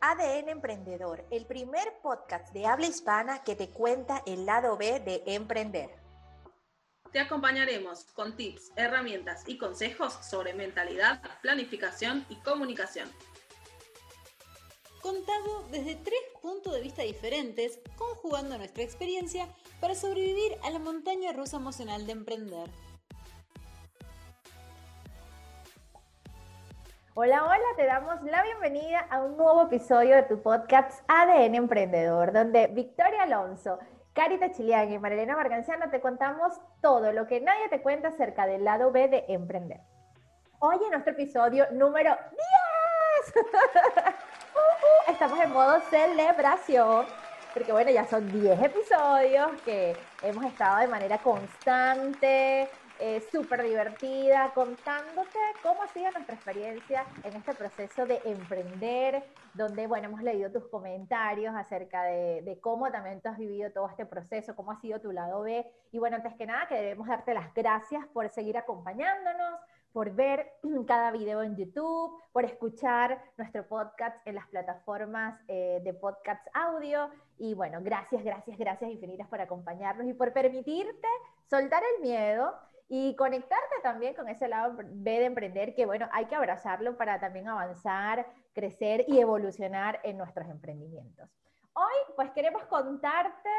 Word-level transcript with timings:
ADN 0.00 0.48
Emprendedor, 0.48 1.24
el 1.30 1.44
primer 1.46 1.98
podcast 2.02 2.52
de 2.52 2.66
habla 2.66 2.86
hispana 2.86 3.42
que 3.42 3.56
te 3.56 3.70
cuenta 3.70 4.22
el 4.26 4.46
lado 4.46 4.76
B 4.76 5.00
de 5.00 5.24
emprender. 5.26 5.90
Te 7.10 7.18
acompañaremos 7.18 8.04
con 8.14 8.36
tips, 8.36 8.70
herramientas 8.76 9.42
y 9.46 9.58
consejos 9.58 10.12
sobre 10.22 10.54
mentalidad, 10.54 11.20
planificación 11.42 12.24
y 12.28 12.36
comunicación. 12.36 13.10
Contado 15.02 15.66
desde 15.70 15.96
tres 15.96 16.20
puntos 16.42 16.74
de 16.74 16.80
vista 16.80 17.02
diferentes, 17.02 17.80
conjugando 17.96 18.56
nuestra 18.56 18.84
experiencia 18.84 19.48
para 19.80 19.96
sobrevivir 19.96 20.58
a 20.62 20.70
la 20.70 20.78
montaña 20.78 21.32
rusa 21.32 21.56
emocional 21.56 22.06
de 22.06 22.12
emprender. 22.12 22.70
Hola, 27.20 27.42
hola, 27.42 27.64
te 27.74 27.84
damos 27.84 28.22
la 28.22 28.44
bienvenida 28.44 29.00
a 29.10 29.22
un 29.22 29.36
nuevo 29.36 29.62
episodio 29.62 30.14
de 30.14 30.22
tu 30.22 30.40
podcast 30.40 31.02
ADN 31.08 31.56
Emprendedor, 31.56 32.32
donde 32.32 32.68
Victoria 32.68 33.24
Alonso, 33.24 33.80
Carita 34.12 34.52
Chilián 34.52 34.92
y 34.92 35.00
Marilena 35.00 35.34
Marganciano 35.34 35.90
te 35.90 36.00
contamos 36.00 36.52
todo 36.80 37.10
lo 37.10 37.26
que 37.26 37.40
nadie 37.40 37.68
te 37.70 37.82
cuenta 37.82 38.06
acerca 38.06 38.46
del 38.46 38.62
lado 38.62 38.92
B 38.92 39.08
de 39.08 39.24
emprender. 39.26 39.80
Hoy 40.60 40.76
en 40.84 40.92
nuestro 40.92 41.12
episodio 41.12 41.66
número 41.72 42.16
10, 43.34 43.44
uh, 43.44 44.58
uh, 44.58 45.10
estamos 45.10 45.40
en 45.40 45.52
modo 45.52 45.80
celebración, 45.90 47.04
porque 47.52 47.72
bueno, 47.72 47.90
ya 47.90 48.06
son 48.06 48.30
10 48.30 48.62
episodios 48.62 49.60
que 49.64 49.96
hemos 50.22 50.44
estado 50.44 50.78
de 50.78 50.86
manera 50.86 51.18
constante, 51.18 52.70
eh, 53.00 53.20
súper 53.30 53.62
divertida, 53.62 54.50
contándote 54.54 55.38
cómo 55.62 55.82
ha 55.82 55.88
sido 55.88 56.10
nuestra 56.10 56.34
experiencia 56.34 57.06
en 57.22 57.36
este 57.36 57.54
proceso 57.54 58.06
de 58.06 58.20
emprender, 58.24 59.22
donde, 59.54 59.86
bueno, 59.86 60.08
hemos 60.08 60.22
leído 60.22 60.50
tus 60.50 60.66
comentarios 60.66 61.54
acerca 61.54 62.02
de, 62.02 62.58
cómo 62.60 62.90
también 62.90 63.20
tú 63.20 63.28
has 63.28 63.38
vivido 63.38 63.70
todo 63.70 63.88
este 63.88 64.04
proceso, 64.04 64.56
cómo 64.56 64.72
ha 64.72 64.80
sido 64.80 65.00
tu 65.00 65.12
lado 65.12 65.42
B. 65.42 65.64
Y 65.92 65.98
bueno, 65.98 66.16
antes 66.16 66.34
que 66.34 66.46
nada, 66.46 66.66
que 66.66 66.74
debemos 66.74 67.06
darte 67.06 67.34
las 67.34 67.54
gracias 67.54 68.04
por 68.08 68.28
seguir 68.30 68.58
acompañándonos, 68.58 69.60
por 69.92 70.12
ver 70.12 70.50
cada 70.88 71.12
video 71.12 71.42
en 71.44 71.56
YouTube, 71.56 72.20
por 72.32 72.44
escuchar 72.44 73.22
nuestro 73.36 73.66
podcast 73.66 74.26
en 74.26 74.34
las 74.34 74.48
plataformas 74.48 75.40
eh, 75.46 75.80
de 75.84 75.94
podcast 75.94 76.44
audio. 76.52 77.10
Y 77.38 77.54
bueno, 77.54 77.78
gracias, 77.80 78.24
gracias, 78.24 78.58
gracias 78.58 78.90
infinitas 78.90 79.28
por 79.28 79.40
acompañarnos 79.40 80.08
y 80.08 80.14
por 80.14 80.32
permitirte 80.32 81.06
soltar 81.48 81.82
el 81.94 82.02
miedo 82.02 82.52
y 82.88 83.14
conectarte 83.16 83.76
también 83.82 84.14
con 84.14 84.28
ese 84.28 84.48
lado 84.48 84.74
B 84.76 85.10
de 85.18 85.24
emprender, 85.26 85.74
que 85.74 85.84
bueno, 85.84 86.08
hay 86.12 86.24
que 86.26 86.34
abrazarlo 86.34 86.96
para 86.96 87.20
también 87.20 87.48
avanzar, 87.48 88.26
crecer 88.54 89.04
y 89.08 89.20
evolucionar 89.20 90.00
en 90.04 90.16
nuestros 90.16 90.48
emprendimientos. 90.48 91.28
Hoy 91.74 92.14
pues 92.16 92.30
queremos 92.30 92.64
contarte 92.64 93.50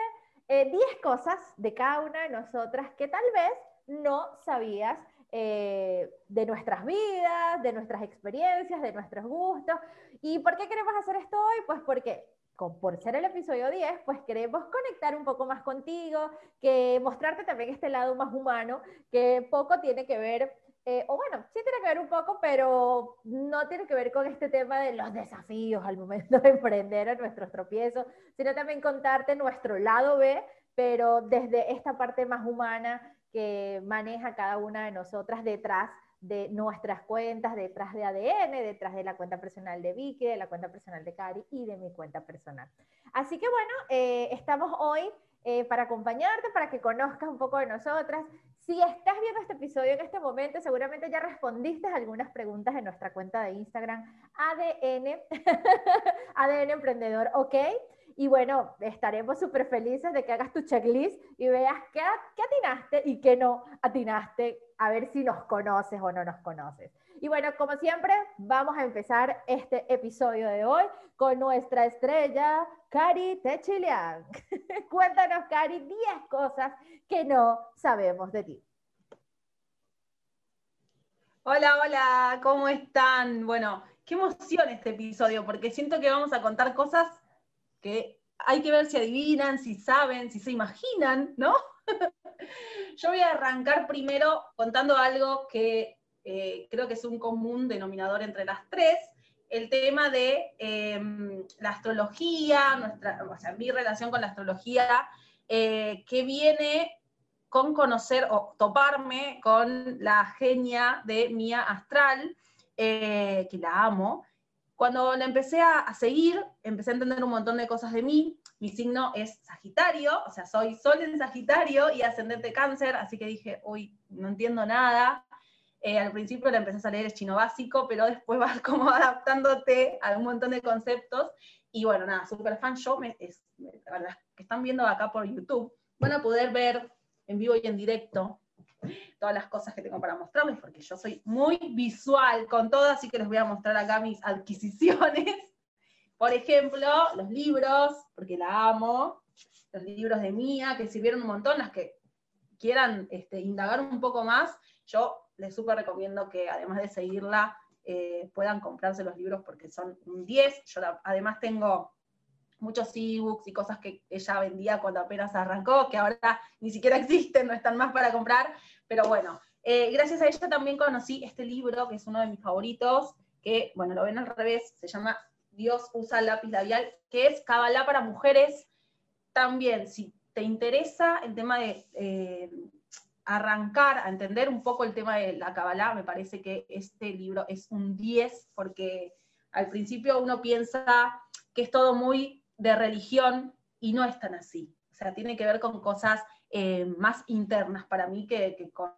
10 0.48 0.74
eh, 0.74 1.02
cosas 1.04 1.38
de 1.58 1.74
cada 1.74 2.02
una 2.02 2.24
de 2.24 2.30
nosotras 2.30 2.92
que 2.98 3.08
tal 3.08 3.24
vez 3.34 3.52
no 3.88 4.36
sabías 4.40 4.98
eh, 5.32 6.10
de 6.28 6.46
nuestras 6.48 6.84
vidas, 6.86 7.62
de 7.62 7.72
nuestras 7.72 8.02
experiencias, 8.02 8.82
de 8.82 8.92
nuestros 8.92 9.26
gustos. 9.26 9.76
¿Y 10.22 10.40
por 10.40 10.58
qué 10.58 10.68
queremos 10.68 10.94
hacer 11.00 11.18
esto 11.18 11.38
hoy? 11.38 11.64
Pues 11.68 11.82
porque 11.86 12.26
por 12.68 12.98
ser 12.98 13.16
el 13.16 13.24
episodio 13.24 13.72
10, 13.72 14.02
pues 14.06 14.20
queremos 14.28 14.66
conectar 14.66 15.16
un 15.16 15.24
poco 15.24 15.46
más 15.46 15.64
contigo, 15.64 16.30
que 16.62 17.00
mostrarte 17.02 17.46
también 17.46 17.70
este 17.70 17.88
lado 17.90 18.16
más 18.16 18.34
humano, 18.34 18.82
que 19.12 19.48
poco 19.50 19.80
tiene 19.80 20.06
que 20.06 20.18
ver, 20.18 20.54
eh, 20.86 21.06
o 21.08 21.16
bueno, 21.16 21.46
sí 21.54 21.62
tiene 21.64 21.80
que 21.82 21.88
ver 21.88 22.00
un 22.00 22.10
poco, 22.10 22.38
pero 22.42 23.16
no 23.24 23.68
tiene 23.70 23.88
que 23.88 23.96
ver 23.96 24.12
con 24.12 24.28
este 24.28 24.50
tema 24.50 24.82
de 24.82 24.94
los 24.94 25.14
desafíos 25.14 25.86
al 25.86 25.98
momento 25.98 26.40
de 26.40 26.50
emprender 26.50 27.10
o 27.10 27.16
nuestros 27.16 27.50
tropiezos, 27.50 28.06
sino 28.36 28.54
también 28.54 28.82
contarte 28.82 29.38
nuestro 29.38 29.80
lado 29.80 30.18
B, 30.18 30.44
pero 30.76 31.22
desde 31.22 31.72
esta 31.72 31.98
parte 31.98 32.26
más 32.26 32.46
humana 32.46 33.16
que 33.32 33.82
maneja 33.86 34.36
cada 34.36 34.58
una 34.58 34.86
de 34.86 34.92
nosotras 34.92 35.46
detrás 35.46 35.90
de 36.22 36.50
nuestras 36.50 37.02
cuentas 37.04 37.56
detrás 37.56 37.94
de 37.94 38.04
ADN, 38.04 38.52
detrás 38.52 38.94
de 38.94 39.04
la 39.04 39.16
cuenta 39.16 39.40
personal 39.40 39.82
de 39.82 39.94
Vicky, 39.94 40.26
de 40.26 40.38
la 40.38 40.48
cuenta 40.48 40.72
personal 40.72 41.04
de 41.06 41.14
Cari 41.14 41.44
y 41.52 41.66
de 41.66 41.78
mi 41.78 41.94
cuenta 41.94 42.22
personal. 42.22 42.70
Así 43.14 43.40
que 43.40 43.48
bueno, 43.50 43.74
eh, 43.90 44.30
estamos 44.32 44.74
hoy 44.80 45.10
eh, 45.46 45.64
para 45.66 45.84
acompañarte, 45.84 46.50
para 46.54 46.70
que 46.70 46.82
conozcas 46.82 47.30
un 47.30 47.38
poco 47.38 47.58
de 47.58 47.66
nosotras. 47.66 48.26
Si 48.58 48.80
estás 48.82 49.20
viendo 49.22 49.42
este 49.42 49.54
episodio 49.54 49.94
en 49.94 50.02
este 50.02 50.20
momento, 50.20 50.60
seguramente 50.62 51.10
ya 51.10 51.22
respondiste 51.22 51.88
algunas 51.88 52.30
preguntas 52.32 52.76
en 52.76 52.84
nuestra 52.84 53.14
cuenta 53.14 53.44
de 53.44 53.54
Instagram, 53.54 54.04
ADN, 54.34 55.20
ADN 56.36 56.70
Emprendedor, 56.72 57.30
¿ok? 57.34 57.56
Y 58.16 58.28
bueno, 58.28 58.76
estaremos 58.80 59.40
súper 59.40 59.68
felices 59.68 60.14
de 60.14 60.24
que 60.26 60.34
hagas 60.34 60.52
tu 60.52 60.62
checklist 60.62 61.22
y 61.38 61.48
veas 61.48 61.82
qué, 61.94 62.02
qué 62.36 62.42
atinaste 62.44 63.02
y 63.06 63.22
qué 63.22 63.38
no 63.38 63.66
atinaste, 63.82 64.60
a 64.78 64.90
ver 64.90 65.10
si 65.12 65.24
nos 65.24 65.44
conoces 65.46 66.02
o 66.02 66.12
no 66.12 66.24
nos 66.24 66.38
conoces. 66.38 66.92
Y 67.22 67.28
bueno, 67.28 67.50
como 67.58 67.76
siempre, 67.78 68.14
vamos 68.38 68.78
a 68.78 68.84
empezar 68.84 69.44
este 69.46 69.92
episodio 69.94 70.48
de 70.48 70.64
hoy 70.64 70.84
con 71.18 71.38
nuestra 71.38 71.86
estrella, 71.86 72.66
Cari 72.88 73.42
Techilian. 73.44 74.26
Cuéntanos, 74.90 75.46
Cari, 75.50 75.80
10 75.80 75.98
cosas 76.30 76.72
que 77.10 77.26
no 77.26 77.60
sabemos 77.76 78.32
de 78.32 78.44
ti. 78.44 78.64
Hola, 81.44 81.80
hola, 81.84 82.40
¿cómo 82.42 82.70
están? 82.70 83.46
Bueno, 83.46 83.84
qué 84.06 84.14
emoción 84.14 84.70
este 84.70 84.92
episodio, 84.92 85.46
porque 85.46 85.72
siento 85.72 86.00
que 86.00 86.10
vamos 86.10 86.32
a 86.32 86.42
contar 86.42 86.74
cosas 86.74 87.08
que 87.82 88.20
hay 88.40 88.62
que 88.62 88.72
ver 88.72 88.86
si 88.86 88.98
adivinan, 88.98 89.60
si 89.60 89.76
saben, 89.76 90.32
si 90.32 90.40
se 90.40 90.52
imaginan, 90.52 91.34
¿no? 91.38 91.56
Yo 92.98 93.10
voy 93.10 93.20
a 93.20 93.32
arrancar 93.32 93.88
primero 93.88 94.44
contando 94.56 94.96
algo 94.96 95.48
que 95.52 95.98
eh, 96.24 96.68
creo 96.70 96.88
que 96.88 96.94
es 96.94 97.06
un 97.06 97.20
común 97.20 97.68
denominador 97.68 98.22
entre 98.22 98.46
las 98.46 98.70
tres, 98.70 98.98
el 99.50 99.70
tema 99.70 100.10
de 100.10 100.52
em, 100.60 101.44
la 101.60 101.72
astrología, 101.72 102.76
nuestra, 102.76 103.24
o 103.30 103.38
sea, 103.38 103.54
mi 103.54 103.72
relación 103.72 104.12
con 104.12 104.22
la 104.22 104.28
astrología, 104.28 105.08
eh, 105.48 106.06
que 106.08 106.24
viene 106.24 107.00
con 107.50 107.74
conocer 107.74 108.28
o 108.30 108.56
toparme 108.60 109.40
con 109.42 109.98
la 110.00 110.26
genia 110.38 111.02
de 111.06 111.30
Mía 111.30 111.62
Astral, 111.64 112.38
eh, 112.78 113.48
que 113.50 113.58
la 113.58 113.86
amo, 113.86 114.24
cuando 114.80 115.14
la 115.18 115.26
empecé 115.26 115.60
a, 115.60 115.94
seguir, 115.94 116.42
empecé 116.64 116.92
a 116.92 116.94
entender 116.94 117.22
un 117.22 117.32
montón 117.32 117.58
de 117.58 117.68
cosas 117.68 117.92
de 117.92 118.02
mí. 118.02 118.40
Mi 118.62 118.70
signo 118.70 119.12
es 119.14 119.38
Sagitario, 119.42 120.24
o 120.26 120.32
sea, 120.32 120.46
soy 120.46 120.74
Sol 120.76 121.02
en 121.02 121.18
Sagitario 121.18 121.92
y 121.94 122.02
ascendente 122.02 122.54
Cáncer, 122.54 122.96
así 122.96 123.18
que 123.18 123.26
dije, 123.26 123.60
uy, 123.66 123.94
no 124.08 124.30
entiendo 124.30 124.66
nada. 124.66 125.26
Eh, 125.82 126.00
al 126.00 126.14
principio 126.14 126.50
la 126.50 126.60
empecé 126.60 126.88
a 126.88 126.92
leer 126.92 127.08
el 127.08 127.14
chino 127.14 127.36
básico, 127.36 127.90
pero 127.90 128.06
después 128.06 128.40
vas 128.40 128.62
como 128.62 128.90
adaptándote 128.90 130.00
a 130.02 130.18
un 130.18 130.24
montón 130.24 130.52
de 130.52 130.62
conceptos. 130.62 131.30
Y 131.74 131.84
bueno, 131.84 132.06
nada, 132.06 132.26
super 132.26 132.58
fan. 132.58 132.78
Yo, 132.78 132.98
me, 133.00 133.18
es, 133.20 133.44
la 133.58 134.18
que 134.34 134.44
están 134.44 134.64
viendo 134.64 134.88
acá 134.88 135.12
por 135.12 135.26
YouTube, 135.26 135.74
van 136.00 136.14
a 136.14 136.22
poder 136.22 136.54
ver 136.54 136.90
en 137.28 137.38
vivo 137.38 137.54
y 137.58 137.68
en 137.68 137.76
directo 137.76 138.40
todas 139.20 139.36
las 139.36 139.48
cosas 139.48 139.74
que 139.74 139.82
tengo 139.82 140.00
para 140.00 140.16
mostrarles, 140.16 140.58
porque 140.60 140.82
yo 140.82 140.98
soy 140.98 141.22
muy 141.26 141.58
visual 141.74 142.48
con 142.48 142.70
todo, 142.70 142.90
así 142.90 143.10
que 143.10 143.18
les 143.18 143.28
voy 143.28 143.38
a 143.38 143.46
mostrar 143.46 143.76
acá 143.78 144.00
mis 144.00 144.24
adquisiciones. 144.24 145.36
Por 146.18 146.34
ejemplo, 146.34 146.88
los 147.16 147.30
libros, 147.30 147.94
porque 148.16 148.38
la 148.38 148.70
amo, 148.70 149.24
los 149.72 149.84
libros 149.84 150.22
de 150.22 150.32
Mía, 150.32 150.76
que 150.78 150.88
sirvieron 150.88 151.22
un 151.22 151.28
montón, 151.28 151.58
las 151.58 151.72
que 151.72 151.96
quieran 152.60 153.08
este, 153.10 153.40
indagar 153.40 153.80
un 153.80 154.02
poco 154.02 154.24
más, 154.24 154.58
yo 154.86 155.30
les 155.38 155.56
súper 155.56 155.78
recomiendo 155.78 156.28
que 156.30 156.50
además 156.50 156.82
de 156.82 156.90
seguirla, 156.90 157.58
eh, 157.86 158.30
puedan 158.36 158.60
comprarse 158.60 159.04
los 159.04 159.18
libros 159.18 159.42
porque 159.44 159.70
son 159.70 159.98
un 160.06 160.26
10. 160.26 160.64
Yo 160.66 160.82
además 161.04 161.40
tengo 161.40 161.96
muchos 162.60 162.92
ebooks 162.96 163.48
y 163.48 163.54
cosas 163.54 163.80
que 163.80 164.04
ella 164.10 164.40
vendía 164.40 164.80
cuando 164.80 165.00
apenas 165.00 165.36
arrancó, 165.36 165.90
que 165.90 165.98
ahora 165.98 166.42
ni 166.60 166.72
siquiera 166.72 166.98
existen, 166.98 167.48
no 167.48 167.54
están 167.54 167.78
más 167.78 167.92
para 167.92 168.12
comprar, 168.12 168.54
pero 168.88 169.04
bueno, 169.08 169.40
eh, 169.64 169.92
gracias 169.92 170.22
a 170.22 170.28
ella 170.28 170.50
también 170.50 170.78
conocí 170.78 171.24
este 171.24 171.46
libro, 171.46 171.88
que 171.88 171.96
es 171.96 172.08
uno 172.08 172.22
de 172.22 172.28
mis 172.28 172.42
favoritos, 172.42 173.14
que, 173.42 173.72
bueno, 173.76 173.94
lo 173.94 174.04
ven 174.04 174.18
al 174.18 174.28
revés, 174.28 174.74
se 174.80 174.88
llama 174.88 175.18
Dios 175.52 175.90
usa 175.94 176.22
lápiz 176.22 176.50
labial, 176.50 176.90
que 177.10 177.28
es 177.28 177.42
Kabbalah 177.42 177.86
para 177.86 178.02
mujeres. 178.02 178.68
También, 179.34 179.88
si 179.88 180.14
te 180.34 180.42
interesa 180.42 181.20
el 181.20 181.36
tema 181.36 181.60
de 181.60 181.86
eh, 181.94 182.50
arrancar 183.26 184.00
a 184.00 184.10
entender 184.10 184.50
un 184.50 184.64
poco 184.64 184.84
el 184.84 184.94
tema 184.94 185.18
de 185.18 185.34
la 185.34 185.54
Kabbalah, 185.54 185.94
me 185.94 186.04
parece 186.04 186.42
que 186.42 186.66
este 186.70 187.10
libro 187.10 187.46
es 187.48 187.68
un 187.70 187.96
10, 187.98 188.50
porque 188.56 189.14
al 189.52 189.70
principio 189.70 190.22
uno 190.22 190.42
piensa 190.42 191.22
que 191.54 191.64
es 191.64 191.72
todo 191.72 191.94
muy 191.94 192.39
de 192.60 192.76
religión 192.76 193.56
y 193.80 193.94
no 193.94 194.04
es 194.04 194.20
tan 194.20 194.36
así. 194.36 194.76
O 194.92 194.94
sea, 194.94 195.14
tiene 195.16 195.36
que 195.36 195.46
ver 195.46 195.60
con 195.60 195.80
cosas 195.80 196.22
eh, 196.50 196.86
más 196.86 197.24
internas 197.28 197.86
para 197.86 198.08
mí 198.08 198.28
que, 198.28 198.70
con 198.74 198.94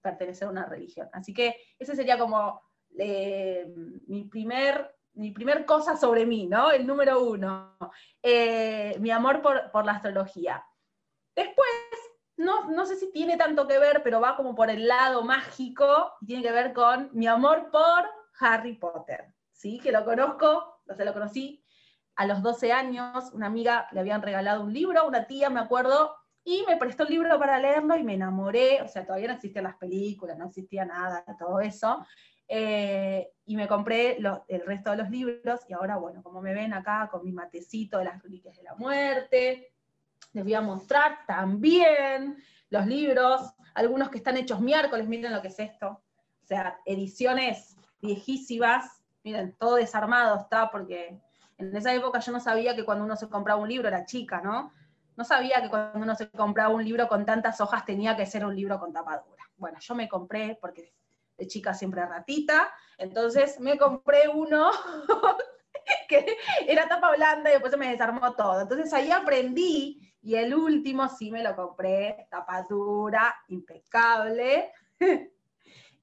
pertenecer 0.00 0.46
a 0.46 0.50
una 0.50 0.66
religión. 0.66 1.08
Así 1.12 1.32
que 1.34 1.56
ese 1.78 1.96
sería 1.96 2.18
como 2.18 2.60
eh, 2.98 3.66
mi 4.06 4.24
primer 4.24 4.92
mi 5.14 5.30
primer 5.30 5.64
cosa 5.64 5.96
sobre 5.96 6.26
mí, 6.26 6.46
¿no? 6.46 6.70
El 6.70 6.86
número 6.86 7.22
uno, 7.22 7.78
eh, 8.22 8.98
mi 9.00 9.10
amor 9.10 9.40
por, 9.40 9.70
por, 9.70 9.86
la 9.86 9.92
astrología. 9.92 10.62
Después, 11.34 11.68
no, 12.36 12.68
no 12.68 12.84
sé 12.84 12.96
si 12.96 13.10
tiene 13.10 13.38
tanto 13.38 13.66
que 13.66 13.78
ver, 13.78 14.02
pero 14.02 14.20
va 14.20 14.36
como 14.36 14.54
por 14.54 14.68
el 14.68 14.86
lado 14.86 15.22
mágico 15.24 16.12
y 16.20 16.26
tiene 16.26 16.42
que 16.42 16.52
ver 16.52 16.74
con 16.74 17.08
mi 17.14 17.26
amor 17.26 17.70
por 17.70 18.04
Harry 18.40 18.74
Potter, 18.74 19.32
¿sí? 19.52 19.80
Que 19.82 19.90
lo 19.90 20.04
conozco, 20.04 20.82
o 20.86 20.94
sea, 20.94 21.06
lo 21.06 21.14
conocí 21.14 21.64
a 22.16 22.26
los 22.26 22.42
12 22.42 22.72
años, 22.72 23.30
una 23.32 23.46
amiga 23.46 23.88
le 23.92 24.00
habían 24.00 24.22
regalado 24.22 24.62
un 24.62 24.72
libro, 24.72 25.06
una 25.06 25.26
tía, 25.26 25.50
me 25.50 25.60
acuerdo, 25.60 26.16
y 26.44 26.64
me 26.66 26.76
prestó 26.76 27.02
el 27.02 27.10
libro 27.10 27.38
para 27.38 27.58
leerlo 27.58 27.96
y 27.96 28.02
me 28.02 28.14
enamoré, 28.14 28.80
o 28.80 28.88
sea, 28.88 29.04
todavía 29.04 29.28
no 29.28 29.34
existían 29.34 29.64
las 29.64 29.76
películas, 29.76 30.38
no 30.38 30.46
existía 30.46 30.84
nada 30.84 31.24
todo 31.38 31.60
eso, 31.60 32.06
eh, 32.48 33.28
y 33.44 33.56
me 33.56 33.68
compré 33.68 34.16
el 34.16 34.64
resto 34.64 34.92
de 34.92 34.96
los 34.96 35.10
libros, 35.10 35.60
y 35.68 35.74
ahora, 35.74 35.96
bueno, 35.96 36.22
como 36.22 36.40
me 36.40 36.54
ven 36.54 36.72
acá 36.72 37.08
con 37.10 37.22
mi 37.24 37.32
matecito 37.32 37.98
de 37.98 38.04
las 38.04 38.22
reliquias 38.22 38.56
de 38.56 38.62
la 38.62 38.74
muerte, 38.76 39.72
les 40.32 40.44
voy 40.44 40.54
a 40.54 40.60
mostrar 40.60 41.18
también 41.26 42.36
los 42.70 42.86
libros, 42.86 43.42
algunos 43.74 44.08
que 44.08 44.18
están 44.18 44.36
hechos 44.36 44.60
miércoles, 44.60 45.06
miren 45.06 45.32
lo 45.32 45.42
que 45.42 45.48
es 45.48 45.58
esto, 45.58 45.88
o 46.42 46.46
sea, 46.46 46.78
ediciones 46.86 47.76
viejísimas, 48.00 49.02
miren, 49.22 49.54
todo 49.58 49.74
desarmado 49.74 50.38
está, 50.38 50.70
porque 50.70 51.20
en 51.58 51.76
esa 51.76 51.94
época 51.94 52.20
yo 52.20 52.32
no 52.32 52.40
sabía 52.40 52.74
que 52.76 52.84
cuando 52.84 53.04
uno 53.04 53.16
se 53.16 53.28
compraba 53.28 53.60
un 53.60 53.68
libro, 53.68 53.88
era 53.88 54.04
chica, 54.04 54.40
¿no? 54.40 54.72
No 55.16 55.24
sabía 55.24 55.62
que 55.62 55.70
cuando 55.70 55.98
uno 55.98 56.14
se 56.14 56.28
compraba 56.30 56.74
un 56.74 56.84
libro 56.84 57.08
con 57.08 57.24
tantas 57.24 57.60
hojas 57.60 57.84
tenía 57.86 58.16
que 58.16 58.26
ser 58.26 58.44
un 58.44 58.54
libro 58.54 58.78
con 58.78 58.92
tapadura. 58.92 59.44
Bueno, 59.56 59.78
yo 59.80 59.94
me 59.94 60.08
compré, 60.08 60.58
porque 60.60 60.92
de 61.38 61.46
chica 61.46 61.74
siempre 61.74 62.04
ratita, 62.04 62.70
entonces 62.98 63.60
me 63.60 63.78
compré 63.78 64.28
uno 64.28 64.70
que 66.08 66.36
era 66.66 66.88
tapa 66.88 67.14
blanda 67.14 67.50
y 67.50 67.54
después 67.54 67.72
se 67.72 67.78
me 67.78 67.90
desarmó 67.90 68.34
todo. 68.34 68.60
Entonces 68.60 68.92
ahí 68.92 69.10
aprendí 69.10 70.00
y 70.22 70.34
el 70.34 70.54
último 70.54 71.08
sí 71.08 71.30
me 71.30 71.42
lo 71.42 71.54
compré, 71.54 72.26
tapadura, 72.30 73.34
impecable. 73.48 74.72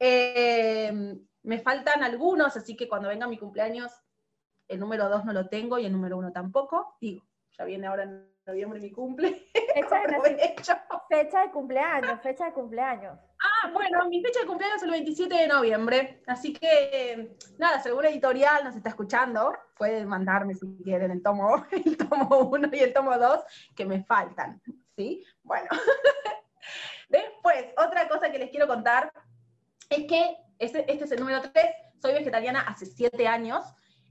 Eh, 0.05 0.91
me 1.43 1.59
faltan 1.59 2.03
algunos, 2.03 2.57
así 2.57 2.75
que 2.75 2.89
cuando 2.89 3.07
venga 3.07 3.25
mi 3.25 3.37
cumpleaños, 3.37 3.89
el 4.67 4.79
número 4.79 5.09
dos 5.09 5.25
no 5.25 5.33
lo 5.33 5.47
tengo 5.47 5.79
y 5.79 5.85
el 5.85 5.91
número 5.91 6.17
uno 6.17 6.31
tampoco. 6.31 6.97
Digo, 6.99 7.23
ya 7.57 7.65
viene 7.65 7.87
ahora 7.87 8.03
en 8.03 8.33
noviembre 8.45 8.79
mi 8.79 8.91
cumple. 8.91 9.47
Fecha 11.09 11.45
de, 11.45 11.51
cumpleaños, 11.53 12.21
fecha 12.21 12.45
de 12.45 12.53
cumpleaños. 12.53 13.19
Ah, 13.41 13.69
bueno, 13.71 14.07
mi 14.09 14.21
fecha 14.21 14.41
de 14.41 14.47
cumpleaños 14.47 14.77
es 14.77 14.83
el 14.83 14.91
27 14.91 15.35
de 15.35 15.47
noviembre, 15.47 16.21
así 16.27 16.53
que 16.53 17.35
nada, 17.57 17.81
según 17.81 18.05
editorial 18.05 18.63
nos 18.63 18.75
está 18.75 18.89
escuchando, 18.89 19.53
pueden 19.77 20.07
mandarme 20.07 20.53
si 20.55 20.65
quieren 20.83 21.11
el 21.11 21.21
tomo, 21.21 21.65
el 21.71 21.97
tomo 21.97 22.39
1 22.39 22.69
y 22.73 22.79
el 22.79 22.93
tomo 22.93 23.17
2 23.17 23.43
que 23.75 23.85
me 23.85 24.03
faltan, 24.03 24.61
¿sí? 24.95 25.23
Bueno. 25.43 25.69
Después, 27.09 27.65
otra 27.77 28.07
cosa 28.07 28.31
que 28.31 28.39
les 28.39 28.49
quiero 28.49 28.67
contar 28.67 29.11
es 29.89 30.07
que 30.07 30.37
este, 30.57 30.91
este 30.91 31.05
es 31.05 31.11
el 31.11 31.19
número 31.19 31.41
3, 31.41 31.65
soy 32.01 32.13
vegetariana 32.13 32.61
hace 32.61 32.85
7 32.85 33.27
años. 33.27 33.63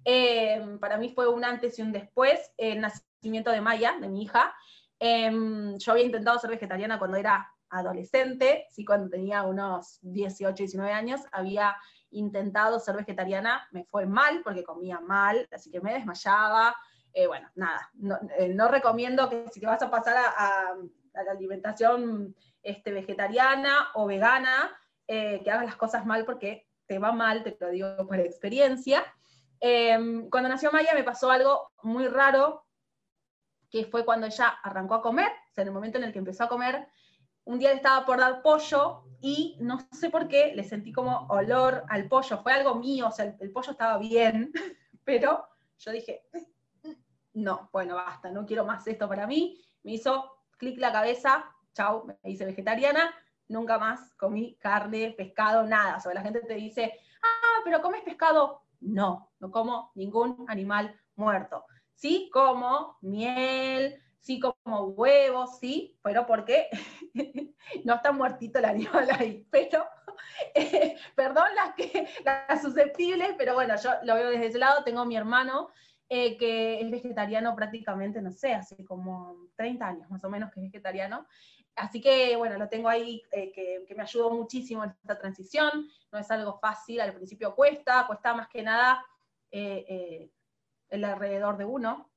Eh, 0.04 0.78
para 0.80 0.96
mí 0.98 1.12
fue 1.14 1.28
un 1.28 1.44
antes 1.44 1.78
y 1.78 1.82
un 1.82 1.92
después. 1.92 2.52
El 2.56 2.80
nacimiento 2.80 3.50
de 3.50 3.60
Maya, 3.60 3.96
de 4.00 4.08
mi 4.08 4.22
hija. 4.22 4.54
Em, 4.98 5.76
yo 5.78 5.92
había 5.92 6.04
intentado 6.04 6.38
ser 6.38 6.50
vegetariana 6.50 6.98
cuando 6.98 7.16
era 7.16 7.52
adolescente, 7.70 8.66
sí, 8.70 8.84
cuando 8.84 9.08
tenía 9.08 9.42
unos 9.42 9.98
18, 10.02 10.54
19 10.54 10.92
años, 10.92 11.22
había 11.32 11.74
intentado 12.10 12.78
ser 12.78 12.96
vegetariana, 12.96 13.66
me 13.72 13.84
fue 13.84 14.06
mal 14.06 14.42
porque 14.44 14.62
comía 14.62 15.00
mal, 15.00 15.48
así 15.50 15.70
que 15.70 15.80
me 15.80 15.94
desmayaba. 15.94 16.76
Eh, 17.14 17.26
bueno, 17.26 17.50
nada, 17.54 17.90
eh, 18.38 18.48
no, 18.54 18.68
recomiendo 18.68 19.28
que 19.28 19.46
si 19.50 19.60
te 19.60 19.66
vas 19.66 19.82
a 19.82 19.90
pasar 19.90 20.16
a, 20.16 20.74
la 21.14 21.30
alimentación 21.30 22.34
este, 22.62 22.92
vegetariana 22.92 23.88
o 23.94 24.06
vegana, 24.06 24.70
eh, 25.08 25.40
que 25.42 25.50
hagas 25.50 25.66
las 25.66 25.76
cosas 25.76 26.06
mal 26.06 26.24
porque 26.24 26.68
te 26.86 26.98
va 26.98 27.12
mal, 27.12 27.42
te 27.42 27.56
lo 27.60 27.70
digo 27.70 28.06
por 28.06 28.20
experiencia. 28.20 29.04
Em, 29.64 30.28
cuando 30.28 30.48
nació 30.48 30.72
Maya 30.72 30.92
me 30.92 31.04
pasó 31.04 31.30
algo 31.30 31.70
muy 31.84 32.08
raro, 32.08 32.66
que 33.70 33.84
fue 33.84 34.04
cuando 34.04 34.26
ella 34.26 34.48
arrancó 34.60 34.96
a 34.96 35.02
comer, 35.02 35.28
o 35.28 35.54
sea, 35.54 35.62
en 35.62 35.68
el 35.68 35.74
momento 35.74 35.98
en 35.98 36.04
el 36.04 36.12
que 36.12 36.18
empezó 36.18 36.42
a 36.42 36.48
comer, 36.48 36.88
un 37.44 37.60
día 37.60 37.68
le 37.68 37.76
estaba 37.76 38.04
por 38.04 38.18
dar 38.18 38.42
pollo 38.42 39.04
y 39.20 39.56
no 39.60 39.78
sé 39.92 40.10
por 40.10 40.26
qué 40.26 40.52
le 40.56 40.64
sentí 40.64 40.92
como 40.92 41.28
olor 41.28 41.84
al 41.88 42.08
pollo, 42.08 42.38
fue 42.38 42.52
algo 42.52 42.74
mío, 42.74 43.06
o 43.06 43.12
sea, 43.12 43.36
el, 43.38 43.52
pollo 43.52 43.70
estaba 43.70 43.98
bien, 43.98 44.50
pero 45.04 45.46
yo 45.78 45.92
dije, 45.92 46.24
no, 47.34 47.70
bueno, 47.72 47.94
basta, 47.94 48.32
no 48.32 48.44
quiero 48.44 48.64
más 48.64 48.84
esto 48.88 49.08
para 49.08 49.28
mí, 49.28 49.62
me 49.84 49.92
hizo 49.92 50.38
clic 50.58 50.80
la 50.80 50.90
cabeza, 50.90 51.44
chau, 51.72 52.04
me 52.04 52.30
hice 52.32 52.44
vegetariana, 52.44 53.14
nunca 53.46 53.78
más 53.78 54.12
comí 54.14 54.56
carne, 54.56 55.14
pescado, 55.16 55.62
nada, 55.62 55.98
o 55.98 56.00
sea, 56.00 56.12
la 56.14 56.22
gente 56.22 56.40
te 56.40 56.54
dice, 56.54 56.98
ah, 57.22 57.60
pero 57.64 57.80
comes 57.80 58.02
pescado, 58.02 58.62
no, 58.82 59.32
no 59.40 59.50
como 59.50 59.90
ningún 59.94 60.44
animal 60.48 60.94
muerto 61.16 61.64
sí 62.02 62.28
como 62.32 62.98
miel, 63.00 64.02
sí 64.18 64.40
como 64.40 64.86
huevos, 64.86 65.60
sí, 65.60 65.96
pero 66.02 66.26
porque 66.26 66.66
no 67.84 67.94
está 67.94 68.10
muertito 68.10 68.58
el 68.58 68.64
animal 68.64 69.08
ahí. 69.12 69.46
Pero, 69.52 69.84
perdón 71.14 71.46
las, 71.54 71.74
que, 71.76 72.08
susceptibles, 72.60 73.36
pero 73.38 73.54
bueno, 73.54 73.76
yo 73.80 73.90
lo 74.02 74.16
veo 74.16 74.30
desde 74.30 74.46
ese 74.46 74.58
lado. 74.58 74.82
Tengo 74.82 75.04
mi 75.04 75.16
hermano 75.16 75.68
eh, 76.08 76.36
que 76.38 76.80
es 76.80 76.90
vegetariano 76.90 77.54
prácticamente, 77.54 78.20
no 78.20 78.32
sé, 78.32 78.52
hace 78.52 78.84
como 78.84 79.36
30 79.54 79.86
años 79.86 80.10
más 80.10 80.24
o 80.24 80.28
menos 80.28 80.50
que 80.50 80.58
es 80.58 80.66
vegetariano. 80.66 81.24
Así 81.76 82.00
que, 82.00 82.36
bueno, 82.36 82.58
lo 82.58 82.68
tengo 82.68 82.88
ahí 82.88 83.22
eh, 83.32 83.50
que, 83.52 83.94
me 83.94 84.02
ayudó 84.02 84.30
muchísimo 84.30 84.84
en 84.84 84.90
esta 84.90 85.18
transición. 85.18 85.88
No 86.10 86.18
es 86.18 86.30
algo 86.30 86.58
fácil, 86.58 87.00
al 87.00 87.14
principio 87.14 87.54
cuesta, 87.54 88.06
cuesta 88.06 88.34
más 88.34 88.48
que 88.48 88.62
nada 88.62 89.04
el 90.92 91.04
alrededor 91.04 91.56
de 91.56 91.64
uno, 91.64 92.10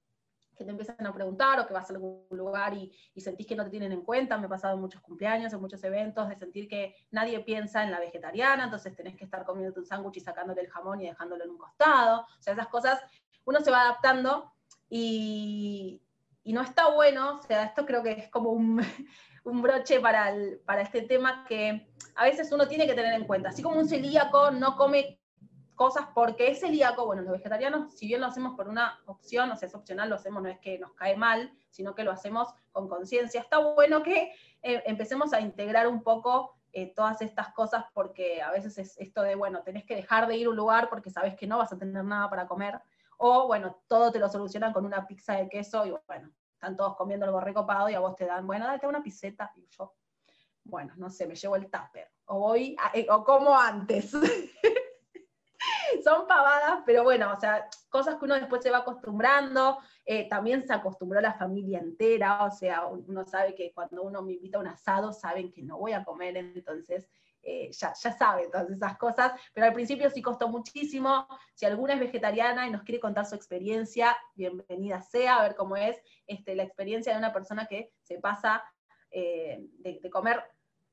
que 0.55 0.63
te 0.63 0.71
empiezan 0.71 1.05
a 1.05 1.13
preguntar 1.13 1.59
o 1.59 1.67
que 1.67 1.73
vas 1.73 1.89
a 1.89 1.93
algún 1.93 2.25
lugar 2.29 2.73
y, 2.73 2.91
sentís 3.19 3.47
que 3.47 3.55
no 3.55 3.63
te 3.63 3.69
tienen 3.69 3.91
en 3.91 4.01
cuenta. 4.01 4.37
Me 4.37 4.45
he 4.45 4.49
pasado 4.49 4.75
en 4.75 4.81
muchos 4.81 5.01
cumpleaños, 5.01 5.51
en 5.53 5.61
muchos 5.61 5.83
eventos, 5.83 6.29
de 6.29 6.35
sentir 6.35 6.67
que 6.67 6.95
nadie 7.11 7.39
piensa 7.39 7.83
en 7.83 7.91
la 7.91 7.99
vegetariana, 7.99 8.65
entonces 8.65 8.95
tenés 8.95 9.15
que 9.15 9.25
estar 9.25 9.45
comiendo 9.45 9.79
un 9.79 9.85
sándwich 9.85 10.17
y 10.17 10.19
sacándole 10.19 10.61
el 10.61 10.69
jamón 10.69 11.01
y 11.01 11.07
dejándolo 11.07 11.43
en 11.43 11.51
un 11.51 11.57
costado. 11.57 12.21
O 12.21 12.41
sea, 12.41 12.53
esas 12.53 12.67
cosas 12.67 13.01
uno 13.45 13.59
se 13.61 13.71
va 13.71 13.81
adaptando 13.81 14.51
y, 14.89 16.01
no 16.45 16.61
está 16.61 16.89
bueno. 16.91 17.39
O 17.39 17.43
sea, 17.43 17.65
esto 17.65 17.85
creo 17.85 18.03
que 18.03 18.11
es 18.11 18.29
como 18.29 18.51
un, 18.51 18.81
un 19.45 19.61
broche 19.61 19.99
para, 19.99 20.33
para 20.65 20.81
este 20.81 21.03
tema 21.03 21.45
que 21.47 21.87
a 22.15 22.25
veces 22.25 22.51
uno 22.51 22.67
tiene 22.67 22.87
que 22.87 22.93
tener 22.93 23.13
en 23.13 23.25
cuenta. 23.25 23.49
Así 23.49 23.61
como 23.61 23.79
un 23.79 23.87
celíaco 23.87 24.51
no 24.51 24.75
come 24.75 25.19
cosas 25.75 26.07
porque 26.13 26.49
es 26.49 26.61
celíaco, 26.61 27.05
bueno, 27.05 27.21
los 27.21 27.33
vegetarianos, 27.33 27.93
si 27.93 28.07
bien 28.07 28.21
lo 28.21 28.27
hacemos 28.27 28.55
por 28.55 28.67
una 28.67 28.99
opción, 29.05 29.51
o 29.51 29.55
sea, 29.55 29.67
es 29.67 29.75
opcional, 29.75 30.09
lo 30.09 30.15
hacemos, 30.15 30.41
no 30.41 30.49
es 30.49 30.59
que 30.59 30.79
nos 30.79 30.93
cae 30.93 31.15
mal, 31.15 31.53
sino 31.69 31.93
que 31.93 32.03
lo 32.03 32.11
hacemos 32.11 32.47
con 32.71 32.87
conciencia. 32.87 33.41
Está 33.41 33.59
bueno 33.59 34.01
que 34.01 34.31
eh, 34.63 34.83
empecemos 34.85 35.33
a 35.33 35.41
integrar 35.41 35.87
un 35.87 36.01
poco 36.01 36.55
eh, 36.71 36.93
todas 36.95 37.21
estas 37.21 37.53
cosas 37.53 37.85
porque 37.93 38.41
a 38.41 38.51
veces 38.51 38.77
es 38.77 38.97
esto 38.97 39.21
de, 39.21 39.35
bueno, 39.35 39.61
tenés 39.63 39.85
que 39.85 39.95
dejar 39.95 40.27
de 40.27 40.37
ir 40.37 40.47
a 40.47 40.49
un 40.49 40.55
lugar 40.55 40.89
porque 40.89 41.09
sabes 41.09 41.35
que 41.35 41.45
no 41.45 41.57
vas 41.57 41.71
a 41.71 41.77
tener 41.77 42.03
nada 42.03 42.29
para 42.29 42.47
comer, 42.47 42.81
o 43.17 43.45
bueno, 43.47 43.77
todo 43.87 44.11
te 44.11 44.19
lo 44.19 44.29
solucionan 44.29 44.73
con 44.73 44.85
una 44.85 45.05
pizza 45.05 45.33
de 45.33 45.49
queso 45.49 45.85
y 45.85 45.93
bueno, 46.07 46.31
están 46.65 46.77
todos 46.77 46.95
comiendo 46.95 47.27
algo 47.27 47.39
recopado 47.39 47.89
y 47.89 47.93
a 47.93 47.99
vos 47.99 48.15
te 48.15 48.25
dan, 48.25 48.47
bueno, 48.47 48.65
date 48.65 48.87
una 48.87 49.03
piseta 49.03 49.51
y 49.55 49.67
yo, 49.69 49.93
bueno, 50.63 50.93
no 50.97 51.11
sé, 51.11 51.27
me 51.27 51.35
llevo 51.35 51.55
el 51.55 51.69
tupper, 51.69 52.09
o 52.25 52.39
voy, 52.39 52.75
eh, 52.93 53.05
o 53.07 53.23
como 53.23 53.55
antes. 53.55 54.11
son 56.03 56.25
pavadas, 56.27 56.81
pero 56.83 57.03
bueno, 57.03 57.31
o 57.31 57.39
sea, 57.39 57.69
cosas 57.89 58.15
que 58.15 58.25
uno 58.25 58.33
después 58.33 58.63
se 58.63 58.71
va 58.71 58.79
acostumbrando, 58.79 59.77
eh, 60.05 60.27
también 60.27 60.65
se 60.65 60.73
acostumbró 60.73 61.21
la 61.21 61.33
familia 61.33 61.77
entera, 61.77 62.43
o 62.45 62.51
sea, 62.51 62.87
uno 62.87 63.25
sabe 63.25 63.53
que 63.53 63.71
cuando 63.71 64.01
uno 64.01 64.23
me 64.23 64.33
invita 64.33 64.57
a 64.57 64.61
un 64.61 64.67
asado, 64.67 65.13
saben 65.13 65.51
que 65.51 65.61
no 65.61 65.77
voy 65.77 65.93
a 65.93 66.03
comer, 66.03 66.35
entonces 66.37 67.07
eh, 67.47 67.69
ya, 67.71 67.93
ya 67.93 68.11
sabe 68.11 68.47
todas 68.51 68.71
esas 68.71 68.97
cosas, 68.97 69.31
pero 69.53 69.67
al 69.67 69.73
principio 69.73 70.09
sí 70.09 70.21
costó 70.21 70.49
muchísimo. 70.49 71.27
Si 71.53 71.65
alguna 71.65 71.93
es 71.93 71.99
vegetariana 71.99 72.67
y 72.67 72.71
nos 72.71 72.81
quiere 72.81 72.99
contar 72.99 73.27
su 73.27 73.35
experiencia, 73.35 74.17
bienvenida 74.33 75.01
sea, 75.01 75.37
a 75.37 75.43
ver 75.43 75.55
cómo 75.55 75.77
es 75.77 75.95
este, 76.25 76.55
la 76.55 76.63
experiencia 76.63 77.13
de 77.13 77.19
una 77.19 77.31
persona 77.31 77.67
que 77.67 77.93
se 78.01 78.19
pasa 78.19 78.63
eh, 79.11 79.59
de, 79.77 79.99
de, 80.01 80.09
comer 80.09 80.43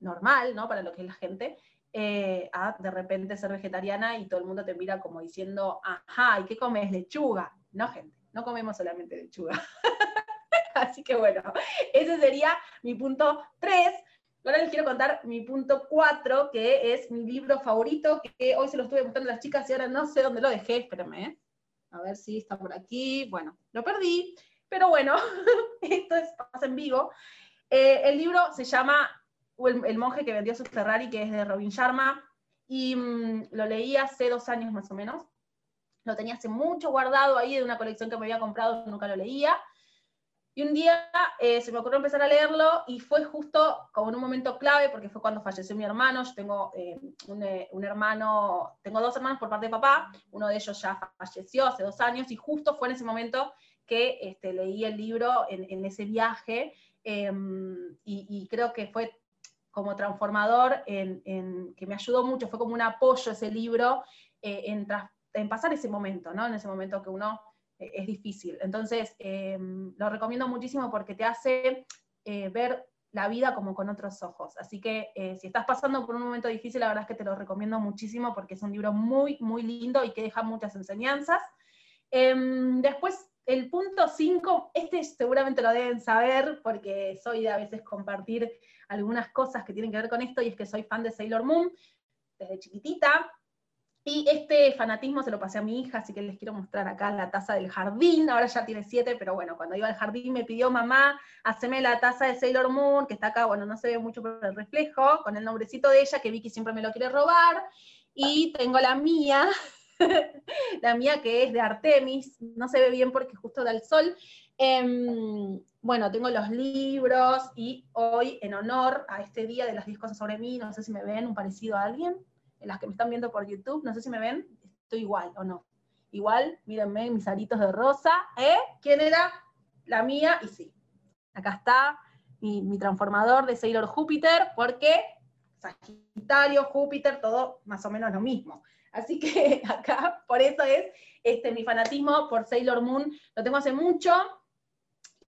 normal, 0.01 0.55
¿no? 0.55 0.69
Para 0.69 0.83
lo 0.83 0.93
que 0.93 1.01
es 1.01 1.07
la 1.07 1.15
gente, 1.15 1.57
eh, 1.95 2.49
a 2.53 2.77
de 2.79 2.91
repente 2.91 3.37
ser 3.37 3.51
vegetariana 3.51 4.19
y 4.19 4.29
todo 4.29 4.41
el 4.41 4.47
mundo 4.47 4.65
te 4.65 4.75
mira 4.75 5.01
como 5.01 5.21
diciendo, 5.21 5.81
ajá, 5.83 6.41
¿y 6.41 6.45
qué 6.45 6.57
comes? 6.57 6.91
Lechuga. 6.91 7.53
No, 7.73 7.89
gente, 7.89 8.17
no 8.33 8.45
comemos 8.45 8.77
solamente 8.77 9.17
lechuga. 9.17 9.53
Así 10.75 11.03
que 11.03 11.17
bueno, 11.17 11.43
ese 11.93 12.19
sería 12.19 12.57
mi 12.83 12.95
punto 12.95 13.43
3. 13.59 13.93
Ahora 14.45 14.59
les 14.59 14.71
quiero 14.71 14.85
contar 14.85 15.21
mi 15.23 15.43
punto 15.43 15.87
4, 15.89 16.51
que 16.51 16.95
es 16.95 17.11
mi 17.13 17.25
libro 17.25 17.61
favorito, 17.61 18.21
que 18.39 18.57
hoy 18.57 18.67
se 18.67 18.77
lo 18.77 18.85
estuve 18.85 19.05
mostrando 19.05 19.31
a 19.31 19.35
las 19.35 19.43
chicas 19.43 19.71
y 19.71 19.73
ahora 19.73 19.87
no 19.87 20.07
sé 20.07 20.23
dónde 20.23 20.41
lo 20.41 20.51
dejé, 20.51 20.79
espérenme. 20.79 21.25
¿eh? 21.25 21.39
A 21.93 22.03
ver 22.03 22.17
si 22.17 22.39
está 22.39 22.59
por 22.59 22.73
aquí. 22.73 23.29
Bueno, 23.31 23.57
lo 23.71 23.85
perdí, 23.85 24.35
pero 24.69 24.89
bueno, 24.89 25.15
esto 25.81 26.17
es 26.17 26.29
pasa 26.51 26.67
en 26.67 26.75
vivo. 26.75 27.13
Eh, 27.71 28.01
el 28.05 28.19
libro 28.19 28.53
se 28.53 28.65
llama 28.65 29.09
el, 29.59 29.97
monje 29.97 30.25
que 30.25 30.33
vendió 30.33 30.57
su 30.57 30.65
Ferrari, 30.65 31.09
que 31.09 31.23
es 31.23 31.31
de 31.31 31.45
Robin 31.45 31.71
Sharma, 31.71 32.21
y 32.67 32.97
mm, 32.97 33.49
lo 33.53 33.67
leí 33.67 33.97
hace 33.97 34.29
dos 34.29 34.49
años 34.49 34.73
más 34.73 34.91
o 34.91 34.95
menos. 34.95 35.25
Lo 36.05 36.17
tenía 36.17 36.35
hace 36.35 36.49
mucho 36.49 36.91
guardado 36.91 37.39
ahí 37.39 37.55
de 37.55 37.63
una 37.63 37.79
colección 37.79 38.11
que 38.11 38.17
me 38.17 38.27
había 38.27 38.41
comprado, 38.41 38.85
nunca 38.87 39.07
lo 39.07 39.15
leía. 39.15 39.57
Y 40.55 40.63
un 40.63 40.75
día 40.75 41.11
eh, 41.39 41.63
se 41.63 41.73
me 41.73 41.79
ocurrió 41.79 41.97
empezar 41.97 42.21
a 42.21 42.29
leerlo 42.29 42.83
y 42.87 43.01
fue 43.01 43.25
justo 43.25 43.89
como 43.93 44.11
en 44.11 44.17
un 44.17 44.21
momento 44.21 44.59
clave, 44.59 44.91
porque 44.91 45.09
fue 45.09 45.23
cuando 45.23 45.41
falleció 45.41 45.75
mi 45.75 45.85
hermano. 45.85 46.23
Yo 46.25 46.35
tengo 46.35 46.73
eh, 46.77 47.01
eh, 47.43 47.69
un, 47.73 47.85
hermano, 47.85 48.79
tengo 48.83 49.01
dos 49.01 49.17
hermanos 49.17 49.39
por 49.39 49.49
parte 49.49 49.67
de 49.67 49.71
papá, 49.71 50.13
uno 50.31 50.49
de 50.49 50.57
ellos 50.57 50.81
ya 50.81 51.01
falleció 51.17 51.67
hace 51.67 51.83
dos 51.83 51.99
años 52.03 52.31
y 52.31 52.37
justo 52.37 52.77
fue 52.77 52.89
en 52.89 52.95
ese 52.95 53.05
momento 53.05 53.55
que 53.87 54.19
este, 54.21 54.53
leí 54.53 54.85
el 54.85 54.97
libro 54.97 55.47
en, 55.49 55.85
ese 55.85 56.05
viaje 56.05 56.75
em, 57.03 57.97
y, 58.05 58.47
creo 58.49 58.73
que 58.73 58.87
fue 58.89 59.11
como 59.71 59.97
transformador, 59.97 60.83
en, 60.87 61.75
que 61.75 61.87
me 61.87 61.95
ayudó 61.95 62.25
mucho, 62.25 62.49
fue 62.49 62.59
como 62.59 62.75
un 62.75 62.83
apoyo 62.83 63.33
ese 63.33 63.51
libro 63.51 64.05
en, 64.41 64.87
en 65.33 65.49
pasar 65.49 65.73
ese 65.73 65.89
momento, 65.89 66.33
¿no? 66.33 66.47
En 66.47 66.55
ese 66.55 66.69
momento 66.69 67.03
que 67.03 67.11
uno 67.11 67.41
es 67.95 68.07
difícil. 68.07 68.59
Entonces, 68.61 69.15
em, 69.19 69.95
lo 69.97 70.11
recomiendo 70.11 70.49
muchísimo 70.49 70.91
porque 70.91 71.15
te 71.15 71.25
hace 71.25 71.87
eh, 72.25 72.49
ver 72.51 72.87
la 73.13 73.29
vida 73.29 73.55
como 73.55 73.75
con 73.75 73.89
otros 73.89 74.23
ojos. 74.23 74.57
Así 74.59 74.81
que 74.81 75.11
eh, 75.15 75.37
si 75.37 75.49
estás 75.49 75.67
pasando 75.67 76.05
por 76.07 76.15
un 76.15 76.23
momento 76.23 76.49
difícil, 76.49 76.81
la 76.81 76.89
verdad 76.89 77.03
es 77.03 77.09
que 77.09 77.15
te 77.15 77.25
lo 77.25 77.35
recomiendo 77.35 77.79
muchísimo 77.79 78.35
porque 78.35 78.55
es 78.55 78.63
un 78.63 78.73
libro 78.73 78.93
muy, 78.93 79.37
muy 79.41 79.63
lindo 79.63 80.03
y 80.05 80.13
que 80.13 80.23
deja 80.23 80.43
muchas 80.43 80.75
enseñanzas. 80.77 81.43
Em, 82.11 82.81
después, 82.81 83.31
el 83.45 83.69
punto 83.69 84.09
5, 84.09 84.71
este 84.75 85.03
seguramente 85.05 85.63
lo 85.63 85.71
deben 85.71 86.01
saber 86.01 86.61
porque 86.63 87.19
soy 87.23 87.43
de 87.43 87.51
a 87.51 87.57
veces 87.57 87.83
compartir 87.83 88.51
algunas 88.89 89.31
cosas 89.31 89.65
que 89.65 89.73
tienen 89.73 89.91
que 89.91 89.99
ver 89.99 90.09
con 90.09 90.23
esto 90.23 90.41
y 90.41 90.49
es 90.49 90.57
que 90.57 90.67
soy 90.67 90.85
fan 90.85 91.03
de 91.03 91.11
Sailor 91.11 91.43
Moon 91.43 91.71
desde 92.39 92.59
chiquitita. 92.59 93.31
Y 94.05 94.27
este 94.29 94.73
fanatismo 94.73 95.23
se 95.23 95.31
lo 95.31 95.39
pasé 95.39 95.59
a 95.59 95.63
mi 95.63 95.81
hija, 95.81 95.99
así 95.99 96.13
que 96.13 96.23
les 96.23 96.37
quiero 96.37 96.53
mostrar 96.53 96.89
acá 96.89 97.13
la 97.13 97.31
taza 97.31 97.55
del 97.55 97.71
jardín. 97.71 98.29
Ahora 98.31 98.47
ya 98.47 98.67
tiene 98.67 98.83
siete, 98.83 99.15
pero 99.17 99.35
bueno, 99.35 99.57
cuando 99.57 99.77
iba 99.77 99.87
al 99.87 99.95
jardín 99.95 100.33
me 100.33 100.45
pidió 100.45 100.73
mamá, 100.73 101.21
haceme 101.45 101.81
la 101.81 102.01
taza 102.01 102.27
de 102.27 102.35
Sailor 102.35 102.69
Moon, 102.69 103.07
que 103.07 103.15
está 103.15 103.29
acá, 103.29 103.47
bueno, 103.47 103.65
no 103.65 103.77
se 103.77 103.89
ve 103.89 103.99
mucho 103.99 104.21
por 104.21 104.41
el 104.43 104.57
reflejo, 104.57 105.23
con 105.23 105.37
el 105.37 105.45
nombrecito 105.45 105.89
de 105.89 106.01
ella, 106.01 106.19
que 106.19 106.33
Vicky 106.33 106.51
siempre 106.51 106.73
me 106.73 106.83
lo 106.83 106.91
quiere 106.91 107.11
robar. 107.11 107.63
Y 108.13 108.53
tengo 108.55 108.81
la 108.81 108.97
mía, 108.97 109.49
la 110.83 110.97
mía 110.97 111.23
que 111.23 111.45
es 111.45 111.53
de 111.53 111.61
Artemis, 111.61 112.41
no 112.41 112.67
se 112.67 112.81
ve 112.81 112.91
bien 112.91 113.13
porque 113.13 113.37
justo 113.37 113.63
da 113.63 113.71
el 113.71 113.83
sol. 113.83 114.17
Em, 114.59 115.61
bueno, 115.81 116.11
tengo 116.11 116.29
los 116.29 116.49
libros 116.51 117.41
y 117.55 117.87
hoy, 117.93 118.41
en 118.43 118.55
honor 118.55 119.07
a 119.09 119.23
este 119.23 119.47
día 119.47 119.65
de 119.65 119.75
las 119.75 119.87
10 119.87 119.99
cosas 120.01 120.19
sobre 120.19 120.39
mí, 120.39 120.59
no 120.59 120.73
sé 120.73 120.83
si 120.83 120.91
me 120.91 121.05
ven 121.05 121.25
un 121.25 121.35
parecido 121.35 121.77
a 121.77 121.85
alguien 121.85 122.17
las 122.65 122.79
que 122.79 122.87
me 122.87 122.93
están 122.93 123.11
viendo 123.11 123.31
por 123.31 123.47
YouTube, 123.47 123.85
no 123.85 123.93
sé 123.95 124.01
si 124.01 124.11
me 124.11 124.19
ven, 124.19 124.47
estoy 124.83 125.01
igual 125.01 125.33
o 125.37 125.45
no. 125.45 125.67
Igual, 126.11 126.59
mírenme 126.67 127.11
mis 127.11 127.27
aritos 127.27 127.59
de 127.59 127.73
rosa, 127.73 128.11
¿eh? 128.37 128.59
¿Quién 128.81 129.01
era? 129.01 129.33
La 129.87 130.03
mía, 130.03 130.39
y 130.43 130.49
sí. 130.49 130.75
Acá 131.33 131.55
está 131.55 131.99
mi, 132.41 132.79
transformador 132.79 133.47
de 133.47 133.57
Sailor 133.57 133.87
Júpiter, 133.87 134.49
porque 134.55 135.03
Sagitario, 135.57 136.65
Júpiter, 136.65 137.21
todo 137.21 137.63
más 137.65 137.85
o 137.87 137.91
menos 137.91 138.13
lo 138.13 138.21
mismo. 138.21 138.63
Así 138.93 139.19
que 139.19 139.63
acá, 139.69 140.23
por 140.27 140.43
eso 140.43 140.63
es 140.63 140.87
este, 141.23 141.53
mi 141.53 141.65
fanatismo 141.65 142.29
por 142.29 142.45
Sailor 142.45 142.83
Moon, 142.83 143.11
lo 143.35 143.43
tengo 143.43 143.57
hace 143.57 143.73
mucho, 143.73 144.13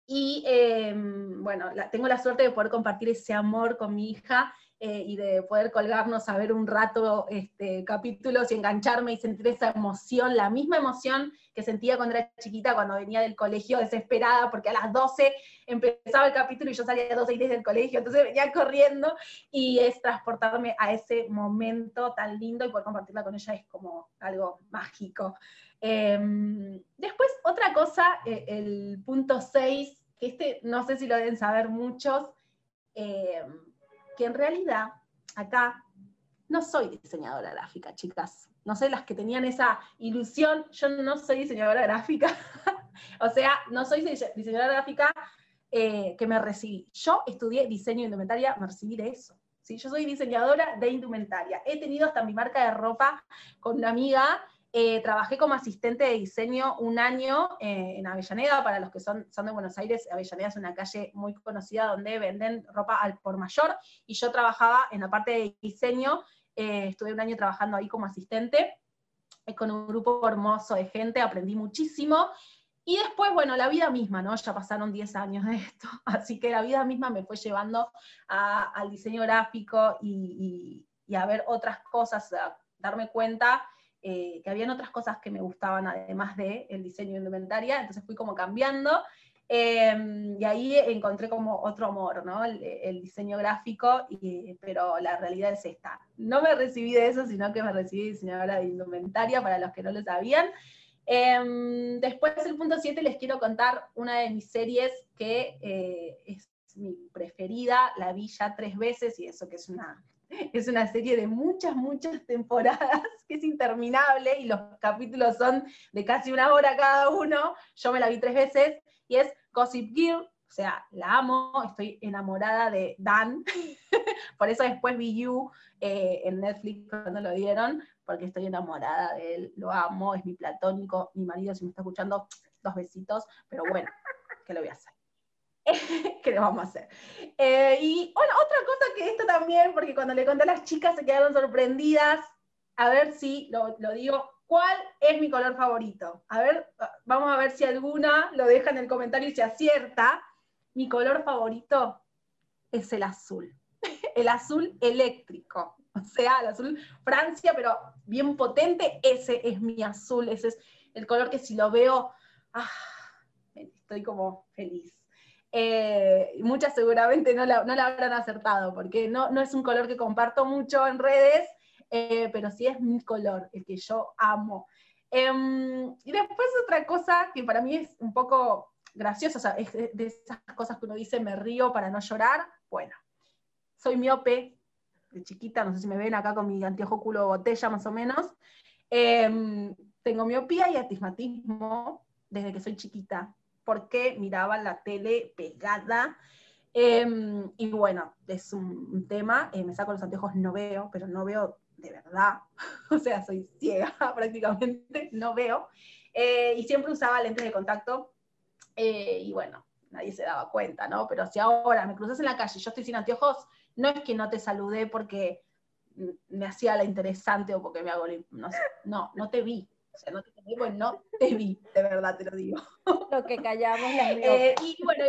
y 0.06 0.44
em, 0.46 1.42
bueno, 1.42 1.70
tengo 1.90 2.08
la 2.08 2.18
suerte 2.18 2.42
de 2.42 2.50
poder 2.50 2.70
compartir 2.70 3.08
ese 3.08 3.32
amor 3.32 3.78
con 3.78 3.94
mi 3.94 4.10
hija 4.10 4.52
eh, 4.80 5.02
y 5.06 5.16
de 5.16 5.42
poder 5.42 5.70
colgarnos 5.70 6.28
a 6.28 6.36
ver 6.36 6.52
un 6.52 6.66
rato 6.66 7.26
este, 7.30 7.84
capítulos 7.84 8.50
y 8.50 8.54
engancharme 8.54 9.12
y 9.12 9.16
sentir 9.16 9.46
esa 9.48 9.70
emoción, 9.70 10.36
la 10.36 10.50
misma 10.50 10.76
emoción 10.76 11.32
que 11.54 11.62
sentía 11.62 11.96
cuando 11.96 12.16
era 12.16 12.32
chiquita, 12.38 12.74
cuando 12.74 12.94
venía 12.94 13.20
del 13.20 13.36
colegio 13.36 13.78
desesperada, 13.78 14.50
porque 14.50 14.70
a 14.70 14.72
las 14.72 14.92
12 14.92 15.32
empezaba 15.66 16.26
el 16.26 16.32
capítulo 16.32 16.70
y 16.70 16.74
yo 16.74 16.84
salía 16.84 17.04
a 17.04 17.08
las 17.10 17.18
12 17.18 17.34
y 17.34 17.38
10 17.38 17.50
del 17.50 17.62
colegio, 17.62 17.98
entonces 17.98 18.24
venía 18.24 18.52
corriendo 18.52 19.14
y 19.50 19.78
es 19.78 20.02
transportarme 20.02 20.74
a 20.78 20.92
ese 20.92 21.28
momento 21.28 22.12
tan 22.12 22.38
lindo 22.38 22.64
y 22.64 22.70
poder 22.70 22.84
compartirla 22.84 23.24
con 23.24 23.34
ella 23.34 23.54
es 23.54 23.64
como 23.66 24.10
algo 24.20 24.60
mágico. 24.70 25.36
Em, 25.80 26.82
después, 26.96 27.28
otra 27.44 27.72
cosa, 27.72 28.20
eh, 28.24 28.44
el 28.48 29.02
punto 29.04 29.40
6, 29.40 30.02
que 30.18 30.26
este 30.26 30.60
no 30.62 30.84
sé 30.86 30.96
si 30.96 31.06
lo 31.06 31.16
deben 31.16 31.36
saber 31.36 31.68
muchos, 31.68 32.30
em, 32.94 33.73
que 34.16 34.24
en 34.26 34.34
realidad 34.34 34.88
acá 35.36 35.84
no 36.48 36.62
soy 36.62 37.00
diseñadora 37.02 37.52
gráfica, 37.52 37.94
chicas. 37.94 38.48
No 38.64 38.76
sé, 38.76 38.88
las 38.88 39.02
que 39.02 39.14
tenían 39.14 39.44
esa 39.44 39.78
ilusión, 39.98 40.64
yo 40.70 40.88
no 40.88 41.18
soy 41.18 41.40
diseñadora 41.40 41.82
gráfica. 41.82 42.28
o 43.20 43.28
sea, 43.30 43.58
no 43.70 43.84
soy 43.84 44.02
diseñadora 44.34 44.72
gráfica 44.72 45.12
eh, 45.70 46.16
que 46.18 46.26
me 46.26 46.38
recibí. 46.38 46.88
Yo 46.92 47.22
estudié 47.26 47.66
diseño 47.66 48.00
de 48.00 48.04
indumentaria, 48.04 48.56
me 48.58 48.66
recibí 48.66 48.96
de 48.96 49.08
eso. 49.08 49.36
¿sí? 49.60 49.76
Yo 49.76 49.90
soy 49.90 50.04
diseñadora 50.04 50.76
de 50.78 50.88
indumentaria. 50.88 51.62
He 51.66 51.80
tenido 51.80 52.06
hasta 52.06 52.24
mi 52.24 52.32
marca 52.32 52.64
de 52.64 52.70
ropa 52.70 53.24
con 53.60 53.76
una 53.76 53.90
amiga 53.90 54.40
eh, 54.76 55.00
trabajé 55.02 55.38
como 55.38 55.54
asistente 55.54 56.02
de 56.02 56.14
diseño 56.14 56.76
un 56.80 56.98
año 56.98 57.50
eh, 57.60 57.94
en 57.96 58.08
Avellaneda, 58.08 58.64
para 58.64 58.80
los 58.80 58.90
que 58.90 58.98
son, 58.98 59.24
son 59.30 59.46
de 59.46 59.52
Buenos 59.52 59.78
Aires, 59.78 60.08
Avellaneda 60.10 60.48
es 60.48 60.56
una 60.56 60.74
calle 60.74 61.12
muy 61.14 61.32
conocida 61.32 61.86
donde 61.86 62.18
venden 62.18 62.66
ropa 62.72 62.96
al 62.96 63.16
por 63.18 63.36
mayor, 63.36 63.76
y 64.04 64.14
yo 64.14 64.32
trabajaba 64.32 64.88
en 64.90 65.02
la 65.02 65.08
parte 65.08 65.30
de 65.30 65.56
diseño, 65.62 66.24
eh, 66.56 66.88
estuve 66.88 67.12
un 67.12 67.20
año 67.20 67.36
trabajando 67.36 67.76
ahí 67.76 67.86
como 67.86 68.06
asistente, 68.06 68.76
con 69.56 69.70
un 69.70 69.86
grupo 69.86 70.26
hermoso 70.26 70.74
de 70.74 70.86
gente, 70.86 71.20
aprendí 71.20 71.54
muchísimo, 71.54 72.30
y 72.84 72.96
después, 72.96 73.32
bueno, 73.32 73.56
la 73.56 73.68
vida 73.68 73.90
misma, 73.90 74.22
¿no? 74.22 74.34
Ya 74.34 74.54
pasaron 74.54 74.92
10 74.92 75.14
años 75.14 75.44
de 75.44 75.54
esto, 75.54 75.86
así 76.04 76.40
que 76.40 76.50
la 76.50 76.62
vida 76.62 76.84
misma 76.84 77.10
me 77.10 77.22
fue 77.22 77.36
llevando 77.36 77.92
al 78.26 78.90
diseño 78.90 79.22
gráfico 79.22 79.98
y, 80.02 80.84
y 81.06 81.14
a 81.14 81.26
ver 81.26 81.44
otras 81.46 81.78
cosas, 81.84 82.32
a 82.32 82.58
darme 82.80 83.08
cuenta 83.10 83.64
eh, 84.06 84.42
que 84.44 84.50
habían 84.50 84.68
otras 84.68 84.90
cosas 84.90 85.16
que 85.22 85.30
me 85.30 85.40
gustaban 85.40 85.86
además 85.86 86.36
del 86.36 86.66
el 86.68 86.82
diseño 86.82 87.12
de 87.12 87.18
indumentaria, 87.18 87.80
entonces 87.80 88.04
fui 88.04 88.14
como 88.14 88.34
cambiando. 88.34 88.90
Em, 89.48 90.38
y 90.38 90.44
ahí 90.44 90.76
encontré 90.76 91.30
como 91.30 91.58
otro 91.62 91.86
amor, 91.86 92.24
¿no? 92.24 92.44
El, 92.44 93.00
diseño 93.00 93.38
gráfico, 93.38 94.06
pero 94.60 94.98
la 95.00 95.16
realidad 95.16 95.52
es 95.52 95.64
esta. 95.64 95.98
No 96.18 96.42
me 96.42 96.54
recibí 96.54 96.92
de 96.92 97.08
eso, 97.08 97.26
sino 97.26 97.50
que 97.54 97.62
me 97.62 97.72
recibí 97.72 98.10
diseñadora 98.10 98.56
de 98.56 98.64
indumentaria, 98.64 99.40
para 99.42 99.58
los 99.58 99.72
que 99.72 99.82
no 99.82 99.90
lo 99.90 100.02
sabían. 100.02 100.48
Em, 101.06 101.98
después, 102.00 102.34
el 102.44 102.56
punto 102.56 102.76
7, 102.78 103.00
les 103.02 103.16
quiero 103.16 103.38
contar 103.38 103.88
una 103.94 104.20
de 104.20 104.28
mis 104.30 104.50
series 104.50 104.92
que 105.16 105.56
eh, 105.62 106.18
es 106.26 106.50
mi 106.76 106.92
preferida, 107.10 107.92
la 107.96 108.12
vi 108.12 108.28
ya 108.28 108.54
tres 108.54 108.76
veces, 108.76 109.18
y 109.18 109.26
eso 109.26 109.48
que 109.48 109.56
es 109.56 109.70
una 109.70 110.04
es 110.52 110.68
una 110.68 110.86
serie 110.90 111.16
de 111.16 111.26
muchas, 111.26 111.74
muchas 111.74 112.24
temporadas 112.26 112.78
que 113.28 113.34
es 113.34 113.44
interminable 113.44 114.38
y 114.38 114.46
los 114.46 114.60
capítulos 114.80 115.36
son 115.36 115.64
de 115.92 116.04
casi 116.04 116.32
una 116.32 116.52
hora 116.52 116.76
cada 116.76 117.10
uno. 117.10 117.54
Yo 117.76 117.92
me 117.92 118.00
la 118.00 118.08
vi 118.08 118.18
tres 118.18 118.34
veces 118.34 118.82
y 119.08 119.16
es 119.16 119.32
Gossip 119.52 119.94
Girl, 119.94 120.22
o 120.22 120.52
sea, 120.54 120.86
la 120.92 121.18
amo, 121.18 121.52
estoy 121.64 121.98
enamorada 122.00 122.70
de 122.70 122.94
Dan. 122.98 123.44
Por 124.38 124.48
eso 124.48 124.62
después 124.62 124.96
vi 124.96 125.16
You 125.16 125.50
eh, 125.80 126.22
en 126.24 126.40
Netflix 126.40 126.88
cuando 126.88 127.20
lo 127.20 127.32
dieron, 127.32 127.82
porque 128.04 128.26
estoy 128.26 128.46
enamorada 128.46 129.14
de 129.14 129.34
él, 129.34 129.52
lo 129.56 129.72
amo, 129.72 130.14
es 130.14 130.24
mi 130.24 130.34
platónico, 130.34 131.10
mi 131.14 131.24
marido 131.24 131.54
si 131.54 131.64
me 131.64 131.70
está 131.70 131.82
escuchando, 131.82 132.28
dos 132.62 132.74
besitos, 132.74 133.24
pero 133.48 133.64
bueno, 133.68 133.90
¿qué 134.46 134.54
lo 134.54 134.60
voy 134.60 134.68
a 134.68 134.72
hacer? 134.72 134.93
¿Qué 136.22 136.30
le 136.30 136.38
vamos 136.38 136.64
a 136.64 136.68
hacer? 136.68 136.88
Eh, 137.38 137.78
y 137.80 138.12
otra 138.14 138.58
cosa 138.66 138.94
que 138.96 139.10
esto 139.10 139.24
también, 139.26 139.72
porque 139.72 139.94
cuando 139.94 140.14
le 140.14 140.24
conté 140.24 140.42
a 140.42 140.46
las 140.46 140.64
chicas 140.64 140.96
se 140.96 141.04
quedaron 141.04 141.32
sorprendidas, 141.32 142.24
a 142.76 142.88
ver 142.88 143.12
si 143.12 143.48
lo, 143.50 143.76
digo, 143.92 144.30
¿cuál 144.46 144.76
es 145.00 145.20
mi 145.20 145.30
color 145.30 145.56
favorito? 145.56 146.24
A 146.28 146.40
ver, 146.40 146.72
vamos 147.04 147.32
a 147.32 147.36
ver 147.36 147.52
si 147.52 147.64
alguna 147.64 148.30
lo 148.34 148.46
deja 148.46 148.70
en 148.70 148.78
el 148.78 148.88
comentario 148.88 149.28
y 149.28 149.34
se 149.34 149.42
acierta. 149.42 150.22
Mi 150.74 150.88
color 150.88 151.22
favorito 151.24 152.00
es 152.72 152.92
el 152.92 153.04
azul, 153.04 153.54
el 154.16 154.28
azul 154.28 154.76
eléctrico, 154.80 155.76
o 155.94 156.00
sea, 156.00 156.40
el 156.40 156.48
azul 156.48 156.78
Francia, 157.04 157.52
pero 157.54 157.78
bien 158.04 158.36
potente, 158.36 158.98
ese 159.02 159.40
es 159.44 159.60
mi 159.60 159.82
azul, 159.82 160.28
ese 160.28 160.48
es 160.48 160.58
el 160.94 161.06
color 161.06 161.30
que 161.30 161.38
si 161.38 161.54
lo 161.54 161.70
veo, 161.70 162.12
ah, 162.52 162.70
estoy 163.54 164.02
como 164.02 164.46
feliz. 164.54 164.92
Eh, 165.56 166.32
muchas 166.40 166.74
seguramente 166.74 167.32
no 167.32 167.46
la, 167.46 167.58
habrán 167.58 168.12
acertado, 168.12 168.74
porque 168.74 169.06
no, 169.08 169.28
es 169.40 169.54
un 169.54 169.62
color 169.62 169.86
que 169.86 169.96
comparto 169.96 170.44
mucho 170.44 170.84
en 170.84 170.98
redes, 170.98 171.48
eh, 171.90 172.28
pero 172.32 172.50
sí 172.50 172.66
es 172.66 172.80
mi 172.80 173.04
color, 173.04 173.48
el 173.52 173.64
que 173.64 173.76
yo 173.76 174.14
amo. 174.18 174.66
Em, 175.12 175.94
y 176.02 176.10
después 176.10 176.48
otra 176.64 176.84
cosa 176.84 177.30
que 177.32 177.44
para 177.44 177.62
mí 177.62 177.76
es 177.76 177.94
un 178.00 178.12
poco 178.12 178.72
graciosa, 178.94 179.52
es 179.52 179.72
de 179.72 180.06
esas 180.06 180.40
cosas 180.56 180.76
que 180.80 180.86
uno 180.86 180.96
dice, 180.96 181.20
me 181.20 181.36
río 181.36 181.72
para 181.72 181.88
no 181.88 182.00
llorar. 182.00 182.40
Bueno, 182.68 182.96
soy 183.76 183.96
miope, 183.96 184.58
de 185.12 185.22
chiquita, 185.22 185.62
no 185.62 185.72
sé 185.72 185.82
si 185.82 185.86
me 185.86 185.96
ven 185.96 186.16
acá 186.16 186.34
con 186.34 186.48
mi 186.48 186.64
anteojo 186.64 187.00
culo 187.00 187.28
botella 187.28 187.70
más 187.70 187.86
o 187.86 187.92
menos. 187.92 188.26
Em, 188.90 189.72
tengo 190.02 190.26
miopía 190.26 190.68
y 190.72 190.76
astigmatismo 190.76 192.04
desde 192.28 192.52
que 192.52 192.58
soy 192.58 192.74
chiquita, 192.74 193.32
porque 193.64 194.16
miraba 194.18 194.58
la 194.58 194.82
tele 194.82 195.32
pegada. 195.36 196.16
Em, 196.72 197.52
y 197.56 197.70
bueno, 197.70 198.14
es 198.26 198.52
un, 198.52 199.06
tema, 199.06 199.50
eh, 199.52 199.62
me 199.64 199.74
saco 199.74 199.92
los 199.92 200.02
anteojos, 200.02 200.34
no 200.34 200.52
veo, 200.52 200.90
pero 200.92 201.06
no 201.06 201.24
veo 201.24 201.58
de 201.76 201.90
verdad, 201.90 202.38
o 202.90 202.98
sea, 202.98 203.24
soy 203.24 203.48
ciega 203.58 203.94
prácticamente, 204.14 205.08
no 205.12 205.34
veo. 205.34 205.68
Eh, 206.12 206.54
y 206.56 206.64
siempre 206.64 206.92
usaba 206.92 207.22
lentes 207.22 207.44
de 207.44 207.52
contacto, 207.52 208.12
eh, 208.76 209.20
y 209.20 209.32
bueno, 209.32 209.64
nadie 209.90 210.12
se 210.12 210.24
daba 210.24 210.50
cuenta, 210.50 210.88
¿no? 210.88 211.06
Pero 211.06 211.26
si 211.26 211.38
ahora 211.38 211.86
me 211.86 211.94
cruzas 211.94 212.18
en 212.18 212.26
la 212.26 212.36
calle 212.36 212.58
y 212.58 212.60
yo 212.60 212.70
estoy 212.70 212.84
sin 212.84 212.96
anteojos, 212.96 213.46
no 213.76 213.88
es 213.88 214.00
que 214.02 214.14
no 214.14 214.28
te 214.28 214.38
saludé 214.38 214.86
porque 214.86 215.44
me 216.28 216.46
hacía 216.46 216.76
la 216.76 216.84
interesante 216.84 217.54
o 217.54 217.62
porque 217.62 217.82
me 217.82 217.90
hago, 217.90 218.04
no 218.30 218.50
sé, 218.50 218.58
no, 218.84 219.12
no 219.14 219.30
te 219.30 219.42
vi. 219.42 219.68
O 219.94 219.98
sea, 219.98 220.12
no 220.12 220.22
te 220.22 220.32
vi, 220.44 220.56
pues 220.56 220.74
no 220.74 221.02
te 221.20 221.34
vi, 221.34 221.60
de 221.72 221.82
verdad 221.82 222.16
te 222.16 222.24
lo 222.24 222.36
digo. 222.36 222.60
Lo 223.10 223.24
que 223.24 223.36
callamos 223.36 223.94
las 223.94 224.10
eh, 224.16 224.54
Y 224.60 224.76
bueno, 224.82 225.04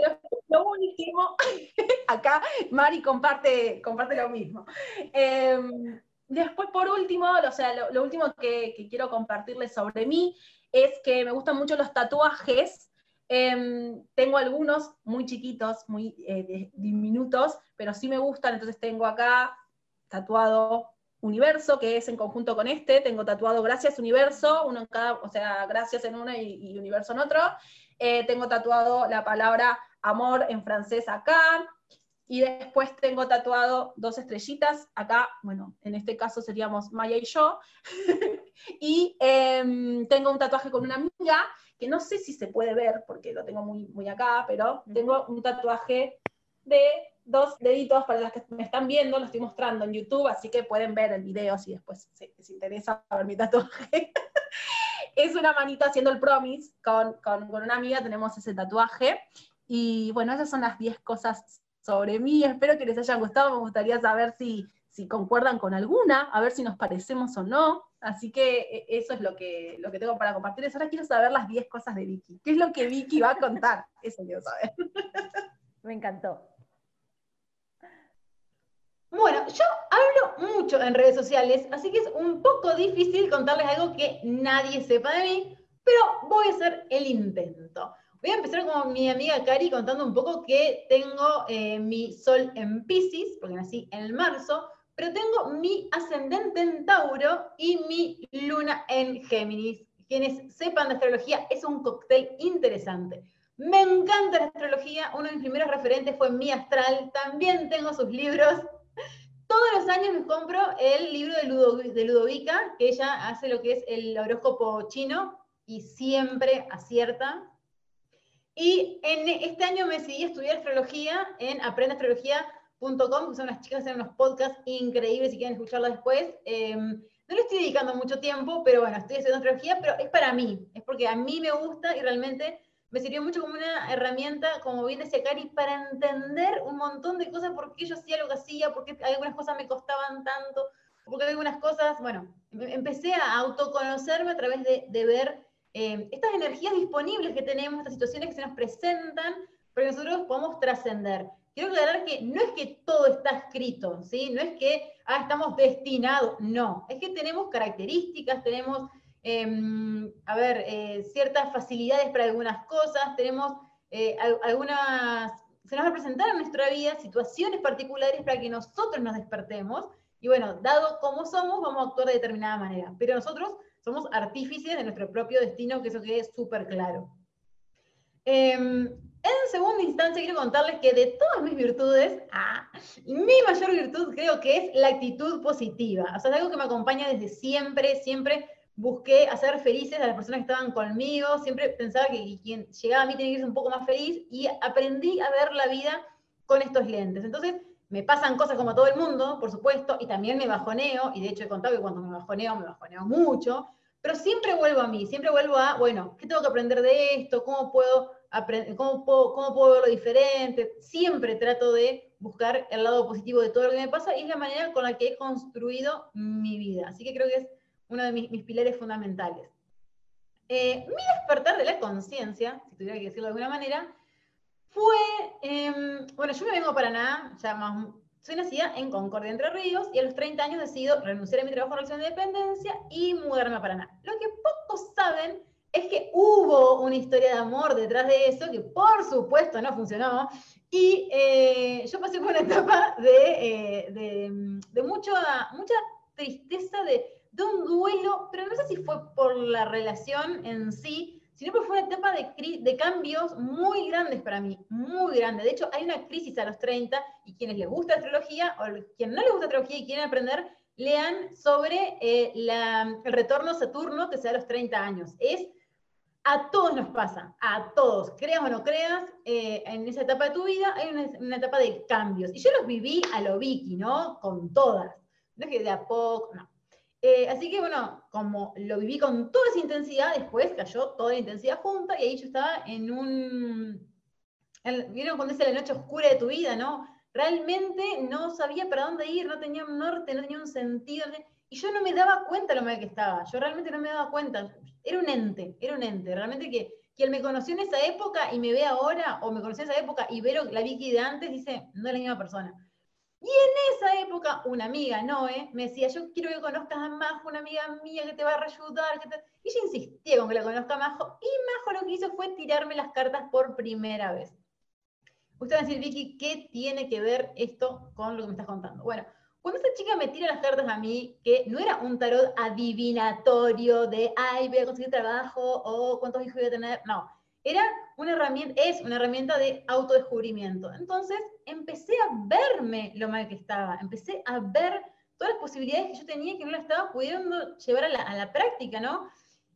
lo, 0.48 0.70
último, 0.70 1.36
acá 2.08 2.42
Mari 2.70 3.02
comparte, 3.02 3.82
comparte 3.82 4.16
lo 4.16 4.30
mismo. 4.30 4.66
Em, 5.12 6.00
después, 6.28 6.70
por 6.72 6.88
último, 6.90 7.26
o 7.32 7.52
sea, 7.52 7.90
lo, 7.92 8.04
último 8.04 8.34
que, 8.36 8.74
que, 8.78 8.88
quiero 8.88 9.10
compartirles 9.10 9.74
sobre 9.74 10.06
mí 10.06 10.38
es 10.72 11.00
que 11.04 11.26
me 11.26 11.32
gustan 11.32 11.58
mucho 11.58 11.76
los 11.76 11.92
tatuajes. 11.92 12.92
Em, 13.28 14.06
tengo 14.14 14.38
algunos 14.38 14.94
muy 15.04 15.26
chiquitos, 15.26 15.84
muy 15.88 16.16
eh, 16.28 16.70
diminutos, 16.74 17.58
pero 17.76 17.94
sí 17.96 18.08
me 18.08 18.20
gustan, 18.20 18.54
entonces 18.54 18.80
tengo 18.80 19.06
acá 19.08 19.58
tatuado 20.10 20.95
Universo, 21.26 21.80
que 21.80 21.98
es 21.98 22.08
en 22.08 22.18
conjunto 22.18 22.56
con 22.56 22.68
este, 22.68 23.02
tengo 23.02 23.26
tatuado 23.26 23.62
Gracias 23.64 24.00
Universo, 24.00 24.66
uno 24.68 24.82
en 24.82 24.86
cada, 24.86 25.14
o 25.14 25.30
sea, 25.30 25.66
Gracias 25.66 26.06
en 26.06 26.16
uno 26.16 26.32
y, 26.36 26.78
Universo 26.78 27.14
en 27.14 27.20
otro. 27.20 27.40
Eh, 27.98 28.26
tengo 28.26 28.48
tatuado 28.48 29.08
la 29.08 29.24
palabra 29.24 29.80
amor 30.02 30.46
en 30.50 30.64
francés 30.64 31.08
acá, 31.08 31.68
y 32.28 32.42
después 32.42 32.96
tengo 32.96 33.28
tatuado 33.28 33.94
dos 33.98 34.18
estrellitas, 34.18 34.88
acá, 34.96 35.30
bueno, 35.44 35.76
en 35.84 35.96
este 35.96 36.18
caso 36.18 36.42
seríamos 36.42 36.92
Maya 36.92 37.18
y 37.18 37.26
yo, 37.26 37.60
y 38.80 39.16
em, 39.20 40.08
tengo 40.08 40.32
un 40.32 40.40
tatuaje 40.40 40.72
con 40.72 40.84
una 40.84 40.96
amiga 40.96 41.46
que 41.78 41.88
no 41.88 42.00
sé 42.00 42.18
si 42.18 42.34
se 42.34 42.48
puede 42.48 42.74
ver 42.74 43.04
porque 43.06 43.34
lo 43.34 43.46
tengo 43.46 43.62
muy, 43.64 43.88
muy 43.88 44.08
acá, 44.08 44.46
pero 44.48 44.84
tengo 44.92 45.26
un 45.28 45.42
tatuaje 45.44 46.20
de 46.64 46.82
dos 47.26 47.58
deditos 47.60 48.06
para 48.06 48.22
las 48.22 48.32
que 48.32 48.44
me 48.50 48.64
están 48.64 48.88
viendo, 48.88 49.20
lo 49.20 49.26
estoy 49.26 49.42
mostrando 49.42 49.84
en 49.84 49.94
YouTube, 49.94 50.28
así 50.28 50.50
que 50.50 50.64
pueden 50.64 50.94
ver 50.94 51.12
el 51.12 51.24
video 51.24 51.58
si 51.58 51.74
después 51.74 52.08
les 52.20 52.50
interesa 52.50 53.04
ver 53.10 53.26
mi 53.26 53.36
tatuaje. 53.36 54.14
es 55.16 55.36
una 55.36 55.54
manita 55.54 55.88
haciendo 55.88 56.12
el 56.12 56.20
promise 56.20 56.72
con, 56.84 57.14
con, 57.24 57.48
con, 57.48 57.64
una 57.64 57.76
amiga, 57.76 58.02
tenemos 58.02 58.38
ese 58.38 58.54
tatuaje. 58.54 59.20
Y 59.68 60.12
bueno, 60.12 60.34
esas 60.34 60.50
son 60.50 60.62
las 60.62 60.78
10 60.78 61.00
cosas 61.00 61.62
sobre 61.82 62.20
mí. 62.20 62.44
Espero 62.44 62.78
que 62.78 62.86
les 62.86 62.98
haya 62.98 63.16
gustado. 63.16 63.52
Me 63.52 63.60
gustaría 63.60 64.00
saber 64.00 64.34
si, 64.38 64.68
si 64.90 65.08
concuerdan 65.08 65.58
con 65.58 65.74
alguna, 65.74 66.30
a 66.32 66.42
ver 66.42 66.52
si 66.52 66.64
nos 66.64 66.78
parecemos 66.78 67.36
o 67.38 67.44
no. 67.44 67.84
Así 68.00 68.32
que 68.32 68.60
e, 68.60 68.86
eso 68.90 69.14
es 69.14 69.22
lo 69.22 69.36
que, 69.36 69.78
lo 69.80 69.92
que 69.92 70.00
tengo 70.00 70.18
para 70.18 70.34
compartirles. 70.34 70.76
Ahora 70.76 70.90
quiero 70.90 71.06
saber 71.06 71.32
las 71.32 71.48
10 71.48 71.68
cosas 71.70 71.96
de 71.96 72.06
Vicky. 72.06 72.40
¿Qué 72.44 72.52
es 72.52 72.58
lo 72.58 72.72
que 72.72 72.88
Vicky 72.88 73.22
va 73.22 73.32
a 73.32 73.38
contar? 73.38 73.86
Eso 74.04 74.24
quiero 74.24 74.42
saber. 74.42 74.74
Me 75.84 75.94
encantó. 75.94 76.55
Bueno, 79.16 79.48
yo 79.48 79.64
hablo 79.92 80.50
mucho 80.56 80.82
en 80.82 80.94
redes 80.94 81.16
sociales, 81.16 81.66
así 81.72 81.90
que 81.90 82.00
es 82.00 82.10
un 82.16 82.42
poco 82.42 82.76
difícil 82.76 83.30
contarles 83.30 83.68
algo 83.68 83.96
que 83.96 84.20
nadie 84.24 84.84
sepa 84.84 85.16
de 85.16 85.24
mí, 85.24 85.58
pero 85.86 86.00
voy 86.28 86.48
a 86.48 86.50
hacer 86.50 86.86
el 86.90 87.08
intento. 87.08 87.96
Voy 88.22 88.32
a 88.32 88.36
empezar 88.36 88.66
con 88.66 88.92
mi 88.92 89.10
amiga 89.10 89.42
Cari 89.46 89.70
contando 89.70 90.06
un 90.06 90.14
poco 90.14 90.44
que 90.44 90.86
tengo 90.90 91.46
eh, 91.48 91.80
mi 91.80 92.12
sol 92.12 92.52
en 92.56 92.86
Pisces, 92.86 93.38
porque 93.40 93.56
nací 93.56 93.88
en 93.92 94.04
el 94.04 94.14
marzo, 94.14 94.68
pero 94.96 95.14
tengo 95.14 95.50
mi 95.62 95.88
ascendente 95.94 96.60
en 96.60 96.86
Tauro 96.86 97.52
y 97.58 97.78
mi 97.88 98.28
luna 98.34 98.84
en 98.90 99.24
Géminis. 99.24 99.82
Quienes 100.10 100.54
sepan 100.54 100.90
de 100.90 100.96
astrología, 100.96 101.48
es 101.50 101.64
un 101.64 101.84
cóctel 101.84 102.36
interesante. 102.40 103.24
Me 103.58 103.82
encanta 103.82 104.40
la 104.40 104.46
astrología, 104.48 105.12
uno 105.14 105.24
de 105.24 105.32
mis 105.32 105.42
primeros 105.42 105.72
referentes 105.72 106.18
fue 106.18 106.30
mi 106.32 106.52
astral, 106.52 107.12
también 107.14 107.70
tengo 107.70 107.94
sus 107.94 108.10
libros. 108.10 108.62
Todos 109.48 109.68
los 109.76 109.90
años 109.90 110.14
me 110.14 110.26
compro 110.26 110.60
el 110.80 111.14
libro 111.14 111.36
de, 111.36 111.90
de 111.92 112.06
Ludovica, 112.06 112.76
que 112.78 112.90
ella 112.90 113.28
hace 113.28 113.48
lo 113.48 113.62
que 113.62 113.74
es 113.74 113.84
el 113.88 114.18
horóscopo 114.18 114.88
chino 114.88 115.40
y 115.66 115.82
siempre 115.82 116.68
acierta. 116.72 117.52
Y 118.56 119.00
en 119.04 119.28
este 119.28 119.64
año 119.64 119.86
me 119.86 120.00
decidí 120.00 120.24
a 120.24 120.28
estudiar 120.28 120.58
astrología 120.58 121.28
en 121.40 121.62
Aprendeastrología 121.62 122.46
que 122.80 123.36
son 123.36 123.48
las 123.48 123.62
chicas 123.62 123.84
que 123.84 123.90
hacen 123.90 123.96
unos 123.96 124.16
podcasts 124.16 124.62
increíbles 124.66 125.32
si 125.32 125.38
quieren 125.38 125.56
escucharlo 125.56 125.90
después. 125.90 126.36
Em, 126.46 127.02
no 127.28 127.36
le 127.36 127.42
estoy 127.42 127.60
dedicando 127.60 127.96
mucho 127.96 128.20
tiempo, 128.20 128.64
pero 128.64 128.82
bueno, 128.82 128.98
estoy 128.98 129.18
haciendo 129.18 129.38
astrología, 129.38 129.80
pero 129.82 129.96
es 129.98 130.10
para 130.10 130.34
mí, 130.34 130.68
es 130.74 130.84
porque 130.84 131.08
a 131.08 131.16
mí 131.16 131.40
me 131.40 131.52
gusta 131.52 131.96
y 131.98 132.02
realmente 132.02 132.60
me 132.96 133.02
sirvió 133.02 133.22
mucho 133.22 133.42
como 133.42 133.56
una 133.56 133.92
herramienta, 133.92 134.62
como 134.64 134.86
bien 134.86 135.00
decía 135.00 135.22
Cari, 135.22 135.48
para 135.48 135.90
entender 135.92 136.62
un 136.64 136.78
montón 136.78 137.18
de 137.18 137.30
cosas, 137.30 137.52
por 137.52 137.76
qué 137.76 137.86
yo 137.86 137.96
hacía 137.96 138.16
lo 138.16 138.30
que 138.30 138.36
hacía, 138.36 138.74
por 138.74 138.86
qué 138.86 138.98
algunas 139.04 139.36
cosas 139.36 139.58
me 139.58 139.68
costaban 139.68 140.24
tanto, 140.24 140.66
porque 141.04 141.26
algunas 141.26 141.58
cosas, 141.58 142.00
bueno, 142.00 142.34
em, 142.54 142.62
empecé 142.70 143.14
a 143.14 143.38
autoconocerme 143.40 144.32
a 144.32 144.38
través 144.38 144.64
de, 144.64 144.86
de 144.88 145.06
ver 145.06 145.46
em, 145.74 146.08
estas 146.10 146.34
energías 146.36 146.74
disponibles 146.74 147.34
que 147.34 147.42
tenemos, 147.42 147.80
estas 147.80 147.96
situaciones 147.96 148.30
que 148.30 148.36
se 148.36 148.48
nos 148.48 148.56
presentan, 148.56 149.34
para 149.74 149.88
que 149.88 149.92
nosotros 149.92 150.22
podamos 150.26 150.62
trascender 150.62 151.30
quiero 151.54 151.72
aclarar 151.72 152.06
que 152.06 152.22
no 152.22 152.42
es 152.42 152.52
que 152.52 152.82
todo 152.86 153.08
está 153.08 153.32
escrito, 153.32 154.02
¿sí? 154.04 154.30
No 154.32 154.42
es 154.42 154.58
que 154.58 154.92
ah, 155.06 155.22
estamos 155.22 155.56
destinados, 155.56 156.36
no. 156.40 156.86
Es 156.90 157.00
que 157.00 157.10
tenemos 157.10 157.50
características, 157.50 158.44
tenemos, 158.44 158.90
em, 159.26 160.14
a 160.28 160.36
ver, 160.36 160.64
eh, 160.68 161.04
ciertas 161.12 161.52
facilidades 161.52 162.10
para 162.12 162.26
algunas 162.26 162.64
cosas, 162.68 163.16
tenemos 163.18 163.54
eh, 163.90 164.16
algunas, 164.44 165.32
se 165.66 165.76
nos 165.76 165.86
va 165.86 165.90
a 165.90 165.94
presentar 165.94 166.30
en 166.30 166.38
nuestra 166.38 166.70
vida 166.70 166.96
situaciones 167.00 167.60
particulares 167.62 168.22
para 168.22 168.40
que 168.40 168.50
nosotros 168.50 169.04
nos 169.04 169.16
despertemos. 169.16 169.88
Y 170.22 170.28
bueno, 170.28 170.60
dado 170.62 171.00
como 171.02 171.26
somos, 171.26 171.60
vamos 171.60 171.84
a 171.84 171.90
actuar 171.90 172.08
de 172.08 172.14
determinada 172.14 172.58
manera. 172.58 172.94
Pero 173.00 173.16
nosotros 173.16 173.56
somos 173.80 174.06
artífices 174.12 174.78
de 174.78 174.84
nuestro 174.84 175.12
propio 175.12 175.40
destino, 175.40 175.82
que 175.82 175.88
eso 175.88 176.02
quede 176.02 176.24
súper 176.24 176.68
claro. 176.68 177.10
Em, 178.26 178.86
en 178.86 179.52
segunda 179.52 179.82
instancia, 179.82 180.22
quiero 180.22 180.38
contarles 180.38 180.80
que 180.82 180.94
de 180.94 181.18
todas 181.18 181.42
mis 181.42 181.56
virtudes, 181.56 182.22
ah, 182.32 182.70
mi 183.08 183.42
mayor 183.48 183.72
virtud 183.72 184.14
creo 184.14 184.40
que 184.40 184.58
es 184.58 184.76
la 184.76 184.90
actitud 184.90 185.42
positiva. 185.42 186.14
O 186.16 186.20
sea, 186.20 186.30
es 186.30 186.38
algo 186.38 186.52
que 186.52 186.58
me 186.58 186.64
acompaña 186.64 187.10
desde 187.10 187.30
siempre, 187.30 187.96
siempre 188.04 188.48
busqué 188.76 189.28
hacer 189.28 189.60
felices 189.60 190.00
a 190.00 190.08
las 190.08 190.16
personas 190.16 190.40
que 190.40 190.52
estaban 190.52 190.72
conmigo, 190.72 191.40
siempre 191.40 191.70
pensaba 191.70 192.08
que 192.08 192.40
quien 192.44 192.68
llegaba 192.68 193.04
a 193.04 193.06
mí 193.06 193.16
tenía 193.16 193.34
que 193.34 193.40
ser 193.40 193.48
un 193.48 193.54
poco 193.54 193.70
más 193.70 193.86
feliz 193.86 194.26
y 194.30 194.48
aprendí 194.62 195.20
a 195.20 195.30
ver 195.32 195.54
la 195.54 195.68
vida 195.68 196.06
con 196.46 196.62
estos 196.62 196.86
lentes. 196.88 197.24
Entonces, 197.24 197.56
me 197.90 198.04
pasan 198.04 198.38
cosas 198.38 198.58
como 198.58 198.72
a 198.72 198.76
todo 198.76 198.88
el 198.88 198.96
mundo, 198.96 199.40
por 199.40 199.52
supuesto, 199.52 199.98
y 200.00 200.08
también 200.08 200.38
me 200.38 200.48
bajoneo, 200.48 201.12
y 201.14 201.22
de 201.22 201.30
hecho 201.30 201.44
he 201.44 201.48
contado 201.48 201.76
que 201.76 201.82
cuando 201.82 202.02
me 202.02 202.12
bajoneo, 202.12 202.56
me 202.56 202.66
bajoneo 202.66 203.06
mucho, 203.06 203.68
pero 204.02 204.16
siempre 204.16 204.56
vuelvo 204.56 204.82
a 204.82 204.88
mí, 204.88 205.06
siempre 205.06 205.32
vuelvo 205.32 205.56
a, 205.56 205.78
bueno, 205.78 206.16
¿qué 206.18 206.28
tengo 206.28 206.42
que 206.42 206.48
aprender 206.48 206.82
de 206.82 207.16
esto? 207.16 207.44
¿Cómo 207.44 207.72
puedo 207.72 208.12
cómo 208.76 209.06
puedo, 209.06 209.34
cómo 209.34 209.54
puedo 209.54 209.74
verlo 209.74 209.88
diferente. 209.88 210.74
Siempre 210.82 211.36
trato 211.36 211.72
de 211.74 212.14
buscar 212.20 212.68
el 212.70 212.84
lado 212.84 213.08
positivo 213.08 213.42
de 213.42 213.50
todo 213.50 213.66
lo 213.66 213.72
que 213.72 213.78
me 213.78 213.88
pasa 213.88 214.16
y 214.18 214.24
es 214.24 214.28
la 214.28 214.36
manera 214.36 214.74
con 214.74 214.84
la 214.84 214.98
que 214.98 215.10
he 215.10 215.18
construido 215.18 216.10
mi 216.14 216.58
vida. 216.58 216.88
Así 216.88 217.04
que 217.04 217.14
creo 217.14 217.28
que 217.28 217.36
es 217.36 217.48
uno 217.96 218.04
de 218.04 218.12
mis, 218.12 218.44
pilares 218.44 218.78
fundamentales. 218.78 219.50
Eh, 220.48 220.86
mi 220.88 221.04
despertar 221.18 221.58
de 221.58 221.66
la 221.66 221.80
conciencia, 221.80 222.62
si 222.70 222.76
tuviera 222.76 223.00
que 223.00 223.06
decirlo 223.06 223.24
de 223.24 223.30
alguna 223.30 223.50
manera, 223.50 223.88
fue, 224.70 224.96
em, 225.42 226.06
bueno, 226.16 226.34
yo 226.34 226.46
me 226.46 226.52
vengo 226.52 226.70
a 226.70 226.76
Paraná, 226.76 227.36
ya 227.42 227.56
más, 227.56 227.88
soy 228.22 228.36
nacida 228.36 228.74
en 228.76 228.92
Concordia, 228.92 229.32
Entre 229.32 229.50
Ríos, 229.50 229.88
y 229.94 230.00
a 230.00 230.04
los 230.04 230.16
30 230.16 230.44
años 230.44 230.60
decido 230.60 231.02
renunciar 231.02 231.42
a 231.42 231.46
mi 231.46 231.52
trabajo 231.52 231.74
en 231.74 231.78
relación 231.78 232.00
de 232.02 232.10
dependencia 232.10 232.74
y 232.90 233.14
mudarme 233.14 233.56
a 233.56 233.62
Paraná. 233.62 234.00
Lo 234.04 234.14
que 234.20 234.28
pocos 234.30 234.94
saben 234.96 235.44
es 235.72 235.88
que 235.88 236.10
hubo 236.14 236.82
una 236.82 236.96
historia 236.96 237.34
de 237.34 237.40
amor 237.40 237.76
detrás 237.76 238.08
de 238.08 238.28
eso, 238.28 238.52
que 238.52 238.62
por 238.62 239.04
supuesto 239.04 239.62
no 239.62 239.74
funcionó, 239.74 240.30
y 240.70 241.10
eh, 241.12 241.86
yo 241.88 242.00
pasé 242.00 242.20
por 242.20 242.32
una 242.32 242.40
etapa 242.40 242.96
de, 242.98 243.88
eh, 243.88 243.92
de, 243.92 244.84
mucha, 244.84 245.50
mucha 245.54 245.74
tristeza, 246.16 246.84
de, 246.84 247.06
de 247.36 247.44
un 247.44 247.66
duelo, 247.66 248.30
pero 248.32 248.48
no 248.48 248.56
sé 248.56 248.68
si 248.68 248.78
fue 248.78 249.14
por 249.14 249.36
la 249.36 249.66
relación 249.66 250.46
en 250.46 250.72
sí, 250.72 251.22
sino 251.34 251.52
porque 251.52 251.68
fue 251.68 251.78
una 251.80 251.88
etapa 251.88 252.14
de, 252.14 252.60
de 252.62 252.78
cambios 252.78 253.38
muy 253.38 253.90
grandes 253.90 254.22
para 254.22 254.40
mí, 254.40 254.58
muy 254.70 255.18
grande. 255.18 255.44
De 255.44 255.52
hecho, 255.52 255.70
hay 255.74 255.84
una 255.84 256.08
crisis 256.08 256.38
a 256.38 256.46
los 256.46 256.58
30 256.58 256.98
y 257.26 257.36
quienes 257.36 257.58
les 257.58 257.68
gusta 257.68 257.96
astrología 257.96 258.56
o 258.60 258.64
quienes 258.98 259.16
no 259.16 259.22
les 259.22 259.32
gusta 259.32 259.48
astrología 259.48 259.78
y 259.78 259.86
quieren 259.86 260.06
aprender, 260.06 260.48
lean 260.78 261.36
sobre 261.36 261.98
eh, 262.00 262.32
el 262.36 263.14
retorno 263.14 263.54
Saturno 263.54 264.10
que 264.10 264.18
se 264.18 264.24
da 264.24 264.30
a 264.32 264.38
los 264.38 264.48
30 264.48 264.78
años. 264.78 265.16
Es 265.20 265.46
a 266.24 266.50
todos 266.50 266.74
nos 266.74 266.90
pasa, 266.90 267.36
a 267.40 267.72
todos, 267.76 268.12
creas 268.18 268.42
o 268.42 268.50
no 268.50 268.64
creas, 268.64 269.04
eh, 269.26 269.62
en 269.68 269.88
esa 269.88 270.02
etapa 270.02 270.26
de 270.26 270.32
tu 270.32 270.46
vida 270.46 270.74
hay 270.76 270.90
una, 271.20 271.36
etapa 271.36 271.60
de 271.60 271.86
cambios. 271.86 272.32
Y 272.34 272.40
yo 272.40 272.50
los 272.58 272.66
viví 272.66 273.02
a 273.14 273.22
lo 273.22 273.38
Vicky, 273.38 273.76
¿no? 273.76 274.20
Con 274.22 274.52
todas. 274.52 274.96
No 275.36 275.46
es 275.46 275.52
que 275.52 275.64
de 275.64 275.70
a 275.70 275.86
poco, 275.86 276.32
no. 276.34 276.50
Eh, 277.08 277.30
así 277.30 277.52
que 277.52 277.60
bueno, 277.60 278.04
como 278.10 278.52
lo 278.58 278.80
viví 278.80 278.98
con 278.98 279.32
toda 279.32 279.46
esa 279.52 279.60
intensidad, 279.60 280.16
después 280.16 280.54
cayó 280.58 280.90
toda 280.98 281.12
la 281.12 281.20
intensidad 281.20 281.62
junta 281.62 282.02
y 282.02 282.04
ahí 282.04 282.18
yo 282.18 282.26
estaba 282.26 282.64
en 282.66 282.90
un... 282.90 283.88
¿Vieron 284.90 285.16
cuando 285.16 285.36
dice 285.36 285.54
la 285.54 285.60
noche 285.60 285.74
oscura 285.74 286.10
de 286.10 286.16
tu 286.16 286.26
vida, 286.26 286.56
no? 286.56 286.88
Realmente 287.14 287.84
no 288.10 288.32
sabía 288.32 288.68
para 288.68 288.86
dónde 288.86 289.06
ir, 289.06 289.28
no 289.28 289.38
tenía 289.38 289.66
un 289.66 289.78
norte, 289.78 290.16
no 290.16 290.24
tenía 290.24 290.40
un 290.40 290.48
sentido. 290.48 291.06
Y 291.48 291.58
yo 291.58 291.72
no 291.72 291.84
me 291.84 291.94
daba 291.94 292.26
cuenta 292.28 292.56
lo 292.56 292.64
mal 292.64 292.80
que 292.80 292.86
estaba. 292.86 293.24
Yo 293.32 293.40
realmente 293.40 293.70
no 293.70 293.78
me 293.78 293.90
daba 293.90 294.10
cuenta. 294.10 294.52
Era 294.84 294.98
un 294.98 295.08
ente, 295.08 295.56
era 295.62 295.76
un 295.76 295.84
ente. 295.84 296.16
Realmente 296.16 296.50
que 296.50 296.74
quien 296.96 297.12
me 297.12 297.22
conoció 297.22 297.54
en 297.54 297.60
esa 297.60 297.86
época 297.86 298.34
y 298.34 298.40
me 298.40 298.52
ve 298.52 298.66
ahora, 298.66 299.20
o 299.22 299.32
me 299.32 299.42
conoció 299.42 299.64
en 299.66 299.70
esa 299.70 299.80
época 299.80 300.08
y 300.10 300.22
ve 300.22 300.34
la 300.50 300.64
Vicky 300.64 300.92
de 300.92 301.02
antes, 301.02 301.30
dice, 301.30 301.70
no 301.76 301.88
es 301.88 301.94
la 301.94 302.00
misma 302.00 302.18
persona. 302.18 302.65
Y 303.26 303.28
en 303.28 303.76
esa 303.76 304.02
época, 304.02 304.44
una 304.46 304.66
amiga, 304.66 305.02
Noé, 305.02 305.50
me 305.52 305.64
decía, 305.64 305.88
yo 305.88 306.12
quiero 306.12 306.30
que 306.30 306.42
conozcas 306.42 306.78
a 306.78 306.90
Majo, 306.90 307.28
una 307.28 307.40
amiga 307.40 307.64
mía 307.84 308.04
que 308.06 308.14
te 308.14 308.24
va 308.24 308.34
a 308.34 308.44
ayudar. 308.44 309.02
Y 309.42 309.52
yo 309.52 309.62
insistía 309.64 310.20
con 310.20 310.30
que 310.30 310.36
la 310.36 310.44
conozca 310.44 310.76
a 310.76 310.78
Majo, 310.78 311.18
y 311.20 311.28
Majo 311.48 311.80
lo 311.80 311.88
que 311.88 311.94
hizo 311.94 312.12
fue 312.12 312.36
tirarme 312.36 312.76
las 312.76 312.92
cartas 312.92 313.24
por 313.32 313.56
primera 313.56 314.14
vez. 314.14 314.32
Usted 315.40 315.56
va 315.56 315.62
a 315.62 315.64
decir, 315.64 315.80
Vicky, 315.80 316.20
¿qué 316.20 316.50
tiene 316.52 316.88
que 316.88 317.02
ver 317.02 317.32
esto 317.36 317.90
con 317.96 318.16
lo 318.16 318.22
que 318.22 318.28
me 318.28 318.34
estás 318.34 318.46
contando? 318.46 318.84
Bueno, 318.84 319.08
cuando 319.42 319.60
esa 319.60 319.74
chica 319.74 319.96
me 319.96 320.10
tira 320.10 320.28
las 320.28 320.44
cartas 320.44 320.68
a 320.70 320.78
mí, 320.78 321.20
que 321.24 321.46
no 321.48 321.58
era 321.58 321.78
un 321.78 321.98
tarot 321.98 322.32
adivinatorio 322.38 323.88
de, 323.88 324.14
ay, 324.16 324.50
voy 324.50 324.60
a 324.60 324.66
conseguir 324.66 324.92
trabajo 324.92 325.42
o 325.66 326.00
cuántos 326.00 326.22
hijos 326.22 326.36
voy 326.36 326.46
a 326.46 326.52
tener, 326.52 326.82
no, 326.86 327.10
era 327.44 327.64
una 327.98 328.14
herramienta, 328.14 328.62
es 328.62 328.82
una 328.82 328.98
herramienta 328.98 329.38
de 329.38 329.64
autodescubrimiento. 329.68 330.72
Entonces 330.74 331.18
empecé 331.46 331.94
a 331.94 332.10
verme 332.26 332.92
lo 332.96 333.08
mal 333.10 333.28
que 333.28 333.36
estaba, 333.36 333.78
empecé 333.82 334.22
a 334.26 334.40
ver 334.40 334.82
todas 335.18 335.34
las 335.34 335.42
posibilidades 335.42 335.88
que 335.88 336.00
yo 336.00 336.06
tenía 336.06 336.38
que 336.38 336.46
no 336.46 336.52
las 336.52 336.62
estaba 336.62 336.92
pudiendo 336.92 337.58
llevar 337.58 337.86
a 337.86 338.16
la, 338.16 338.34
práctica, 338.34 338.80
¿no? 338.80 339.08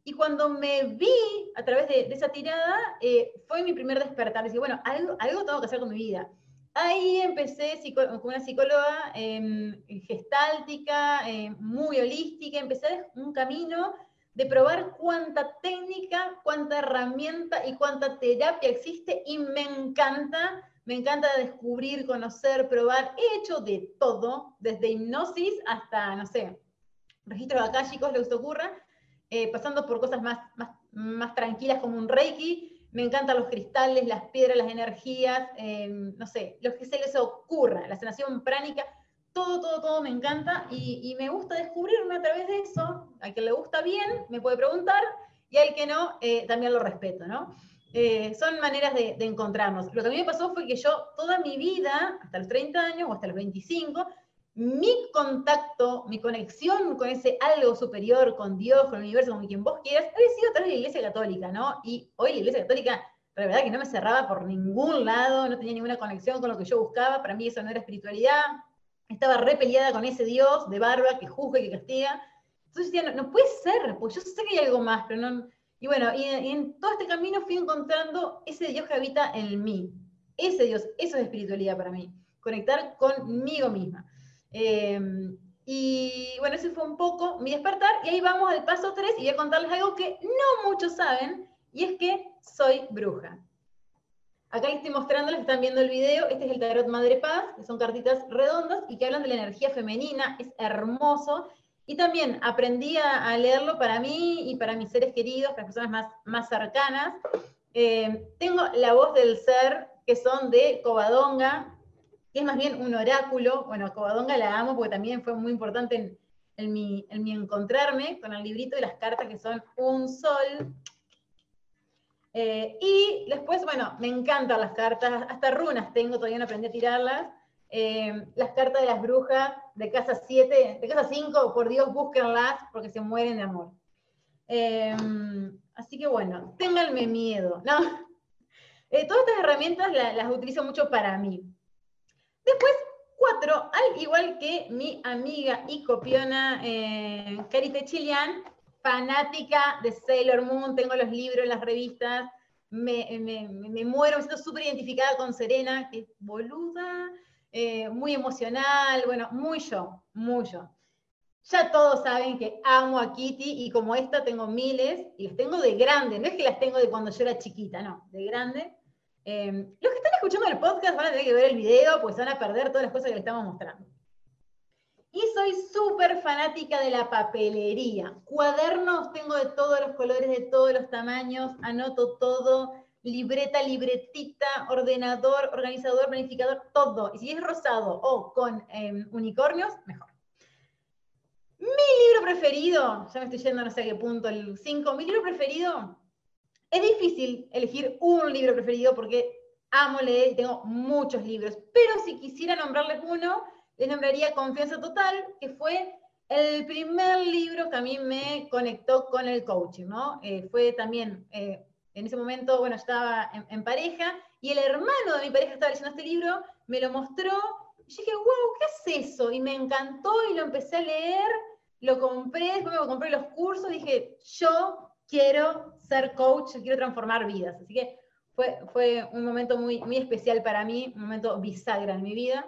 Y 0.06 0.14
cuando 0.14 0.50
me 0.50 0.86
vi 0.86 1.52
a 1.56 1.66
través 1.66 1.88
de, 1.90 2.08
esa 2.14 2.30
tirada, 2.30 2.78
eh, 3.02 3.32
fue 3.48 3.64
mi 3.64 3.74
primer 3.74 4.00
despertar. 4.00 4.44
Decir, 4.44 4.60
bueno, 4.60 4.82
algo, 4.86 5.18
algo 5.20 5.46
tengo 5.46 5.60
que 5.60 5.66
hacer 5.66 5.80
con 5.80 5.90
mi 5.90 5.96
vida. 5.96 6.30
Ahí 6.74 7.22
empecé 7.22 7.80
con 7.94 8.22
una 8.24 8.40
psicóloga 8.40 9.12
em, 9.16 9.84
gestáltica, 10.08 11.28
em, 11.28 11.56
muy 11.60 12.00
holística, 12.00 12.60
empecé 12.60 13.06
un 13.16 13.34
camino 13.34 13.94
de 14.40 14.46
probar 14.46 14.96
cuánta 14.98 15.52
técnica, 15.62 16.40
cuánta 16.44 16.80
herramienta 16.80 17.68
y 17.68 17.76
cuánta 17.76 18.18
terapia 18.20 18.70
existe. 18.70 19.22
Y 19.26 19.38
me 19.38 19.64
encanta, 19.64 20.64
me 20.86 20.94
encanta 20.94 21.28
descubrir, 21.36 22.06
conocer, 22.06 22.70
probar. 22.70 23.14
He 23.18 23.40
hecho 23.40 23.60
de 23.60 23.94
todo, 24.00 24.56
desde 24.60 24.92
hipnosis 24.92 25.56
hasta, 25.68 26.16
no 26.16 26.26
sé, 26.26 26.58
registros 27.26 27.68
acá, 27.68 27.84
chicos, 27.92 28.14
lo 28.14 28.20
que 28.20 28.30
se 28.30 28.34
ocurra, 28.34 28.72
eh, 29.30 29.52
pasando 29.52 29.86
por 29.86 30.00
cosas 30.00 30.22
más, 30.22 30.40
más, 30.56 30.70
más 30.94 31.36
tranquilas 31.36 31.82
como 31.82 31.98
un 31.98 32.08
reiki, 32.08 32.88
me 32.94 33.04
encantan 33.04 33.36
los 33.36 33.50
cristales, 33.50 34.08
las 34.08 34.24
piedras, 34.30 34.56
las 34.56 34.72
energías, 34.72 35.50
em, 35.58 36.16
no 36.16 36.26
sé, 36.26 36.58
lo 36.62 36.78
que 36.78 36.86
se 36.86 36.98
les 36.98 37.14
ocurra, 37.18 37.90
la 37.90 37.98
sanación 37.98 38.42
pránica, 38.46 38.86
todo, 39.34 39.60
todo, 39.60 39.82
todo 39.82 40.02
me 40.02 40.10
encanta 40.10 40.68
y, 40.70 41.16
me 41.18 41.30
gusta 41.30 41.56
descubrirme 41.56 42.18
a 42.18 42.22
través 42.22 42.48
de 42.48 42.60
eso. 42.60 43.08
A 43.22 43.32
quien 43.32 43.46
le 43.46 43.52
gusta 43.52 43.82
bien, 43.82 44.26
me 44.30 44.42
puede 44.42 44.58
preguntar, 44.58 45.02
y 45.50 45.58
al 45.58 45.74
que 45.74 45.88
no, 45.88 46.18
eh, 46.22 46.46
también 46.48 46.74
lo 46.74 46.80
respeto, 46.80 47.26
¿no? 47.28 47.56
Eh, 47.94 48.36
son 48.36 48.60
maneras 48.60 48.94
de, 48.94 49.16
de, 49.18 49.26
encontrarnos. 49.26 49.94
Lo 49.94 50.04
que 50.04 50.08
a 50.08 50.12
mí 50.12 50.18
me 50.18 50.26
pasó 50.26 50.54
fue 50.54 50.68
que 50.68 50.76
yo 50.76 51.08
toda 51.18 51.40
mi 51.40 51.58
vida, 51.58 52.20
hasta 52.22 52.38
los 52.38 52.48
30 52.48 52.80
años 52.80 53.10
o 53.10 53.14
hasta 53.14 53.28
los 53.28 53.36
25, 53.36 54.06
mi 54.60 55.10
contacto, 55.14 56.04
mi 56.10 56.20
conexión 56.20 56.98
con 56.98 57.08
ese 57.08 57.38
algo 57.40 57.76
superior, 57.76 58.36
con 58.36 58.58
Dios, 58.58 58.84
con 58.86 58.96
el 58.96 59.04
universo, 59.04 59.32
con 59.32 59.48
quien 59.48 59.64
vos 59.64 59.80
quieras, 59.84 60.12
había 60.14 60.30
sido 60.30 60.50
a 60.50 60.54
través 60.54 60.68
de 60.68 60.74
la 60.74 60.80
Iglesia 60.80 61.02
Católica, 61.02 61.52
¿no? 61.52 61.80
Y 61.84 62.12
hoy 62.18 62.34
la 62.34 62.40
Iglesia 62.40 62.62
Católica, 62.64 63.02
la 63.36 63.46
verdad 63.46 63.64
que 63.64 63.72
no 63.72 63.80
me 63.80 63.86
cerraba 63.86 64.28
por 64.28 64.44
ningún 64.44 65.06
lado, 65.06 65.48
no 65.48 65.58
tenía 65.58 65.74
ninguna 65.74 65.98
conexión 65.98 66.42
con 66.42 66.50
lo 66.50 66.58
que 66.58 66.66
yo 66.66 66.80
buscaba, 66.80 67.22
para 67.22 67.36
mí 67.36 67.48
eso 67.48 67.64
no 67.64 67.70
era 67.70 67.80
espiritualidad, 67.80 68.44
estaba 69.10 69.38
repeliada 69.38 69.92
con 69.92 70.06
ese 70.06 70.24
Dios 70.24 70.70
de 70.70 70.80
barba 70.80 71.20
que 71.20 71.28
juzga 71.28 71.60
y 71.60 71.64
que 71.64 71.78
castiga. 71.78 72.22
Entonces 72.68 72.92
decía, 72.92 73.12
no, 73.12 73.32
puede 73.32 73.48
ser, 73.64 73.98
pues 74.00 74.16
yo 74.16 74.22
sé 74.22 74.44
que 74.48 74.60
hay 74.60 74.66
algo 74.66 74.80
más, 74.80 75.06
pero 75.08 75.20
no... 75.20 75.48
Y 75.82 75.88
bueno, 75.88 76.14
y, 76.14 76.24
en 76.24 76.80
todo 76.80 76.92
este 76.92 77.08
camino 77.08 77.42
fui 77.42 77.58
encontrando 77.58 78.44
ese 78.46 78.68
Dios 78.68 78.88
que 78.88 78.94
habita 78.94 79.32
en 79.34 79.64
mí. 79.64 79.92
Ese 80.38 80.66
Dios, 80.66 80.84
eso 80.98 81.18
es 81.18 81.24
espiritualidad 81.24 81.78
para 81.78 81.92
mí. 81.92 82.14
Conectar 82.42 82.98
conmigo 82.98 83.70
misma. 83.70 84.06
Em, 84.52 85.38
y 85.66 86.36
bueno, 86.40 86.56
ese 86.56 86.72
fue 86.72 86.84
un 86.84 86.98
poco 86.98 87.40
mi 87.40 87.52
despertar. 87.52 87.92
Y 88.04 88.10
ahí 88.10 88.22
vamos 88.22 88.52
al 88.52 88.66
paso 88.66 88.94
3 88.94 89.12
y 89.18 89.22
voy 89.22 89.30
a 89.30 89.36
contarles 89.38 89.72
algo 89.72 89.96
que 89.96 90.18
no 90.22 90.70
muchos 90.70 90.96
saben, 90.96 91.50
y 91.72 91.86
es 91.86 91.98
que 91.98 92.30
soy 92.42 92.82
bruja. 92.90 93.40
Acá 94.52 94.68
les 94.68 94.78
estoy 94.78 94.90
mostrando, 94.90 95.32
les 95.32 95.42
están 95.42 95.62
viendo 95.62 95.80
el 95.80 95.92
video, 95.92 96.28
este 96.28 96.46
es 96.46 96.52
el 96.52 96.60
tarot 96.60 96.88
Madre 96.88 97.18
Paz, 97.18 97.44
que 97.56 97.64
son 97.64 97.78
cartitas 97.78 98.26
redondas 98.30 98.80
y 98.90 98.98
que 98.98 99.06
hablan 99.06 99.22
de 99.22 99.28
la 99.28 99.36
energía 99.36 99.70
femenina, 99.70 100.38
es 100.40 100.52
hermoso. 100.58 101.50
Y 101.86 101.96
también 101.96 102.40
aprendí 102.42 102.98
a, 102.98 103.38
leerlo 103.38 103.78
para 103.78 104.00
mí 104.00 104.50
y 104.50 104.56
para 104.56 104.76
mis 104.76 104.90
seres 104.90 105.14
queridos, 105.14 105.52
para 105.52 105.68
las 105.68 105.76
personas 105.76 105.92
más, 105.92 106.14
más 106.26 106.50
cercanas. 106.50 107.14
Em, 107.74 108.24
tengo 108.40 108.64
la 108.74 108.94
voz 108.94 109.14
del 109.14 109.38
ser, 109.38 109.88
que 110.08 110.16
son 110.16 110.50
de 110.50 110.82
Covadonga, 110.84 111.78
que 112.34 112.40
es 112.40 112.46
más 112.46 112.58
bien 112.58 112.82
un 112.82 112.96
oráculo. 112.96 113.66
Bueno, 113.66 113.94
Covadonga 113.94 114.36
la 114.36 114.58
amo 114.58 114.76
porque 114.76 114.90
también 114.90 115.24
fue 115.24 115.36
muy 115.36 115.52
importante 115.52 116.18
en, 116.58 116.74
mi, 116.74 117.06
en 117.10 117.24
mi 117.24 117.34
encontrarme 117.34 118.20
con 118.20 118.34
el 118.34 118.44
librito 118.44 118.78
y 118.78 118.82
las 118.82 118.96
cartas 118.96 119.28
que 119.28 119.38
son 119.38 119.64
un 119.78 120.10
sol. 120.10 120.74
Eh, 122.42 122.78
y 122.80 123.26
después, 123.30 123.66
bueno, 123.66 123.98
me 124.00 124.08
encantan 124.08 124.62
las 124.62 124.72
cartas, 124.72 125.26
hasta 125.28 125.52
runas 125.52 125.92
tengo, 125.92 126.16
todavía 126.16 126.38
no 126.38 126.46
aprendí 126.46 126.68
a 126.68 126.72
tirarlas. 126.72 127.28
Eh, 127.70 128.28
las 128.36 128.52
cartas 128.52 128.82
de 128.82 128.88
las 128.88 129.02
brujas 129.02 129.52
de 129.76 129.92
casa 129.92 130.16
7, 130.16 130.80
de 130.82 130.88
casa 130.88 131.10
5, 131.10 131.54
por 131.54 131.68
Dios, 131.68 131.94
búsquenlas 131.94 132.56
porque 132.72 132.90
se 132.90 133.02
mueren 133.02 133.36
de 133.36 133.44
amor. 133.44 133.72
Eh, 134.48 134.96
así 135.76 135.98
que 135.98 136.08
bueno, 136.08 136.56
ténganme 136.58 137.08
miedo, 137.08 137.62
¿no? 137.66 137.78
todas 138.90 139.28
estas 139.28 139.40
herramientas 139.40 139.92
las 139.92 140.32
utilizo 140.32 140.64
mucho 140.64 140.90
para 140.90 141.18
mí. 141.18 141.44
Después, 142.46 142.72
cuatro, 143.18 143.70
al 143.74 144.02
igual 144.02 144.38
que 144.40 144.68
mi 144.70 145.02
amiga 145.04 145.66
y 145.68 145.84
copiona 145.84 146.62
eh, 146.64 147.38
Carite 147.52 147.84
Chilian, 147.84 148.44
fanática 148.82 149.80
de 149.84 149.92
Sailor 149.92 150.42
Moon, 150.44 150.76
tengo 150.76 150.96
los 150.96 151.10
libros, 151.10 151.48
las 151.48 151.62
revistas, 151.62 152.30
me, 152.70 153.06
muero, 153.86 154.18
me 154.18 154.24
siento 154.24 154.38
súper 154.38 154.64
identificada 154.64 155.18
con 155.18 155.34
Serena, 155.34 155.90
que 155.90 156.00
es 156.00 156.08
boluda, 156.20 157.10
eh, 157.52 157.90
muy 157.90 158.14
emocional, 158.14 159.04
bueno, 159.06 159.30
muy 159.32 159.60
yo, 159.60 160.04
muy 160.14 160.46
yo. 160.46 160.70
Ya 161.44 161.72
todos 161.72 162.04
saben 162.04 162.38
que 162.38 162.62
amo 162.64 163.00
a 163.00 163.14
Kitty 163.14 163.66
y 163.66 163.72
como 163.72 163.96
esta 163.96 164.24
tengo 164.24 164.48
miles 164.48 165.08
y 165.18 165.28
las 165.28 165.36
tengo 165.36 165.58
de 165.58 165.76
grande, 165.76 166.20
no 166.20 166.28
es 166.28 166.36
que 166.36 166.44
las 166.44 166.60
tengo 166.60 166.78
de 166.78 166.90
cuando 166.90 167.10
yo 167.12 167.22
era 167.24 167.40
chiquita, 167.40 167.82
no, 167.82 168.08
de 168.12 168.26
grande. 168.26 168.76
Em, 169.26 169.58
los 169.80 169.92
que 169.92 169.98
están 169.98 170.14
escuchando 170.14 170.48
el 170.48 170.60
podcast 170.60 170.96
van 170.96 171.08
a 171.08 171.10
tener 171.12 171.26
que 171.26 171.34
ver 171.34 171.52
el 171.52 171.58
video, 171.58 172.02
pues 172.02 172.16
van 172.18 172.30
a 172.30 172.40
perder 172.40 172.70
todas 172.70 172.84
las 172.84 172.92
cosas 172.92 173.06
que 173.06 173.16
les 173.16 173.20
estamos 173.20 173.46
mostrando. 173.46 173.86
Y 175.12 175.22
soy 175.34 175.54
súper 175.74 176.22
fanática 176.22 176.80
de 176.82 176.92
la 176.92 177.10
papelería. 177.10 178.14
Cuadernos 178.26 179.12
tengo 179.12 179.36
de 179.36 179.48
todos 179.48 179.80
los 179.80 179.96
colores, 179.96 180.30
de 180.30 180.46
todos 180.52 180.72
los 180.74 180.90
tamaños, 180.90 181.52
anoto 181.64 182.18
todo, 182.18 182.74
libreta, 183.02 183.64
libretita, 183.64 184.68
ordenador, 184.70 185.50
organizador, 185.52 186.08
planificador, 186.08 186.62
todo. 186.74 187.12
Y 187.16 187.20
si 187.20 187.32
es 187.32 187.42
rosado 187.42 188.00
o 188.02 188.34
con 188.34 188.64
em, 188.70 189.08
unicornios, 189.12 189.74
mejor. 189.86 190.08
Mi 191.58 191.68
libro 191.68 192.22
preferido, 192.24 193.08
ya 193.14 193.20
me 193.20 193.26
estoy 193.26 193.40
yendo 193.40 193.64
no 193.64 193.72
sé 193.72 193.82
a 193.82 193.86
qué 193.86 193.96
punto, 193.96 194.30
el 194.30 194.58
5, 194.58 194.94
mi 194.94 195.06
libro 195.06 195.22
preferido 195.22 195.98
es 196.72 196.82
difícil 196.82 197.50
elegir 197.52 197.98
un 198.00 198.32
libro 198.32 198.54
preferido 198.54 198.94
porque 198.94 199.36
amo 199.72 200.00
leer 200.02 200.32
y 200.32 200.36
tengo 200.36 200.64
muchos 200.66 201.24
libros, 201.24 201.58
pero 201.74 202.04
si 202.06 202.20
quisiera 202.20 202.56
nombrarles 202.56 203.02
uno, 203.04 203.44
les 203.80 203.88
nombraría 203.88 204.34
Confianza 204.34 204.80
Total, 204.80 205.16
que 205.40 205.50
fue 205.50 205.96
el 206.28 206.66
primer 206.66 207.26
libro 207.26 207.70
que 207.70 207.78
a 207.78 207.82
mí 207.82 207.98
me 207.98 208.48
conectó 208.52 209.06
con 209.06 209.28
el 209.28 209.46
coaching, 209.46 209.88
¿no? 209.88 210.20
Eh, 210.22 210.48
fue 210.52 210.74
también, 210.74 211.26
eh, 211.32 211.66
en 211.94 212.06
ese 212.06 212.18
momento, 212.18 212.60
bueno, 212.60 212.76
estaba 212.76 213.32
en, 213.50 213.64
pareja 213.64 214.14
y 214.42 214.52
el 214.52 214.58
hermano 214.60 215.18
de 215.18 215.26
mi 215.26 215.32
pareja 215.32 215.54
estaba 215.54 215.72
leyendo 215.72 215.90
este 215.90 216.04
libro, 216.04 216.42
me 216.68 216.82
lo 216.82 216.92
mostró 216.92 217.32
y 217.88 217.96
dije, 217.96 218.12
wow, 218.16 218.26
¿qué 218.60 218.66
es 219.00 219.12
eso? 219.12 219.32
Y 219.32 219.40
me 219.40 219.56
encantó 219.56 220.14
y 220.30 220.36
lo 220.36 220.44
empecé 220.44 220.76
a 220.76 220.82
leer, 220.82 221.32
lo 221.80 222.00
compré, 222.00 222.54
después 222.56 222.80
me 222.80 222.86
compré 222.86 223.10
los 223.10 223.28
cursos, 223.28 223.70
dije, 223.70 224.18
yo 224.40 224.92
quiero 225.08 225.74
ser 225.80 226.14
coach, 226.16 226.52
quiero 226.62 226.78
transformar 226.78 227.26
vidas. 227.26 227.56
Así 227.56 227.74
que 227.74 227.98
fue, 228.36 228.60
fue 228.74 229.08
un 229.14 229.24
momento 229.24 229.58
muy, 229.58 229.80
muy 229.80 229.98
especial 229.98 230.44
para 230.44 230.66
mí, 230.66 230.92
un 230.96 231.02
momento 231.02 231.40
bisagra 231.40 231.96
en 231.96 232.04
mi 232.04 232.14
vida. 232.14 232.46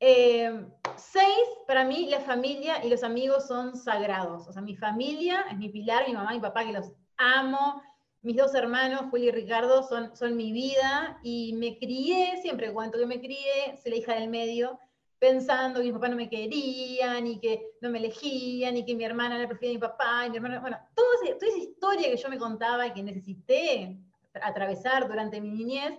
Eh, 0.00 0.66
seis, 0.96 1.48
para 1.66 1.84
mí 1.84 2.08
la 2.08 2.20
familia 2.20 2.84
y 2.84 2.88
los 2.88 3.02
amigos 3.02 3.46
son 3.46 3.76
sagrados. 3.76 4.46
O 4.48 4.52
sea, 4.52 4.62
mi 4.62 4.76
familia 4.76 5.46
es 5.50 5.56
mi 5.56 5.68
pilar, 5.68 6.06
mi 6.06 6.14
mamá 6.14 6.32
y 6.32 6.36
mi 6.36 6.42
papá, 6.42 6.64
que 6.64 6.72
los 6.72 6.92
amo. 7.16 7.82
Mis 8.22 8.36
dos 8.36 8.54
hermanos, 8.54 9.02
Julio 9.10 9.28
y 9.28 9.32
Ricardo, 9.32 9.82
son, 9.84 10.14
son 10.16 10.36
mi 10.36 10.52
vida 10.52 11.20
y 11.22 11.52
me 11.54 11.78
crié, 11.78 12.40
siempre 12.42 12.72
cuento 12.72 12.98
que 12.98 13.06
me 13.06 13.20
crié, 13.20 13.76
soy 13.80 13.92
la 13.92 13.96
hija 13.96 14.14
del 14.14 14.28
medio, 14.28 14.80
pensando 15.20 15.78
que 15.78 15.86
mi 15.86 15.92
papá 15.92 16.08
no 16.08 16.16
me 16.16 16.28
querían 16.28 17.26
y 17.28 17.38
que 17.38 17.70
no 17.80 17.90
me 17.90 17.98
elegían 17.98 18.76
y 18.76 18.84
que 18.84 18.96
mi 18.96 19.04
hermana 19.04 19.36
era 19.36 19.46
preferida 19.46 19.70
a 19.70 19.74
mi 19.74 19.80
papá 19.80 20.26
y 20.26 20.30
mi 20.30 20.36
hermana, 20.36 20.60
bueno, 20.60 20.78
toda 20.94 21.08
toda 21.38 21.50
esa 21.50 21.58
historia 21.58 22.10
que 22.10 22.16
yo 22.16 22.28
me 22.28 22.38
contaba 22.38 22.86
y 22.88 22.92
que 22.92 23.02
necesité 23.02 23.98
atravesar 24.42 25.08
durante 25.08 25.40
mi 25.40 25.50
niñez, 25.50 25.98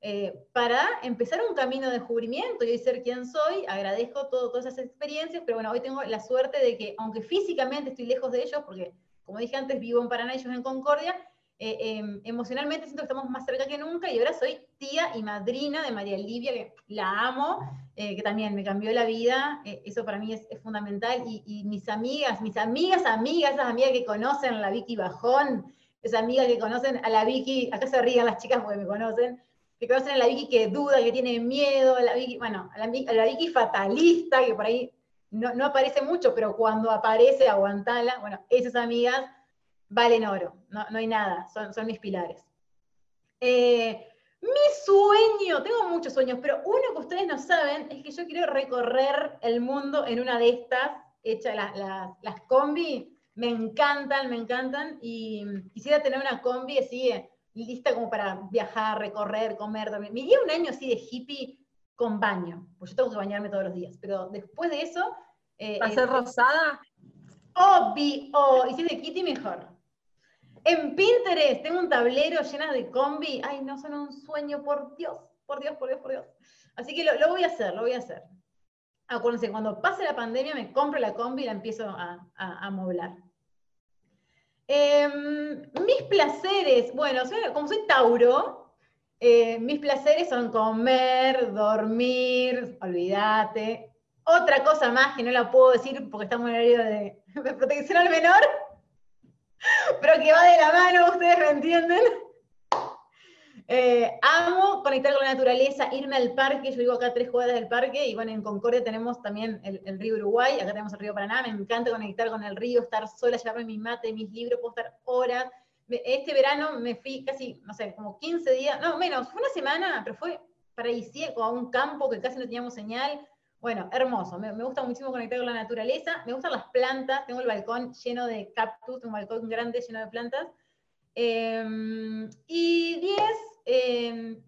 eh, 0.00 0.32
para 0.52 0.86
empezar 1.02 1.40
un 1.48 1.56
camino 1.56 1.88
de 1.88 1.98
descubrimiento 1.98 2.64
y 2.64 2.78
ser 2.78 3.02
quien 3.02 3.26
soy. 3.26 3.64
Agradezco 3.66 4.28
todas 4.28 4.64
esas 4.64 4.78
experiencias, 4.78 5.42
pero 5.44 5.56
bueno, 5.56 5.72
hoy 5.72 5.80
tengo 5.80 6.02
la 6.04 6.20
suerte 6.20 6.58
de 6.60 6.76
que, 6.76 6.94
aunque 6.98 7.22
físicamente 7.22 7.90
estoy 7.90 8.06
lejos 8.06 8.30
de 8.30 8.42
ellos, 8.42 8.62
porque 8.64 8.92
como 9.24 9.38
dije 9.38 9.56
antes, 9.56 9.78
vivo 9.80 10.00
en 10.00 10.08
Paraná, 10.08 10.34
ellos 10.34 10.54
en 10.54 10.62
Concordia, 10.62 11.14
eh, 11.58 11.76
em, 11.80 12.20
emocionalmente 12.22 12.86
siento 12.86 13.02
que 13.02 13.06
estamos 13.06 13.28
más 13.28 13.44
cerca 13.44 13.66
que 13.66 13.76
nunca 13.76 14.08
y 14.10 14.18
ahora 14.20 14.32
soy 14.32 14.60
tía 14.78 15.16
y 15.16 15.22
madrina 15.24 15.82
de 15.82 15.90
María 15.90 16.16
Livia, 16.16 16.52
que 16.52 16.74
la 16.86 17.26
amo, 17.26 17.58
eh, 17.96 18.14
que 18.14 18.22
también 18.22 18.54
me 18.54 18.62
cambió 18.62 18.92
la 18.92 19.04
vida, 19.04 19.60
eso 19.64 20.04
para 20.04 20.18
mí 20.18 20.32
es, 20.32 20.46
fundamental, 20.62 21.24
y, 21.26 21.42
y, 21.44 21.64
mis 21.64 21.88
amigas, 21.88 22.40
mis 22.40 22.56
amigas, 22.56 23.04
amigas, 23.04 23.54
esas 23.54 23.66
amigas 23.66 23.90
que 23.90 24.04
conocen 24.04 24.54
a 24.54 24.60
la 24.60 24.70
Vicky 24.70 24.94
Bajón, 24.94 25.74
esas 26.00 26.22
amigas 26.22 26.46
que 26.46 26.60
conocen 26.60 27.04
a 27.04 27.10
la 27.10 27.24
Vicky, 27.24 27.70
acá 27.72 27.88
se 27.88 28.00
ríen 28.00 28.26
las 28.26 28.40
chicas 28.40 28.60
porque 28.62 28.78
me 28.78 28.86
conocen, 28.86 29.42
que 29.78 29.86
conocen 29.86 30.10
a 30.12 30.16
la 30.16 30.26
Vicky 30.26 30.48
que 30.48 30.68
duda, 30.68 31.02
que 31.02 31.12
tiene 31.12 31.38
miedo, 31.40 31.96
a 31.96 32.02
la 32.02 32.14
Vicky, 32.14 32.38
bueno, 32.38 32.70
a 32.74 32.78
la, 32.78 32.86
Vicky 32.88 33.48
fatalista, 33.48 34.44
que 34.44 34.54
por 34.54 34.66
ahí 34.66 34.92
no, 35.30 35.64
aparece 35.64 36.02
mucho, 36.02 36.34
pero 36.34 36.56
cuando 36.56 36.90
aparece, 36.90 37.48
aguantala. 37.48 38.18
Bueno, 38.18 38.44
esas 38.48 38.74
amigas 38.74 39.24
valen 39.88 40.26
oro, 40.26 40.56
no, 40.70 40.84
hay 40.92 41.06
nada, 41.06 41.46
son, 41.52 41.72
son 41.72 41.86
mis 41.86 41.98
pilares. 41.98 42.44
Eh, 43.40 44.08
mi 44.40 44.50
sueño, 44.84 45.62
tengo 45.62 45.88
muchos 45.88 46.12
sueños, 46.12 46.38
pero 46.40 46.60
uno 46.64 46.92
que 46.92 47.00
ustedes 47.00 47.26
no 47.26 47.38
saben 47.38 47.88
es 47.90 48.02
que 48.02 48.10
yo 48.10 48.26
quiero 48.26 48.52
recorrer 48.52 49.38
el 49.42 49.60
mundo 49.60 50.06
en 50.06 50.20
una 50.20 50.38
de 50.38 50.48
estas, 50.50 50.90
hechas 51.22 51.54
las 51.56 52.40
combi, 52.48 53.16
me 53.34 53.48
encantan, 53.48 54.30
me 54.30 54.36
encantan, 54.36 54.98
y 55.00 55.44
quisiera 55.72 56.02
tener 56.02 56.20
una 56.20 56.40
combi 56.40 56.78
así, 56.78 57.12
lista 57.66 57.94
como 57.94 58.10
para 58.10 58.40
viajar, 58.50 58.98
recorrer, 58.98 59.56
comer, 59.56 59.90
dormir. 59.90 60.12
Me 60.12 60.20
iría 60.20 60.38
un 60.42 60.50
año 60.50 60.70
así 60.70 60.88
de 60.88 61.00
hippie 61.10 61.58
con 61.94 62.20
baño, 62.20 62.68
pues 62.78 62.92
yo 62.92 62.96
tengo 62.96 63.10
que 63.10 63.16
bañarme 63.16 63.48
todos 63.48 63.64
los 63.64 63.74
días, 63.74 63.96
pero 64.00 64.28
después 64.28 64.70
de 64.70 64.82
eso... 64.82 65.04
Eh, 65.58 65.78
¿Va 65.80 65.86
a 65.86 65.90
ser 65.90 66.04
eh, 66.04 66.06
rosada? 66.06 66.80
Obvio, 67.54 68.66
y 68.70 68.74
si 68.74 68.82
es 68.82 68.88
de 68.88 69.00
Kitty 69.02 69.22
mejor. 69.24 69.68
En 70.64 70.94
Pinterest 70.94 71.62
tengo 71.62 71.80
un 71.80 71.88
tablero 71.88 72.42
lleno 72.42 72.72
de 72.72 72.90
combi. 72.90 73.40
Ay, 73.42 73.62
no, 73.62 73.78
son 73.78 73.94
un 73.94 74.12
sueño, 74.12 74.62
por 74.62 74.94
Dios, 74.96 75.18
por 75.46 75.60
Dios, 75.60 75.76
por 75.76 75.88
Dios, 75.88 76.00
por 76.00 76.10
Dios. 76.10 76.26
Así 76.76 76.94
que 76.94 77.04
lo, 77.04 77.28
voy 77.28 77.42
a 77.42 77.48
hacer, 77.48 77.74
lo 77.74 77.82
voy 77.82 77.92
a 77.92 77.98
hacer. 77.98 78.22
Acuérdense, 79.08 79.50
cuando 79.50 79.80
pase 79.80 80.04
la 80.04 80.14
pandemia 80.14 80.54
me 80.54 80.72
compro 80.72 81.00
la 81.00 81.14
combi 81.14 81.42
y 81.42 81.46
la 81.46 81.52
empiezo 81.52 81.88
a, 81.88 82.28
a, 82.36 82.66
a 82.66 82.70
moblar. 82.70 83.16
Em, 84.70 85.62
mis 85.86 86.02
placeres, 86.10 86.94
bueno, 86.94 87.22
como 87.54 87.68
soy 87.68 87.86
Tauro, 87.86 88.74
eh, 89.18 89.58
mis 89.58 89.78
placeres 89.78 90.28
son 90.28 90.50
comer, 90.50 91.52
dormir, 91.54 92.76
olvídate. 92.82 93.90
Otra 94.24 94.62
cosa 94.62 94.92
más 94.92 95.16
que 95.16 95.22
no 95.22 95.30
la 95.30 95.50
puedo 95.50 95.72
decir 95.72 96.10
porque 96.10 96.24
estamos 96.24 96.50
en 96.50 96.56
el 96.56 96.60
área 96.60 96.84
de, 96.84 97.22
de 97.34 97.54
protección 97.54 97.96
al 97.96 98.10
menor, 98.10 98.42
pero 100.02 100.22
que 100.22 100.32
va 100.32 100.44
de 100.44 100.60
la 100.60 100.72
mano, 100.72 101.12
ustedes 101.12 101.38
me 101.38 101.50
entienden. 101.50 102.27
Eh, 103.70 104.18
amo 104.22 104.82
conectar 104.82 105.12
con 105.12 105.22
la 105.22 105.34
naturaleza, 105.34 105.90
irme 105.92 106.16
al 106.16 106.32
parque, 106.32 106.70
yo 106.70 106.78
vivo 106.78 106.94
acá 106.94 107.08
a 107.08 107.12
tres 107.12 107.30
cuadras 107.30 107.54
del 107.54 107.68
parque, 107.68 108.06
y 108.06 108.14
bueno, 108.14 108.32
en 108.32 108.42
Concordia 108.42 108.82
tenemos 108.82 109.20
también 109.20 109.60
el, 109.62 109.98
río 109.98 110.14
Uruguay, 110.14 110.54
acá 110.54 110.68
tenemos 110.68 110.94
el 110.94 110.98
río 110.98 111.12
Paraná, 111.12 111.42
me 111.42 111.50
encanta 111.50 111.90
conectar 111.90 112.30
con 112.30 112.42
el 112.42 112.56
río, 112.56 112.80
estar 112.80 113.06
sola, 113.06 113.36
llevarme 113.36 113.66
mi 113.66 113.76
mate, 113.76 114.10
mis 114.14 114.30
libros, 114.30 114.58
puedo 114.62 114.74
estar 114.74 114.98
horas. 115.04 115.44
Este 115.86 116.32
verano 116.32 116.80
me 116.80 116.94
fui 116.94 117.26
casi, 117.26 117.60
no 117.66 117.74
sé, 117.74 117.94
como 117.94 118.18
15 118.18 118.50
días, 118.52 118.80
no, 118.80 118.96
menos, 118.96 119.28
fue 119.28 119.42
una 119.42 119.50
semana, 119.50 120.00
pero 120.02 120.16
fue 120.16 120.40
paradisíaco, 120.74 121.44
a 121.44 121.50
un 121.50 121.70
campo 121.70 122.08
que 122.08 122.20
casi 122.20 122.38
no 122.38 122.44
teníamos 122.44 122.72
señal. 122.72 123.20
Bueno, 123.60 123.90
hermoso, 123.92 124.38
me, 124.38 124.50
gusta 124.52 124.82
muchísimo 124.82 125.10
conectar 125.10 125.36
con 125.38 125.46
la 125.46 125.52
naturaleza, 125.52 126.22
me 126.24 126.32
gustan 126.32 126.52
las 126.52 126.64
plantas, 126.68 127.26
tengo 127.26 127.40
el 127.40 127.46
balcón 127.46 127.92
lleno 127.92 128.26
de 128.26 128.50
cactus, 128.54 129.04
un 129.04 129.12
balcón 129.12 129.46
grande 129.46 129.82
lleno 129.86 130.00
de 130.00 130.06
plantas. 130.06 130.46
Em, 131.14 132.30
y 132.46 133.00
10, 133.00 133.18
Em, 133.70 134.42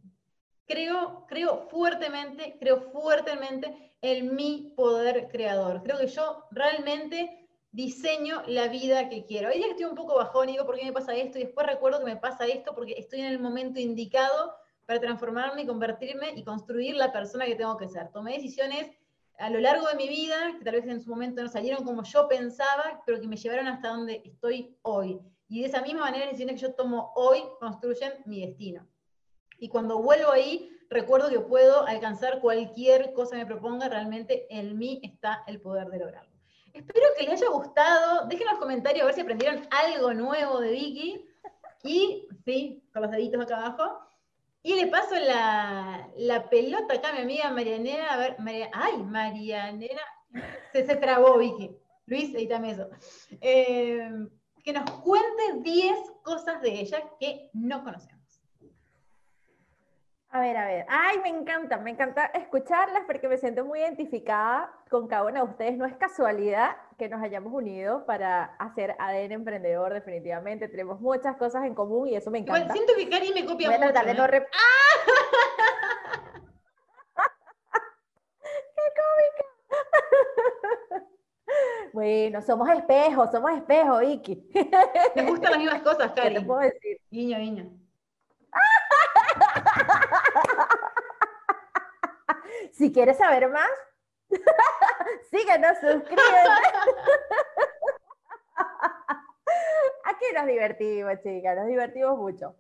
creo, 0.65 1.27
creo 1.29 1.69
fuertemente, 1.69 2.57
creo 2.59 2.81
fuertemente 2.91 3.93
en 4.01 4.35
mi 4.35 4.73
poder 4.75 5.29
creador. 5.29 5.83
Creo 5.83 5.99
que 5.99 6.07
yo 6.07 6.47
realmente 6.51 7.47
diseño 7.71 8.43
la 8.47 8.69
vida 8.69 9.11
que 9.11 9.27
quiero. 9.27 9.49
Hay 9.49 9.59
días 9.59 9.67
que 9.67 9.73
estoy 9.73 9.91
un 9.91 9.95
poco 9.95 10.15
bajón 10.15 10.49
y 10.49 10.53
digo, 10.53 10.65
¿por 10.65 10.79
qué 10.79 10.87
me 10.87 10.95
pasa 10.95 11.15
esto? 11.15 11.39
Y 11.39 11.43
después 11.43 11.67
recuerdo 11.67 11.99
que 11.99 12.07
me 12.07 12.17
pasa 12.17 12.47
esto 12.47 12.75
porque 12.75 12.95
estoy 12.97 13.21
en 13.21 13.27
el 13.27 13.39
momento 13.39 13.79
indicado 13.79 14.55
para 14.87 14.99
transformarme 14.99 15.63
y 15.63 15.67
convertirme 15.67 16.31
y 16.35 16.43
construir 16.43 16.97
la 16.97 17.13
persona 17.13 17.45
que 17.45 17.57
tengo 17.57 17.77
que 17.77 17.91
ser. 17.91 18.11
Tomé 18.13 18.33
decisiones 18.33 18.91
a 19.39 19.51
lo 19.51 19.61
largo 19.61 19.87
de 19.87 19.97
mi 19.97 20.09
vida, 20.09 20.57
que 20.59 20.65
tal 20.65 20.77
vez 20.77 20.87
en 20.87 21.03
su 21.03 21.11
momento 21.11 21.43
no 21.43 21.51
salieron 21.51 21.85
como 21.85 22.05
yo 22.05 22.27
pensaba, 22.27 23.03
pero 23.05 23.21
que 23.21 23.29
me 23.29 23.37
llevaron 23.37 23.67
hasta 23.67 23.91
donde 23.91 24.23
estoy 24.25 24.79
hoy. 24.81 25.21
Y 25.47 25.61
de 25.61 25.67
esa 25.67 25.83
misma 25.83 26.01
manera, 26.01 26.25
las 26.25 26.33
decisiones 26.33 26.59
que 26.59 26.69
yo 26.69 26.75
tomo 26.75 27.13
hoy 27.17 27.43
construyen 27.61 28.15
mi 28.25 28.47
destino 28.47 28.89
y 29.61 29.69
cuando 29.69 30.03
vuelvo 30.03 30.33
ahí, 30.33 30.77
recuerdo 30.89 31.29
que 31.29 31.39
puedo 31.39 31.87
alcanzar 31.87 32.41
cualquier 32.41 33.13
cosa 33.13 33.37
que 33.37 33.45
me 33.45 33.47
proponga, 33.47 33.89
realmente 33.89 34.47
en 34.51 34.77
mí 34.77 35.01
está 35.05 35.45
el 35.47 35.61
poder 35.61 35.89
de 35.89 35.99
lograrlo. 35.99 36.31
Espero 36.73 37.07
que 37.17 37.25
les 37.25 37.41
haya 37.41 37.51
gustado, 37.51 38.27
dejen 38.27 38.49
en 38.49 38.55
los 38.55 38.61
comentarios 38.61 39.03
a 39.03 39.07
ver 39.07 39.15
si 39.15 39.21
aprendieron 39.21 39.69
algo 39.71 40.15
nuevo 40.15 40.61
de 40.61 40.71
Vicky, 40.71 41.27
y 41.83 42.27
sí, 42.45 42.83
con 42.93 43.03
los 43.03 43.11
deditos 43.11 43.43
acá 43.43 43.59
abajo, 43.59 44.01
y 44.63 44.75
le 44.75 44.87
paso 44.89 45.15
la, 45.15 46.49
pelota 46.51 46.95
acá 46.95 47.11
a 47.11 47.13
mi 47.13 47.21
amiga 47.21 47.51
Marianera, 47.51 48.15
a 48.15 48.17
ver, 48.17 48.37
María, 48.39 48.71
ay, 48.73 48.99
Marianera, 49.03 50.03
se, 50.73 50.87
se 50.87 50.97
trabó 50.97 51.39
Vicky, 51.39 51.77
Luis, 52.07 52.35
edítame 52.35 52.71
eso. 52.73 52.89
Eh, 53.41 54.11
que 54.65 54.73
nos 54.73 54.91
cuente 54.91 55.61
10 55.61 55.99
cosas 56.23 56.61
de 56.61 56.81
ella 56.81 57.03
que 57.19 57.51
no 57.53 57.85
conocemos. 57.85 58.20
A 60.33 60.41
ver, 60.41 60.57
a 60.57 60.65
ver. 60.65 60.87
Ay, 60.89 61.19
me 61.25 61.29
encanta, 61.29 61.77
me 61.79 61.91
encanta 61.91 62.27
escucharlas 62.27 63.03
porque 63.05 63.27
me 63.27 63.37
siento 63.37 63.65
muy 63.65 63.81
identificada 63.81 64.73
con 64.89 65.09
cada 65.09 65.25
una 65.25 65.43
de 65.43 65.47
ustedes. 65.51 65.77
No 65.77 65.87
es 65.87 65.97
casualidad 65.97 66.77
que 66.97 67.09
nos 67.09 67.21
hayamos 67.21 67.53
unido 67.53 68.07
para 68.07 68.45
hacer 68.61 68.95
ADN 69.01 69.33
Emprendedor, 69.33 69.93
definitivamente. 69.93 70.69
Tenemos 70.69 71.01
muchas 71.01 71.37
cosas 71.37 71.65
en 71.65 71.75
común 71.75 72.07
y 72.09 72.15
eso 72.15 72.31
me 72.31 72.39
encanta. 72.39 72.61
Igual 72.61 72.73
siento 72.73 72.95
que 72.97 73.09
Cari 73.09 73.33
me 73.33 73.45
copia 73.45 73.71
mucho. 73.71 73.81
de 73.81 74.15
no 74.15 74.25
¿eh? 74.27 74.47
¡Qué 78.77 78.83
cómica! 79.01 79.45
Bueno, 81.93 82.41
somos 82.41 82.69
espejos, 82.71 83.33
somos 83.33 83.51
espejos, 83.51 83.99
Vicky. 83.99 84.49
Me 85.17 85.25
gustan 85.25 85.51
las 85.51 85.59
mismas 85.59 85.83
cosas, 85.83 86.13
Cari. 86.13 86.29
¿Qué 86.35 86.41
te 86.41 86.47
puedo 86.47 86.61
decir? 86.61 87.01
Guiño, 87.11 87.39
guiño. 87.39 87.80
Si 92.73 92.93
quieres 92.93 93.19
saber 93.19 93.49
más, 93.49 93.71
síguenos, 95.31 95.79
suscríbete. 95.79 96.17
Aquí 100.05 100.25
nos 100.35 100.47
divertimos, 100.47 101.21
chicas, 101.23 101.57
nos 101.57 101.67
divertimos 101.67 102.19
mucho. 102.19 102.57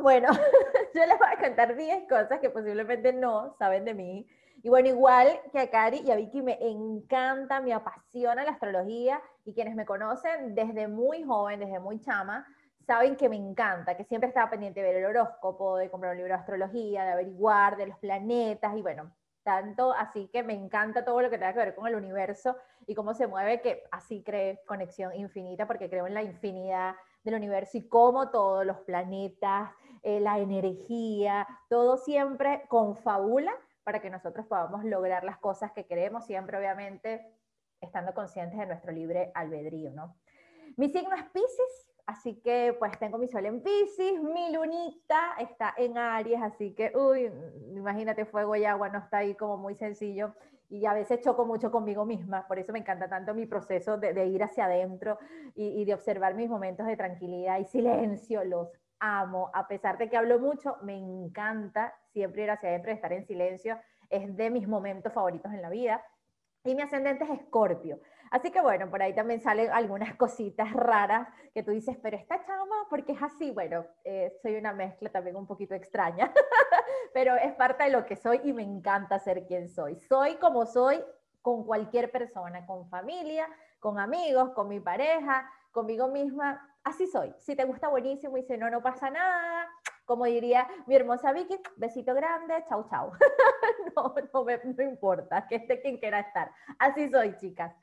Bueno, 0.00 0.28
yo 0.94 1.06
les 1.06 1.18
voy 1.18 1.28
a 1.30 1.38
contar 1.38 1.76
10 1.76 2.08
cosas 2.08 2.40
que 2.40 2.48
posiblemente 2.48 3.12
no 3.12 3.54
saben 3.58 3.84
de 3.84 3.92
mí 3.92 4.26
Y 4.62 4.70
bueno, 4.70 4.88
igual 4.88 5.28
que 5.52 5.58
a 5.58 5.70
Cari 5.70 5.98
y 5.98 6.10
a 6.10 6.16
Vicky 6.16 6.40
me 6.40 6.58
encanta, 6.60 7.60
me 7.60 7.74
apasiona 7.74 8.44
la 8.44 8.52
astrología 8.52 9.20
y 9.44 9.52
quienes 9.52 9.74
me 9.74 9.84
conocen 9.84 10.54
desde 10.54 10.88
muy 10.88 11.22
joven, 11.24 11.60
desde 11.60 11.80
muy 11.80 12.00
chama, 12.00 12.46
saben 12.90 13.14
que 13.14 13.28
me 13.28 13.36
encanta, 13.36 13.96
que 13.96 14.02
siempre 14.02 14.26
estaba 14.26 14.50
pendiente 14.50 14.82
de 14.82 14.92
ver 14.92 14.96
el 14.96 15.16
horóscopo, 15.16 15.76
de 15.76 15.88
comprar 15.88 16.10
un 16.10 16.16
libro 16.16 16.34
de 16.34 16.40
astrología, 16.40 17.04
de 17.04 17.12
averiguar 17.12 17.76
de 17.76 17.86
los 17.86 17.96
planetas 17.98 18.76
y 18.76 18.82
bueno, 18.82 19.14
tanto 19.44 19.92
así 19.92 20.26
que 20.32 20.42
me 20.42 20.54
encanta 20.54 21.04
todo 21.04 21.22
lo 21.22 21.30
que 21.30 21.38
tenga 21.38 21.52
que 21.52 21.60
ver 21.60 21.74
con 21.76 21.86
el 21.86 21.94
universo 21.94 22.56
y 22.88 22.96
cómo 22.96 23.14
se 23.14 23.28
mueve, 23.28 23.60
que 23.60 23.84
así 23.92 24.24
cree 24.24 24.60
conexión 24.66 25.14
infinita, 25.14 25.68
porque 25.68 25.88
creo 25.88 26.08
en 26.08 26.14
la 26.14 26.24
infinidad 26.24 26.96
del 27.22 27.36
universo 27.36 27.78
y 27.78 27.86
cómo 27.86 28.30
todos 28.30 28.66
los 28.66 28.78
planetas, 28.78 29.70
eh, 30.02 30.18
la 30.18 30.40
energía, 30.40 31.46
todo 31.68 31.96
siempre 31.96 32.64
confabula 32.66 33.52
para 33.84 34.00
que 34.00 34.10
nosotros 34.10 34.46
podamos 34.46 34.84
lograr 34.84 35.22
las 35.22 35.38
cosas 35.38 35.70
que 35.70 35.86
queremos, 35.86 36.26
siempre 36.26 36.58
obviamente 36.58 37.36
estando 37.80 38.14
conscientes 38.14 38.58
de 38.58 38.66
nuestro 38.66 38.90
libre 38.90 39.30
albedrío, 39.36 39.92
¿no? 39.92 40.16
Mi 40.76 40.88
signo 40.88 41.14
es 41.14 41.22
Pisces, 41.30 41.89
Así 42.10 42.40
que 42.40 42.74
pues 42.76 42.98
tengo 42.98 43.18
mi 43.18 43.28
sol 43.28 43.46
en 43.46 43.62
Pisces, 43.62 44.20
mi 44.20 44.52
lunita 44.52 45.36
está 45.38 45.72
en 45.76 45.96
Aries, 45.96 46.42
así 46.42 46.74
que, 46.74 46.90
uy, 46.92 47.30
imagínate, 47.72 48.24
fuego 48.24 48.56
y 48.56 48.64
agua 48.64 48.88
no 48.88 48.98
está 48.98 49.18
ahí 49.18 49.36
como 49.36 49.56
muy 49.56 49.76
sencillo 49.76 50.34
y 50.68 50.86
a 50.86 50.92
veces 50.92 51.20
choco 51.20 51.46
mucho 51.46 51.70
conmigo 51.70 52.04
misma, 52.04 52.48
por 52.48 52.58
eso 52.58 52.72
me 52.72 52.80
encanta 52.80 53.08
tanto 53.08 53.32
mi 53.32 53.46
proceso 53.46 53.96
de, 53.96 54.26
ir 54.26 54.42
hacia 54.42 54.64
adentro 54.64 55.18
y, 55.54 55.84
de 55.84 55.94
observar 55.94 56.34
mis 56.34 56.50
momentos 56.50 56.84
de 56.84 56.96
tranquilidad 56.96 57.60
y 57.60 57.64
silencio, 57.66 58.42
los 58.42 58.68
amo, 58.98 59.48
a 59.54 59.68
pesar 59.68 59.96
de 59.96 60.10
que 60.10 60.16
hablo 60.16 60.40
mucho, 60.40 60.78
me 60.82 60.98
encanta 60.98 61.94
siempre 62.12 62.42
ir 62.42 62.50
hacia 62.50 62.70
adentro 62.70 62.90
y 62.90 62.94
estar 62.94 63.12
en 63.12 63.24
silencio, 63.24 63.78
es 64.08 64.36
de 64.36 64.50
mis 64.50 64.66
momentos 64.66 65.12
favoritos 65.12 65.52
en 65.52 65.62
la 65.62 65.70
vida. 65.70 66.04
Y 66.64 66.74
mi 66.74 66.82
ascendente 66.82 67.24
es 67.24 67.30
Escorpio. 67.30 68.00
Así 68.30 68.52
que 68.52 68.60
bueno, 68.60 68.88
por 68.88 69.02
ahí 69.02 69.12
también 69.14 69.40
salen 69.40 69.70
algunas 69.70 70.14
cositas 70.16 70.72
raras 70.72 71.28
que 71.52 71.62
tú 71.62 71.72
dices, 71.72 71.96
pero 72.00 72.16
esta 72.16 72.40
chama, 72.44 72.86
porque 72.88 73.12
es 73.12 73.22
así? 73.22 73.50
Bueno, 73.50 73.84
eh, 74.04 74.32
soy 74.40 74.56
una 74.56 74.72
mezcla 74.72 75.10
también 75.10 75.36
un 75.36 75.46
poquito 75.46 75.74
extraña, 75.74 76.32
pero 77.12 77.34
es 77.34 77.52
parte 77.54 77.84
de 77.84 77.90
lo 77.90 78.06
que 78.06 78.16
soy 78.16 78.40
y 78.44 78.52
me 78.52 78.62
encanta 78.62 79.18
ser 79.18 79.46
quien 79.46 79.68
soy. 79.68 79.96
Soy 79.96 80.36
como 80.36 80.64
soy 80.64 81.04
con 81.42 81.64
cualquier 81.64 82.10
persona, 82.12 82.66
con 82.66 82.88
familia, 82.88 83.48
con 83.80 83.98
amigos, 83.98 84.50
con 84.50 84.68
mi 84.68 84.78
pareja, 84.78 85.50
conmigo 85.72 86.08
misma. 86.08 86.66
Así 86.84 87.06
soy. 87.06 87.34
Si 87.38 87.56
te 87.56 87.64
gusta, 87.64 87.88
buenísimo. 87.88 88.36
Y 88.36 88.42
si 88.42 88.56
no, 88.56 88.70
no 88.70 88.82
pasa 88.82 89.10
nada. 89.10 89.68
Como 90.04 90.24
diría 90.24 90.66
mi 90.86 90.96
hermosa 90.96 91.32
Vicky, 91.32 91.60
besito 91.76 92.14
grande, 92.14 92.64
chau, 92.68 92.88
chau. 92.88 93.12
no, 93.96 94.14
no, 94.32 94.44
me, 94.44 94.58
no 94.58 94.82
importa, 94.82 95.46
que 95.46 95.56
esté 95.56 95.80
quien 95.80 95.98
quiera 95.98 96.20
estar. 96.20 96.50
Así 96.78 97.08
soy, 97.10 97.36
chicas. 97.36 97.74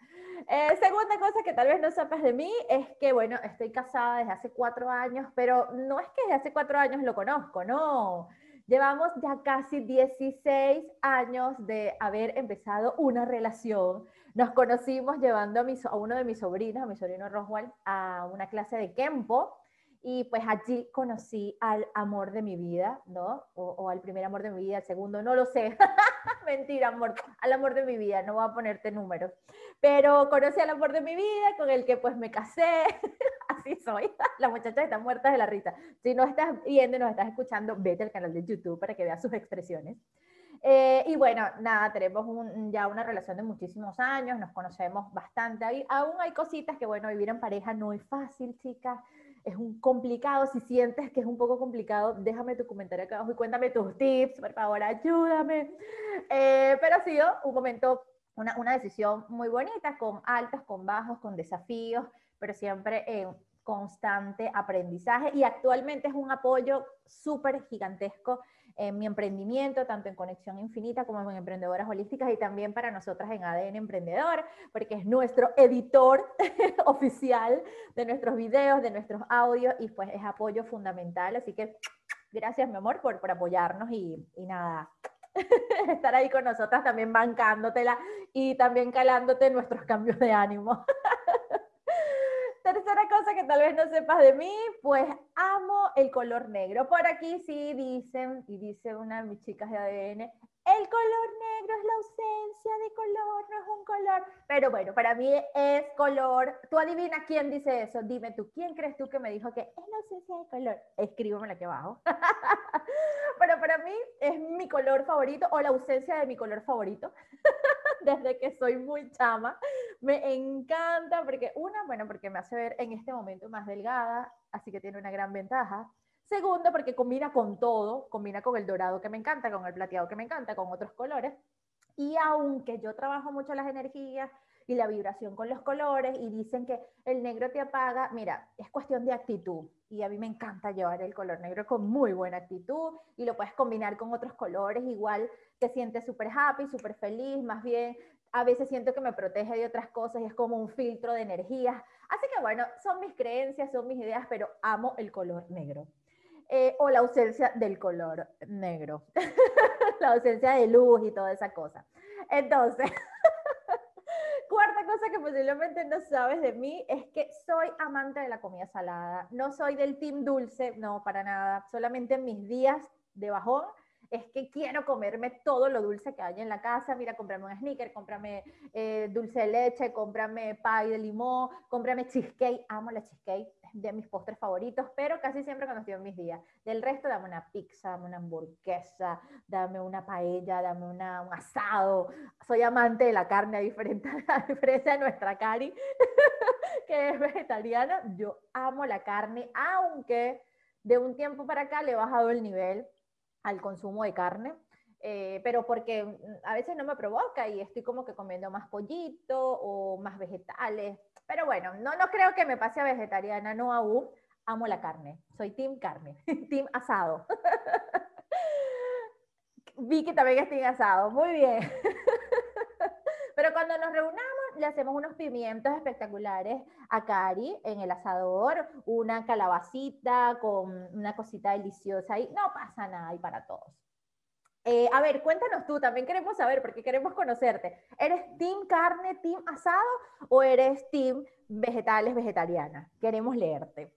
Eh, 0.47 0.78
segunda 0.80 1.17
cosa 1.19 1.43
que 1.43 1.54
tal 1.54 1.67
vez 1.67 1.82
no 1.82 1.91
sepas 1.91 2.21
de 2.21 2.34
mí 2.34 2.52
es 2.69 2.88
que, 3.00 3.12
bueno, 3.12 3.38
estoy 3.43 3.71
casada 3.71 4.19
desde 4.19 4.32
hace 4.32 4.52
cuatro 4.52 4.89
años, 4.89 5.28
pero 5.36 5.71
no 5.73 6.00
es 6.00 6.08
que 6.10 6.21
desde 6.23 6.36
hace 6.36 6.54
cuatro 6.54 6.78
años 6.78 7.02
lo 7.04 7.15
conozco, 7.15 7.63
no. 7.63 8.30
Llevamos 8.67 9.10
ya 9.21 9.41
casi 9.43 9.80
16 9.80 10.86
años 11.02 11.56
de 11.60 11.95
haber 12.00 12.38
empezado 12.38 12.95
una 12.97 13.26
relación. 13.26 14.06
Nos 14.34 14.52
conocimos 14.52 15.17
llevando 15.19 15.62
a, 15.62 15.65
a 15.89 15.95
uno 15.95 16.15
de 16.15 16.26
mis 16.26 16.39
sobrinos, 16.39 16.84
a 16.84 16.86
mi 16.86 16.97
sobrino 16.97 17.30
Roswell, 17.30 17.71
a 17.86 18.30
una 18.32 18.50
clase 18.50 18.78
de 18.78 18.93
Kempo. 18.93 19.58
Y 20.02 20.26
pues 20.26 20.44
allí 20.48 20.90
conocí 20.92 21.58
al 21.60 21.88
amor 21.94 22.32
de 22.32 22.42
mi 22.42 22.56
vida, 22.56 23.02
¿no? 23.08 23.44
O, 23.56 23.72
o, 23.72 23.90
al 23.90 24.02
primer 24.02 24.24
amor 24.24 24.44
de 24.44 24.52
mi 24.52 24.62
vida, 24.62 24.78
al 24.78 24.84
segundo, 24.84 25.22
no 25.22 25.36
lo 25.36 25.46
sé. 25.46 25.78
Mentira, 26.46 26.90
amor, 26.90 27.14
al 27.42 27.54
amor 27.54 27.74
de 27.74 27.84
mi 27.84 27.98
vida, 27.98 28.22
no 28.22 28.36
voy 28.36 28.46
a 28.46 28.54
ponerte 28.54 28.92
números. 28.92 29.32
Pero 29.80 30.30
conocí 30.30 30.60
al 30.60 30.70
amor 30.70 30.94
de 30.94 31.02
mi 31.02 31.16
vida, 31.16 31.58
con 31.58 31.70
el 31.70 31.86
que 31.86 31.98
pues 31.98 32.16
me 32.16 32.32
casé. 32.32 32.64
Así 33.50 33.76
soy. 33.76 34.12
Las 34.40 34.52
muchachas 34.52 34.86
están 34.86 35.04
muertas 35.04 35.32
de 35.32 35.38
la 35.38 35.46
risa. 35.46 35.76
Si 36.02 36.16
no 36.16 36.24
estás 36.24 36.64
viendo 36.64 36.98
y 36.98 37.00
nos 37.00 37.12
estás 37.12 37.28
escuchando, 37.28 37.76
vete 37.78 38.04
al 38.04 38.12
canal 38.12 38.34
de 38.34 38.44
YouTube 38.44 38.80
para 38.80 38.96
que 38.96 39.04
veas 39.04 39.22
sus 39.22 39.34
expresiones. 39.34 39.98
Eh, 40.64 41.04
y 41.08 41.16
bueno, 41.16 41.46
nada, 41.60 41.92
tenemos 41.94 42.26
ya 42.72 42.88
una 42.88 43.04
relación 43.04 43.38
de 43.38 43.44
muchísimos 43.44 44.00
años, 44.00 44.40
nos 44.40 44.52
conocemos 44.54 45.14
bastante. 45.14 45.66
Ahí, 45.66 45.86
aún 45.88 46.16
hay 46.20 46.32
cositas 46.32 46.78
que, 46.78 46.86
bueno, 46.88 47.10
vivir 47.10 47.30
en 47.30 47.40
pareja 47.40 47.74
no 47.74 47.94
es 47.94 48.04
fácil, 48.08 48.58
chicas 48.58 49.00
es 49.43 49.56
un 49.56 49.80
complicado, 49.80 50.47
si 50.47 50.60
sientes 50.62 51.12
que 51.12 51.19
es 51.19 51.26
un 51.26 51.38
poco 51.38 51.60
complicado, 51.60 52.15
déjame 52.15 52.56
tu 52.56 52.65
comentario 52.65 53.06
acá 53.06 53.17
abajo 53.17 53.32
y 53.32 53.36
cuéntame 53.36 53.69
tus 53.69 53.97
tips, 53.97 54.39
por 54.39 54.54
favor, 54.54 54.82
ayúdame. 54.84 55.71
Eh, 56.30 56.78
pero 56.82 56.95
ha 56.95 57.04
sido 57.04 57.28
un 57.43 57.54
momento, 57.54 58.02
una, 58.36 58.56
una, 58.58 58.73
decisión 58.73 59.26
muy 59.30 59.50
bonita, 59.50 59.97
con 59.97 60.21
altos, 60.26 60.62
con 60.63 60.86
bajos, 60.86 61.19
con 61.19 61.36
desafíos, 61.36 62.06
pero 62.39 62.54
siempre 62.54 63.04
en 63.08 63.36
constante 63.63 64.50
aprendizaje 64.54 65.32
y 65.34 65.43
actualmente 65.43 66.08
es 66.08 66.13
un 66.13 66.32
apoyo 66.32 66.86
súper 67.06 67.65
gigantesco 67.67 68.39
en 68.78 68.98
mi 68.98 69.06
emprendimiento, 69.06 69.86
tanto 69.86 70.08
en 70.08 70.16
Conexión 70.16 70.60
Infinita 70.60 71.06
como 71.06 71.30
en 71.30 71.38
Emprendedoras 71.38 71.90
Holísticas 71.90 72.32
y 72.32 72.38
también 72.38 72.74
para 72.74 72.92
nosotras 72.92 73.30
en 73.32 73.44
ADN 73.44 73.76
Emprendedor, 73.76 74.46
porque 74.72 74.96
es 74.96 75.06
nuestro 75.06 75.50
editor 75.58 76.34
oficial 76.86 77.62
de 77.96 78.06
nuestros 78.06 78.36
videos, 78.36 78.82
de 78.82 78.92
nuestros 78.92 79.22
audios 79.30 79.74
y 79.80 79.90
pues 79.90 80.10
es 80.13 80.24
apoyo 80.24 80.63
fundamental. 80.66 81.36
Así 81.36 81.54
que 81.54 81.76
gracias, 82.32 82.70
mi 82.70 82.76
amor, 82.76 83.02
por, 83.02 83.20
por 83.20 83.32
apoyarnos 83.32 83.90
y, 83.92 84.16
y 84.36 84.46
nada, 84.46 84.90
estar 85.90 86.16
ahí 86.16 86.30
con 86.30 86.44
nosotras 86.44 86.84
también 86.84 87.12
bancándotela 87.12 87.98
y 88.34 88.56
también 88.56 88.92
calándote 88.92 89.50
nuestros 89.50 89.84
cambios 89.84 90.20
de 90.20 90.32
ánimo. 90.32 90.86
Tercera 92.88 93.10
cosa 93.10 93.36
que 93.36 93.43
tal 93.43 93.60
vez 93.60 93.76
no 93.76 93.89
sepas 93.89 94.19
de 94.19 94.32
mí, 94.32 94.56
pues 94.82 95.06
amo 95.36 95.89
el 95.97 96.10
color 96.10 96.47
negro. 96.47 96.88
Por 96.88 97.06
aquí 97.06 97.43
sí 97.45 97.73
dicen, 97.73 98.45
y 98.47 98.58
dice 98.58 98.95
una 98.95 99.21
de 99.21 99.28
mis 99.28 99.43
chicas 99.43 99.69
de 99.69 99.78
ADN, 99.78 100.21
el 100.21 100.89
color 100.89 101.30
negro 101.39 101.76
es 101.78 101.84
la 101.84 101.93
ausencia 101.95 102.71
de 102.84 102.93
color, 102.93 103.45
no 103.50 103.58
es 103.58 103.67
un 103.78 103.84
color. 103.84 104.26
Pero 104.47 104.71
bueno, 104.71 104.93
para 104.93 105.15
mí 105.15 105.34
es 105.54 105.84
color. 105.97 106.62
Tú 106.69 106.80
adivina 106.80 107.26
quién 107.26 107.50
dice 107.50 107.84
eso. 107.84 108.02
Dime 108.04 108.32
tú, 108.32 108.50
¿quién 108.54 108.73
crees 108.73 108.95
tú 108.95 109.10
que 109.10 109.19
me 109.19 109.32
dijo 109.32 109.52
que 109.52 109.62
es 109.62 109.88
la 109.89 109.97
ausencia 109.97 110.36
de 110.38 110.47
color? 110.50 110.82
Escríbemelo 110.95 111.54
aquí 111.54 111.65
abajo. 111.65 112.02
Pero 113.39 113.60
para 113.60 113.80
mí 113.80 113.93
es 114.21 114.39
mi 114.39 114.69
color 114.69 115.06
favorito 115.06 115.45
o 115.52 115.60
la 115.60 115.69
ausencia 115.69 116.19
de 116.19 116.26
mi 116.26 116.38
color 116.38 116.63
favorito. 116.63 117.12
Desde 118.02 118.39
que 118.39 118.58
soy 118.58 118.78
muy 118.78 119.12
chama. 119.12 119.60
Me 120.02 120.34
encanta 120.34 121.24
porque, 121.24 121.52
una, 121.56 121.84
bueno, 121.86 122.06
porque 122.06 122.30
me 122.30 122.40
hace 122.40 122.56
ver 122.56 122.76
en 122.80 122.94
este 122.94 123.12
momento 123.12 123.50
más 123.50 123.66
delgada, 123.66 124.34
así 124.52 124.72
que 124.72 124.80
tiene 124.80 125.00
una 125.00 125.12
gran 125.12 125.34
ventaja. 125.34 125.92
Segundo, 126.26 126.72
porque 126.72 126.94
combina 126.94 127.32
con 127.32 127.60
todo, 127.60 128.10
combina 128.10 128.42
con 128.42 128.58
el 128.58 128.66
dorado 128.66 129.02
que 129.02 129.10
me 129.10 129.18
encanta, 129.18 129.52
con 129.52 129.66
el 129.66 129.74
plateado 129.74 130.08
que 130.08 130.16
me 130.16 130.24
encanta, 130.24 130.56
con 130.56 130.72
otros 130.72 130.92
colores. 130.92 131.34
Y 131.96 132.16
aunque 132.18 132.80
yo 132.80 132.94
trabajo 132.96 133.32
mucho 133.32 133.56
las 133.56 133.68
energías 133.68 134.30
y 134.68 134.76
la 134.76 134.86
vibración 134.86 135.36
con 135.36 135.50
los 135.50 135.62
colores 135.62 136.16
y 136.20 136.30
dicen 136.30 136.66
que 136.66 136.80
el 137.06 137.24
negro 137.24 137.50
te 137.50 137.60
apaga, 137.60 138.10
mira, 138.12 138.50
es 138.58 138.70
cuestión 138.70 139.06
de 139.06 139.14
actitud. 139.14 139.70
Y 139.90 140.04
a 140.04 140.10
mí 140.10 140.18
me 140.18 140.28
encanta 140.28 140.72
llevar 140.72 141.02
el 141.02 141.16
color 141.16 141.40
negro 141.40 141.66
con 141.66 141.90
muy 141.90 142.12
buena 142.12 142.38
actitud 142.38 142.94
y 143.16 143.24
lo 143.24 143.36
puedes 143.38 143.54
combinar 143.54 143.96
con 143.96 144.14
otros 144.14 144.34
colores, 144.34 144.84
igual 144.84 145.30
te 145.58 145.70
sientes 145.70 146.06
súper 146.06 146.28
happy, 146.36 146.68
súper 146.68 146.94
feliz, 146.96 147.42
más 147.42 147.64
bien 147.64 147.98
a 148.32 148.44
veces 148.44 148.70
siento 148.70 148.94
que 148.94 149.02
me 149.02 149.13
protege 149.13 149.56
de 149.56 149.66
otras 149.66 149.90
cosas 149.90 150.22
y 150.22 150.26
es 150.26 150.34
como 150.34 150.58
un 150.58 150.70
filtro 150.70 151.13
de 151.13 151.22
energías. 151.22 151.82
Así 152.10 152.28
que 152.34 152.42
bueno, 152.42 152.66
son 152.84 153.00
mis 153.00 153.13
creencias, 153.16 153.72
son 153.72 153.88
mis 153.88 154.00
ideas, 154.00 154.26
pero 154.30 154.50
amo 154.62 154.94
el 154.98 155.12
color 155.12 155.50
negro. 155.50 155.88
Eh, 156.50 156.76
o 156.80 156.90
la 156.90 157.00
ausencia 157.00 157.52
del 157.56 157.78
color 157.78 158.26
negro, 158.48 159.04
la 160.00 160.13
ausencia 160.13 160.52
de 160.52 160.68
luz 160.68 161.02
y 161.04 161.12
toda 161.12 161.34
esa 161.34 161.54
cosa. 161.54 161.86
Entonces, 162.30 162.89
cuarta 164.49 164.86
cosa 164.86 165.10
que 165.12 165.20
posiblemente 165.20 165.84
no 165.84 165.99
sabes 165.99 166.41
de 166.41 166.54
mí 166.54 166.86
es 166.88 167.06
que 167.08 167.30
soy 167.45 167.70
amante 167.80 168.22
de 168.22 168.30
la 168.30 168.39
comida 168.39 168.66
salada. 168.68 169.28
No 169.32 169.51
soy 169.51 169.76
del 169.76 169.99
team 169.99 170.24
dulce, 170.24 170.72
no, 170.78 171.04
para 171.04 171.22
nada. 171.22 171.66
Solamente 171.70 172.14
en 172.14 172.24
mis 172.24 172.47
días 172.47 172.82
de 173.14 173.30
bajón 173.30 173.66
es 174.10 174.24
que 174.34 174.49
quiero 174.49 174.86
comerme 174.86 175.30
todo 175.43 175.70
lo 175.70 175.82
dulce 175.82 176.16
que 176.16 176.22
hay 176.22 176.39
en 176.41 176.49
la 176.49 176.62
casa. 176.62 176.95
Mira, 176.95 177.16
cómprame 177.16 177.45
un 177.45 177.58
sneaker, 177.58 177.91
cómprame 177.93 178.43
eh, 178.74 179.10
dulce 179.12 179.41
de 179.41 179.47
leche, 179.47 179.93
cómprame 179.93 180.55
pie 180.55 180.89
de 180.89 180.97
limón, 180.97 181.49
cómprame 181.70 182.08
cheesecake. 182.08 182.66
Amo 182.70 182.91
la 182.91 183.01
cheesecake, 183.01 183.53
es 183.64 183.82
de 183.82 183.93
mis 183.93 184.08
postres 184.08 184.38
favoritos, 184.39 184.88
pero 184.95 185.20
casi 185.20 185.43
siempre 185.43 185.66
cuando 185.66 185.82
estoy 185.82 185.95
en 185.95 186.03
mis 186.03 186.16
días. 186.16 186.41
Del 186.64 186.82
resto, 186.82 187.08
dame 187.08 187.26
una 187.26 187.49
pizza, 187.51 187.91
dame 187.91 188.05
una 188.05 188.18
hamburguesa, 188.18 189.22
dame 189.47 189.80
una 189.80 190.05
paella, 190.05 190.62
dame 190.62 190.86
una, 190.86 191.22
un 191.22 191.34
asado. 191.34 192.10
Soy 192.45 192.62
amante 192.62 193.05
de 193.05 193.14
la 193.14 193.28
carne, 193.28 193.58
a 193.58 193.62
diferencia 194.47 194.93
de 194.93 194.99
nuestra 194.99 195.38
Cari, 195.38 195.74
que 196.88 197.10
es 197.10 197.20
vegetariana. 197.20 198.01
Yo 198.16 198.39
amo 198.53 198.86
la 198.86 199.03
carne, 199.03 199.51
aunque 199.53 200.41
de 200.84 200.97
un 200.97 201.16
tiempo 201.16 201.45
para 201.45 201.62
acá 201.64 201.82
le 201.82 201.91
he 201.91 201.95
bajado 201.95 202.30
el 202.30 202.41
nivel 202.41 202.88
al 203.48 203.62
consumo 203.62 204.04
de 204.04 204.14
carne. 204.14 204.54
eh, 205.00 205.39
pero 205.43 205.66
porque 205.66 206.04
mm, 206.04 206.16
a 206.43 206.54
veces 206.56 206.76
no 206.76 206.84
me 206.84 206.95
provoca 206.95 207.48
y 207.48 207.62
estoy 207.62 207.84
como 207.84 208.04
que 208.04 208.16
comiendo 208.16 208.50
más 208.52 208.68
pollito 208.70 209.39
o 209.39 209.98
más 210.02 210.18
vegetales. 210.18 211.00
Pero 211.28 211.45
bueno, 211.45 211.74
no, 211.76 211.95
no 211.95 212.08
creo 212.10 212.34
que 212.36 212.45
me 212.45 212.58
pase 212.58 212.82
a 212.82 212.84
vegetariana, 212.84 213.54
no 213.54 213.72
aún. 213.74 214.10
Amo 214.45 214.66
la 214.68 214.82
carne, 214.82 215.22
soy 215.38 215.52
team 215.52 215.78
carne, 215.80 216.18
team 216.50 216.68
asado. 216.74 217.26
Vi 219.78 220.04
que 220.04 220.14
también 220.14 220.39
es 220.39 220.50
team 220.50 220.66
asado, 220.66 221.12
muy 221.12 221.32
bien. 221.34 221.60
Pero 223.36 223.54
cuando 223.54 223.78
nos 223.78 223.91
reunamos, 223.93 224.37
le 224.60 224.66
hacemos 224.66 224.95
unos 224.95 225.14
pimientos 225.16 225.74
espectaculares 225.76 226.62
a 226.89 227.05
Cari 227.05 227.58
en 227.64 227.80
el 227.80 227.91
asador, 227.91 228.68
una 228.86 229.26
calabacita 229.26 230.38
con 230.41 230.89
una 230.93 231.16
cosita 231.16 231.51
deliciosa 231.51 232.20
y 232.20 232.28
no 232.30 232.53
pasa 232.53 232.88
nada 232.88 233.14
y 233.14 233.20
para 233.20 233.45
todos. 233.45 233.74
Eh, 234.70 234.89
a 234.91 234.99
ver, 234.99 235.22
cuéntanos 235.22 235.66
tú, 235.66 235.80
también 235.80 236.05
queremos 236.05 236.36
saber, 236.36 236.62
porque 236.62 236.84
queremos 236.84 237.14
conocerte. 237.14 237.80
¿Eres 237.97 238.38
team 238.38 238.68
carne, 238.68 239.16
team 239.24 239.41
asado 239.47 239.80
o 240.28 240.43
eres 240.43 240.89
team 240.91 241.24
vegetales, 241.47 242.14
vegetariana? 242.14 242.91
Queremos 242.99 243.38
leerte. 243.38 243.93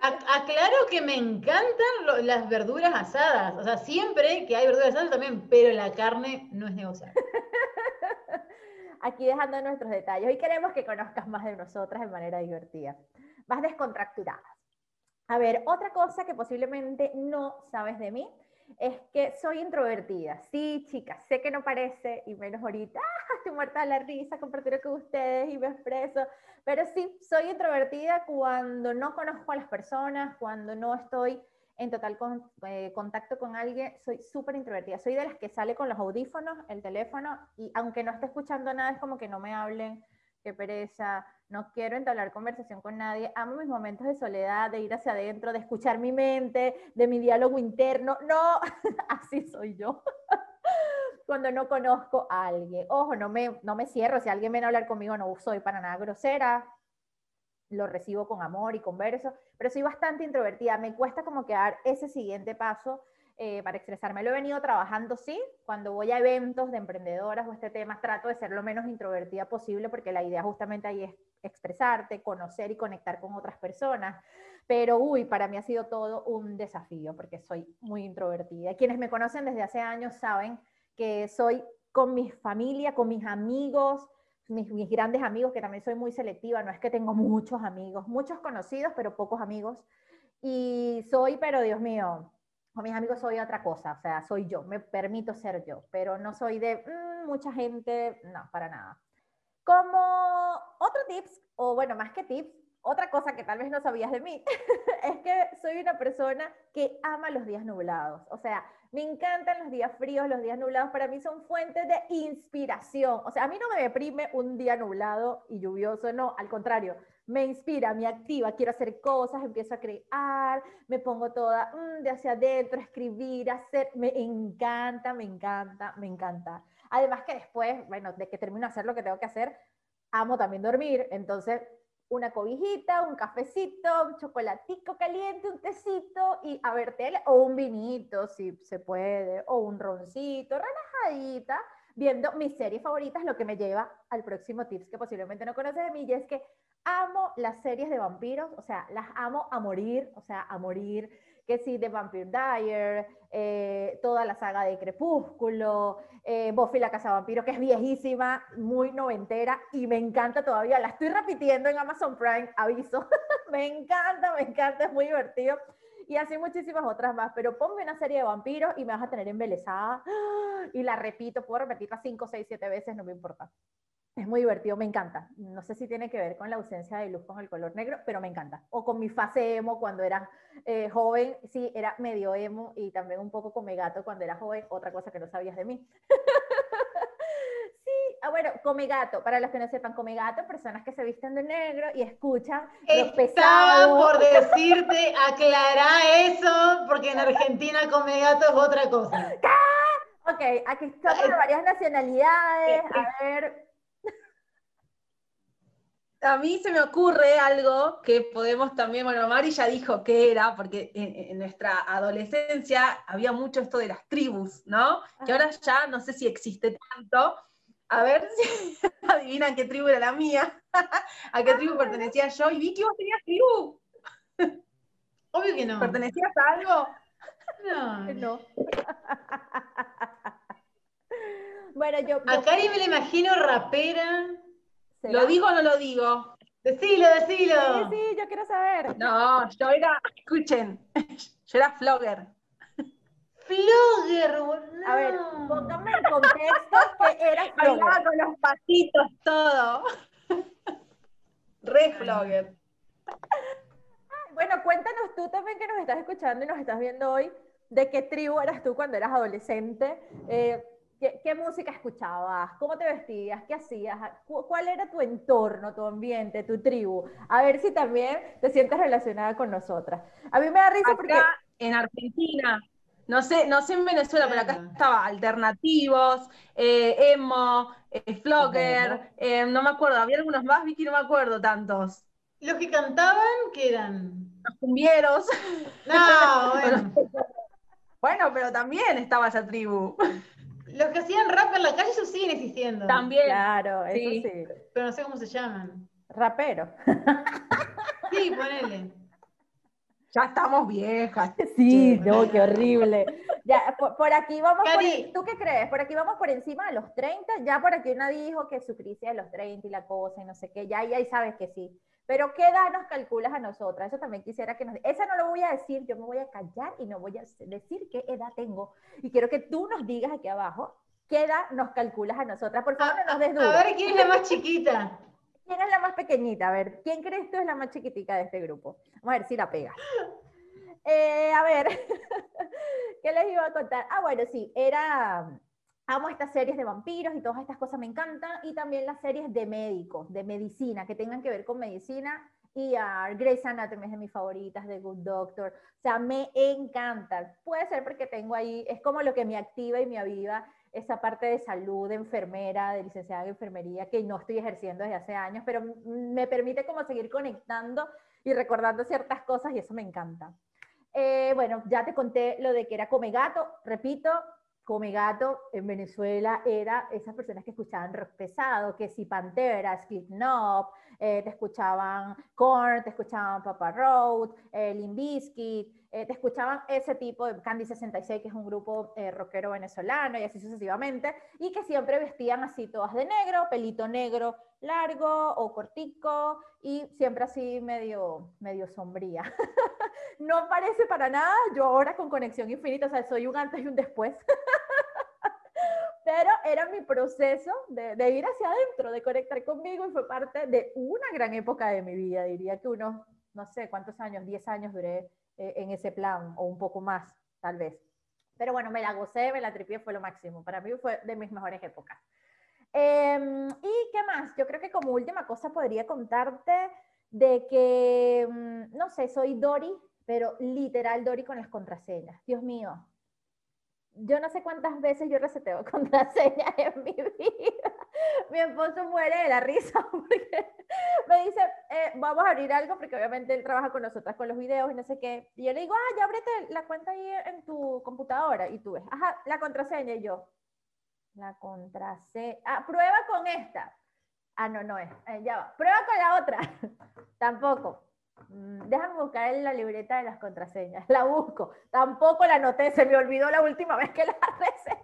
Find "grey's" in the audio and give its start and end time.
343.14-343.44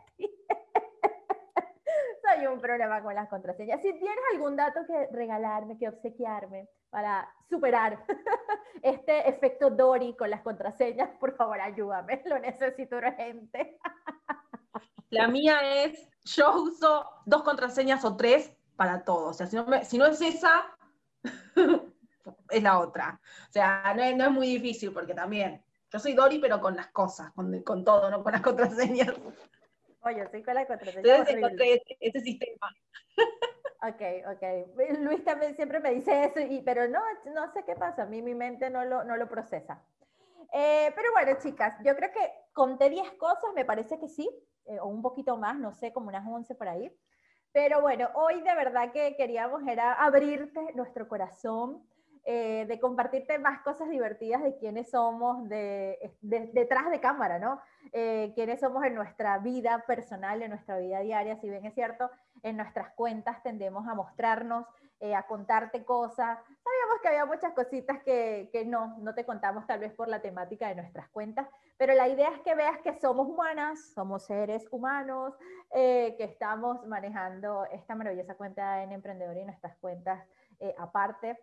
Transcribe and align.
Soy 2.22 2.46
un 2.46 2.60
problema 2.60 3.02
con 3.02 3.14
las 3.14 3.28
contraseñas. 3.28 3.80
Si 3.80 3.90
tienes 3.98 4.24
algún 4.34 4.54
dato 4.54 4.80
que 4.86 5.08
regalarme, 5.12 5.78
que 5.78 5.88
obsequiarme 5.88 6.68
para 6.90 7.26
superar 7.48 8.04
este 8.82 9.28
efecto 9.28 9.70
Dory 9.70 10.14
con 10.14 10.28
las 10.28 10.42
contraseñas, 10.42 11.08
por 11.18 11.34
favor 11.36 11.58
ayúdame. 11.58 12.22
Lo 12.26 12.38
necesito 12.38 12.96
urgente. 12.96 13.78
La 15.10 15.26
mía 15.26 15.84
es, 15.84 16.06
yo 16.36 16.62
uso 16.62 17.08
dos 17.26 17.42
contraseñas 17.42 18.04
o 18.04 18.16
tres 18.16 18.50
para 18.76 19.04
todo. 19.04 19.28
O 19.28 19.32
sea, 19.32 19.46
si 19.46 19.56
no, 19.56 19.66
si 19.84 19.98
no 19.98 20.06
es 20.06 20.20
esa, 20.20 20.76
es 22.50 22.62
la 22.62 22.78
otra. 22.78 23.20
O 23.48 23.52
sea, 23.52 23.94
no 23.94 24.24
es, 24.24 24.30
muy 24.30 24.46
difícil 24.46 24.92
porque 24.92 25.14
también, 25.14 25.62
yo 25.90 25.98
soy 25.98 26.14
Dori, 26.14 26.38
pero 26.38 26.60
con 26.60 26.76
las 26.76 26.88
cosas, 26.88 27.32
con, 27.32 27.62
con 27.62 27.84
todo, 27.84 28.10
no 28.10 28.22
con 28.22 28.32
las 28.32 28.42
contraseñas. 28.42 29.14
Oye, 30.00 30.28
soy 30.30 30.42
con 30.42 30.54
la 30.54 30.66
contraseña. 30.66 31.00
Entonces 31.00 31.36
encontré 31.36 31.74
este, 31.74 31.96
este, 32.00 32.20
sistema. 32.20 32.74
Ok, 33.82 34.02
ok. 34.32 34.98
Luis 35.00 35.24
también 35.24 35.54
siempre 35.56 35.80
me 35.80 35.94
dice 35.94 36.24
eso, 36.24 36.40
y, 36.40 36.62
pero 36.62 36.88
no, 36.88 37.00
no 37.34 37.52
sé 37.52 37.64
qué 37.64 37.74
pasa, 37.74 38.02
a 38.02 38.06
mí 38.06 38.22
mi 38.22 38.34
mente 38.34 38.70
no 38.70 38.84
lo, 38.84 39.04
no 39.04 39.16
lo 39.16 39.28
procesa. 39.28 39.82
Eh, 40.52 40.92
pero 40.94 41.12
bueno, 41.12 41.38
chicas, 41.40 41.74
yo 41.84 41.94
creo 41.94 42.10
que 42.10 42.32
conté 42.52 42.90
10 42.90 43.12
cosas, 43.12 43.52
me 43.54 43.64
parece 43.64 43.98
que 43.98 44.08
sí, 44.08 44.28
eh, 44.68 44.78
o 44.80 44.86
un 44.86 45.02
poquito 45.02 45.36
más, 45.36 45.58
no 45.58 45.72
sé, 45.72 45.92
como 45.92 46.08
unas 46.08 46.26
11 46.26 46.54
por 46.54 46.68
ahí. 46.68 46.92
Pero 47.52 47.80
bueno, 47.80 48.08
hoy 48.14 48.40
de 48.42 48.54
verdad 48.54 48.92
que 48.92 49.16
queríamos 49.16 49.66
era 49.66 49.94
abrirte 49.94 50.72
nuestro 50.74 51.08
corazón, 51.08 51.82
eh, 52.30 52.66
de 52.68 52.78
compartirte 52.78 53.38
más 53.38 53.60
cosas 53.62 53.88
divertidas 53.88 54.42
de 54.42 54.54
quiénes 54.58 54.90
somos 54.90 55.48
de, 55.48 56.12
detrás 56.20 56.90
de 56.90 57.00
cámara, 57.00 57.38
¿no? 57.38 57.58
Eh, 57.90 58.32
quiénes 58.34 58.60
somos 58.60 58.84
en 58.84 58.94
nuestra 58.94 59.38
vida 59.38 59.82
personal, 59.86 60.42
en 60.42 60.50
nuestra 60.50 60.76
vida 60.76 61.00
diaria. 61.00 61.40
Si 61.40 61.48
bien 61.48 61.64
es 61.64 61.72
cierto, 61.72 62.10
en 62.42 62.58
nuestras 62.58 62.90
cuentas 62.90 63.42
tendemos 63.42 63.88
a 63.88 63.94
mostrarnos, 63.94 64.66
eh, 65.01 65.14
a 65.14 65.22
contarte 65.26 65.84
cosas. 65.84 66.38
Sabíamos 66.38 67.01
que 67.03 67.09
había 67.09 67.26
muchas 67.26 67.53
cositas 67.53 68.03
que, 68.03 68.49
que, 68.53 68.64
no, 68.64 68.99
no 68.99 69.14
te 69.14 69.24
contamos 69.24 69.66
tal 69.66 69.80
vez 69.80 69.92
por 69.92 70.09
la 70.09 70.20
temática 70.20 70.68
de 70.68 70.74
nuestras 70.74 71.09
cuentas, 71.11 71.49
pero 71.76 71.94
la 71.94 72.09
idea 72.09 72.30
es 72.30 72.40
que 72.42 72.55
veas 72.55 72.78
que 72.78 72.99
somos 73.01 73.28
humanas, 73.28 73.92
somos 73.94 74.24
seres 74.24 74.66
humanos, 74.70 75.34
que 75.70 76.24
estamos 76.24 76.84
manejando 76.86 77.66
esta 77.66 77.94
maravillosa 77.94 78.34
cuenta 78.34 78.82
en 78.82 78.92
Emprendedor 78.92 79.36
y 79.36 79.44
nuestras 79.44 79.76
cuentas 79.76 80.26
aparte 80.78 81.38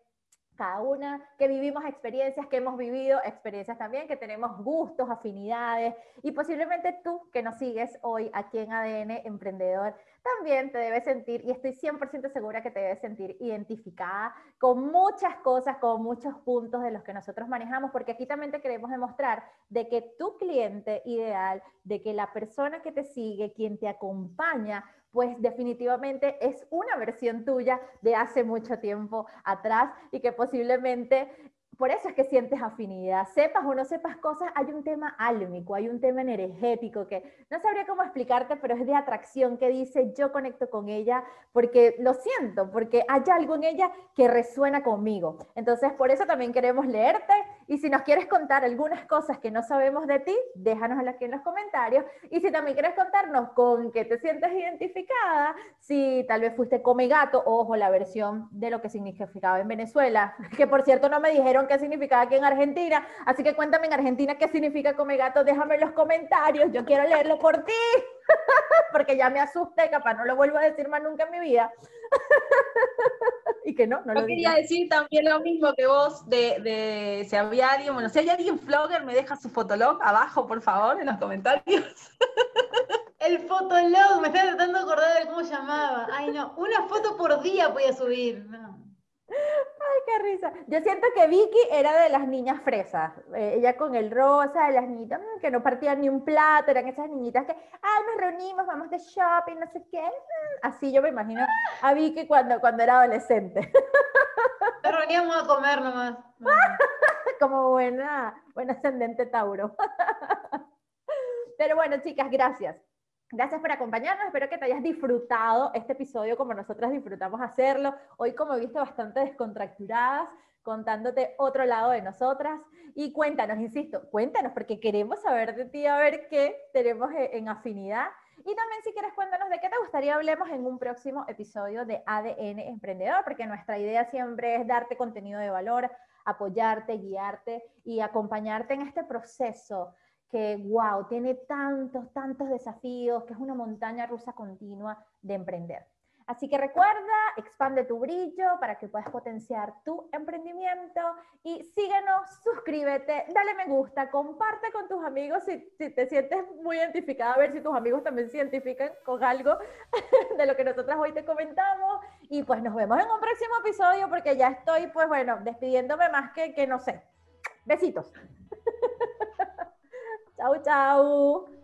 cada 0.56 0.82
una 0.82 1.22
que 1.38 1.48
vivimos 1.48 1.86
experiencias, 1.86 2.48
que 2.48 2.58
hemos 2.58 2.78
vivido 2.78 3.20
experiencias 3.24 3.78
también, 3.78 4.08
que 4.08 4.18
tenemos 4.18 4.58
gustos, 4.64 5.10
afinidades 5.10 5.96
y 6.24 6.32
posiblemente 6.32 7.00
tú 7.04 7.30
que 7.32 7.44
nos 7.44 7.58
sigues 7.58 7.98
hoy 8.02 8.30
aquí 8.34 8.60
en 8.60 8.72
ADN 8.72 9.12
Emprendedor 9.26 9.96
también 10.26 10.72
te 10.72 10.80
debes 10.80 11.04
sentir, 11.04 11.46
y 11.46 11.52
estoy 11.52 11.74
100% 11.74 12.32
segura 12.32 12.64
que 12.64 12.72
te 12.72 12.80
debes 12.80 13.00
sentir 13.00 13.38
identificada 13.40 14.34
con 14.58 14.92
muchas 14.92 15.36
cosas, 15.38 15.78
con 15.78 16.02
muchos 16.02 16.34
puntos 16.40 16.82
de 16.82 16.90
los 16.90 17.04
que 17.04 17.14
nosotros 17.14 17.48
manejamos, 17.48 17.92
porque 17.92 18.14
aquí 18.14 18.26
también 18.26 18.52
te 18.52 18.60
queremos 18.60 18.90
demostrar 18.90 19.44
de 19.70 19.88
que 19.88 20.16
tu 20.18 20.36
cliente 20.38 21.04
ideal, 21.06 21.62
de 21.84 22.02
que 22.02 22.14
la 22.14 22.34
persona 22.34 22.82
que 22.82 22.92
te 22.92 23.04
sigue, 23.04 23.54
quien 23.54 23.78
te 23.78 23.88
acompaña, 23.88 24.84
pues 25.16 25.42
definitivamente 25.42 26.36
es 26.46 26.68
una 26.70 26.98
versión 26.98 27.46
tuya 27.46 27.80
de 28.02 28.16
hace 28.16 28.44
mucho 28.44 28.80
tiempo 28.80 29.28
atrás 29.46 29.94
y 30.12 30.20
que 30.20 30.34
posiblemente 30.34 31.32
por 31.78 31.90
eso 31.90 32.10
es 32.10 32.16
que 32.16 32.26
sientes 32.26 32.62
afinidad. 32.62 33.26
Sepas 33.34 33.66
o 33.66 33.74
no 33.74 33.86
sepas 33.86 34.18
cosas, 34.18 34.50
hay 34.56 34.66
un 34.66 34.84
tema 34.84 35.16
álmico, 35.18 35.74
hay 35.74 35.88
un 35.88 36.02
tema 36.02 36.22
energético 36.22 37.08
que 37.08 37.46
no 37.50 37.60
sabría 37.62 37.86
cómo 37.86 38.04
explicarte, 38.04 38.58
pero 38.58 38.76
es 38.76 38.86
de 38.86 38.94
atracción 38.94 39.58
que 39.58 39.70
dice 39.70 40.14
yo 40.18 40.34
conecto 40.34 40.70
con 40.70 40.90
ella 40.90 41.24
porque 41.54 41.96
lo 42.00 42.14
siento, 42.14 42.70
porque 42.70 43.06
hay 43.08 43.22
algo 43.32 43.56
en 43.56 43.64
ella 43.64 43.92
que 44.16 44.28
resuena 44.28 44.84
conmigo. 44.84 45.38
Entonces, 45.56 45.94
por 45.94 46.12
eso 46.12 46.26
también 46.26 46.52
queremos 46.52 46.88
leerte 46.88 47.34
y 47.68 47.78
si 47.78 47.90
nos 47.90 48.04
quieres 48.04 48.28
contar 48.28 48.64
algunas 48.64 49.06
cosas 49.06 49.40
que 49.40 49.52
no 49.52 49.64
sabemos 49.64 50.08
de 50.08 50.20
ti, 50.20 50.36
déjanos 50.54 51.06
aquí 51.08 51.26
en 51.26 51.32
los 51.32 51.42
comentarios. 51.42 52.06
Y 52.30 52.40
si 52.42 52.52
también 52.52 52.76
quieres 52.76 52.96
contarnos 52.96 53.50
con 53.52 53.92
qué 53.92 54.06
te 54.06 54.20
sientes 54.20 54.52
identificada, 54.52 55.56
si 55.80 56.26
tal 56.28 56.42
vez 56.42 56.56
fuiste 56.56 56.82
come 56.82 57.08
gato, 57.08 57.42
ojo, 57.46 57.76
la 57.76 57.90
versión 57.90 58.48
de 58.52 58.70
lo 58.70 58.82
que 58.82 58.90
significaba 58.90 59.60
en 59.60 59.68
Venezuela, 59.68 60.36
que 60.58 60.68
por 60.68 60.84
cierto 60.84 61.10
no 61.10 61.20
me 61.20 61.32
dijeron 61.32 61.68
qué 61.68 61.80
significaba 61.80 62.24
aquí 62.24 62.36
en 62.36 62.46
Argentina. 62.46 63.06
Así 63.26 63.44
que 63.44 63.56
cuéntame 63.56 63.88
en 63.88 63.94
Argentina 63.94 64.38
qué 64.38 64.48
significa 64.48 64.96
come 64.96 65.18
gato. 65.18 65.44
Déjame 65.44 65.76
en 65.76 65.82
los 65.82 65.92
comentarios. 65.92 66.72
Yo 66.72 66.86
quiero 66.86 67.04
leerlo 67.04 67.40
por 67.40 67.64
ti. 67.64 67.74
Porque 68.92 69.18
ya 69.18 69.30
me 69.30 69.40
asusté, 69.40 69.90
capaz 69.90 70.14
no 70.16 70.26
lo 70.26 70.36
vuelvo 70.36 70.58
a 70.58 70.62
decir 70.62 70.88
más 70.88 71.02
nunca 71.02 71.26
en 71.26 71.32
mi 71.32 71.40
vida. 71.40 71.72
y 73.66 73.76
que 73.76 73.88
no, 73.88 74.02
no 74.06 74.14
Yo 74.14 74.26
quería 74.26 74.54
decir 74.54 74.88
también 74.90 75.26
lo 75.26 75.40
mismo 75.42 75.74
que 75.74 75.88
vos 75.88 76.28
de, 76.30 76.60
de, 76.62 77.26
si 77.30 77.36
había 77.36 77.72
alguien, 77.72 77.94
bueno, 77.94 78.10
si 78.10 78.20
hay 78.20 78.30
alguien 78.30 78.60
flogger, 78.60 79.04
me 79.04 79.14
deja 79.14 79.36
su 79.36 79.50
fotolog 79.50 80.02
abajo, 80.02 80.48
por 80.48 80.62
favor, 80.62 81.00
en 81.00 81.08
los 81.08 81.18
comentarios. 81.18 81.66
El 83.20 83.40
fotolog, 83.40 84.22
me 84.22 84.28
estoy 84.28 84.42
tratando 84.42 84.78
de 84.78 84.84
acordar 84.84 85.20
de 85.20 85.30
cómo 85.30 85.42
llamaba. 85.42 86.08
Ay, 86.12 86.32
no, 86.32 86.54
una 86.58 86.84
foto 86.88 87.18
por 87.18 87.42
día 87.42 87.70
voy 87.70 87.84
a 87.86 87.94
subir. 87.94 88.46
No. 88.46 88.86
Qué 90.06 90.20
risa. 90.20 90.54
Yo 90.68 90.80
siento 90.82 91.08
que 91.16 91.28
Vicky 91.28 91.68
era 91.72 91.94
de 92.04 92.10
las 92.10 92.28
niñas 92.28 92.62
fresas. 92.62 93.12
Eh, 93.34 93.56
ella 93.58 93.76
con 93.76 93.96
el 93.96 94.12
rosa, 94.12 94.68
de 94.68 94.74
las 94.74 94.88
niñitas 94.88 95.20
mm, 95.20 95.40
que 95.40 95.50
no 95.50 95.64
partían 95.64 96.02
ni 96.02 96.10
un 96.10 96.24
plato, 96.24 96.72
eran 96.72 96.88
esas 96.88 97.10
niñitas 97.10 97.46
que, 97.46 97.54
ay, 97.54 98.04
nos 98.08 98.18
reunimos, 98.18 98.68
vamos 98.68 98.90
de 98.90 99.00
shopping, 99.00 99.56
no 99.60 99.68
sé 99.72 99.84
qué. 99.90 100.02
Mm, 100.02 100.60
así 100.62 100.92
yo 100.92 101.02
me 101.02 101.10
imagino 101.10 101.46
a 101.82 101.94
Vicky 101.94 102.28
cuando, 102.28 102.60
cuando 102.60 102.84
era 102.84 103.02
adolescente. 103.02 103.72
Nos 104.84 104.96
reuníamos 104.96 105.36
a 105.36 105.48
comer 105.48 105.82
nomás. 105.82 106.16
Como 107.40 107.72
buena, 107.72 108.36
buena 108.54 108.74
ascendente 108.74 109.26
Tauro. 109.26 109.76
Pero 111.58 111.76
bueno, 111.76 111.98
chicas, 112.04 112.30
gracias. 112.30 112.76
Gracias 113.36 113.60
por 113.60 113.70
acompañarnos, 113.70 114.28
espero 114.28 114.48
que 114.48 114.58
te 114.58 114.64
hayas 114.64 114.82
disfrutado 114.82 115.70
este 115.74 115.92
episodio 115.92 116.38
como 116.38 116.54
nosotras 116.54 116.90
disfrutamos 116.94 117.42
hacerlo. 117.42 117.94
Hoy, 118.16 118.34
como 118.34 118.56
viste, 118.56 118.80
bastante 118.80 119.20
descontracturadas, 119.20 120.30
contándote 120.64 121.36
otro 121.38 121.66
lado 121.66 121.92
de 121.92 122.02
nosotras. 122.02 122.62
Y 122.94 123.12
cuéntanos, 123.12 123.60
insisto, 123.60 124.10
cuéntanos, 124.10 124.54
porque 124.54 124.80
queremos 124.80 125.22
saber 125.22 125.54
de 125.54 125.66
ti, 125.66 125.86
a 125.86 125.98
ver 125.98 126.30
qué 126.30 126.56
tenemos 126.72 127.12
e-, 127.12 127.38
en 127.38 127.50
afinidad. 127.50 128.08
Y 128.38 128.56
también 128.56 128.82
si 128.86 128.94
quieres 128.94 129.12
cuéntanos 129.12 129.50
de 129.50 129.60
qué 129.60 129.68
te 129.68 129.80
gustaría 129.80 130.16
hablemos 130.16 130.48
en 130.50 130.66
un 130.66 130.80
próximo 130.80 131.26
episodio 131.28 131.84
de 131.84 132.02
ADN 132.06 132.60
Emprendedor, 132.60 133.26
porque 133.26 133.46
nuestra 133.46 133.78
idea 133.78 134.06
siempre 134.06 134.56
es 134.56 134.66
darte 134.66 134.96
contenido 134.96 135.42
de 135.42 135.50
valor, 135.50 135.92
apoyarte, 136.24 136.94
guiarte 137.00 137.66
y 137.84 138.00
acompañarte 138.00 138.76
en 138.76 138.84
este 138.84 139.04
proceso 139.04 139.94
que, 140.36 140.58
wow, 140.58 141.08
tiene 141.08 141.36
tantos, 141.48 142.12
tantos 142.12 142.50
desafíos, 142.50 143.24
que 143.24 143.32
es 143.32 143.40
una 143.40 143.54
montaña 143.54 144.06
rusa 144.06 144.34
continua 144.34 145.02
de 145.22 145.34
emprender. 145.34 145.88
Así 146.28 146.50
que 146.50 146.58
recuerda, 146.58 147.14
expande 147.38 147.86
tu 147.86 148.00
brillo 148.00 148.60
para 148.60 148.78
que 148.78 148.90
puedas 148.90 149.08
potenciar 149.12 149.82
tu 149.86 150.10
emprendimiento 150.12 151.00
y 151.42 151.64
síguenos, 151.74 152.30
suscríbete, 152.44 153.28
dale 153.34 153.54
me 153.54 153.64
gusta, 153.68 154.12
comparte 154.12 154.74
con 154.74 154.90
tus 154.90 155.06
amigos 155.06 155.42
si, 155.46 155.70
si, 155.78 155.90
te 155.92 156.06
sientes 156.08 156.44
muy 156.62 156.80
identificada, 156.80 157.36
a 157.36 157.38
ver 157.38 157.54
si 157.54 157.62
tus 157.62 157.74
amigos 157.74 158.04
también 158.04 158.30
se 158.30 158.36
identifican 158.36 158.90
con 159.06 159.24
algo 159.24 159.58
de 160.38 160.46
lo 160.46 160.58
que 160.58 160.66
nosotras 160.66 160.98
hoy 161.00 161.14
te 161.14 161.24
comentamos. 161.24 162.02
Y 162.24 162.44
pues 162.44 162.62
nos 162.62 162.76
vemos 162.76 163.00
en 163.00 163.10
un 163.10 163.22
próximo 163.22 163.56
episodio 163.62 164.10
porque 164.10 164.36
ya 164.36 164.50
estoy, 164.50 164.88
pues 164.88 165.08
bueno, 165.08 165.38
despidiéndome 165.46 166.10
más 166.10 166.34
que, 166.34 166.54
que 166.54 166.68
no 166.68 166.78
sé. 166.80 167.02
Besitos. 167.64 168.12
Chao, 170.38 170.58
chao. 170.64 171.55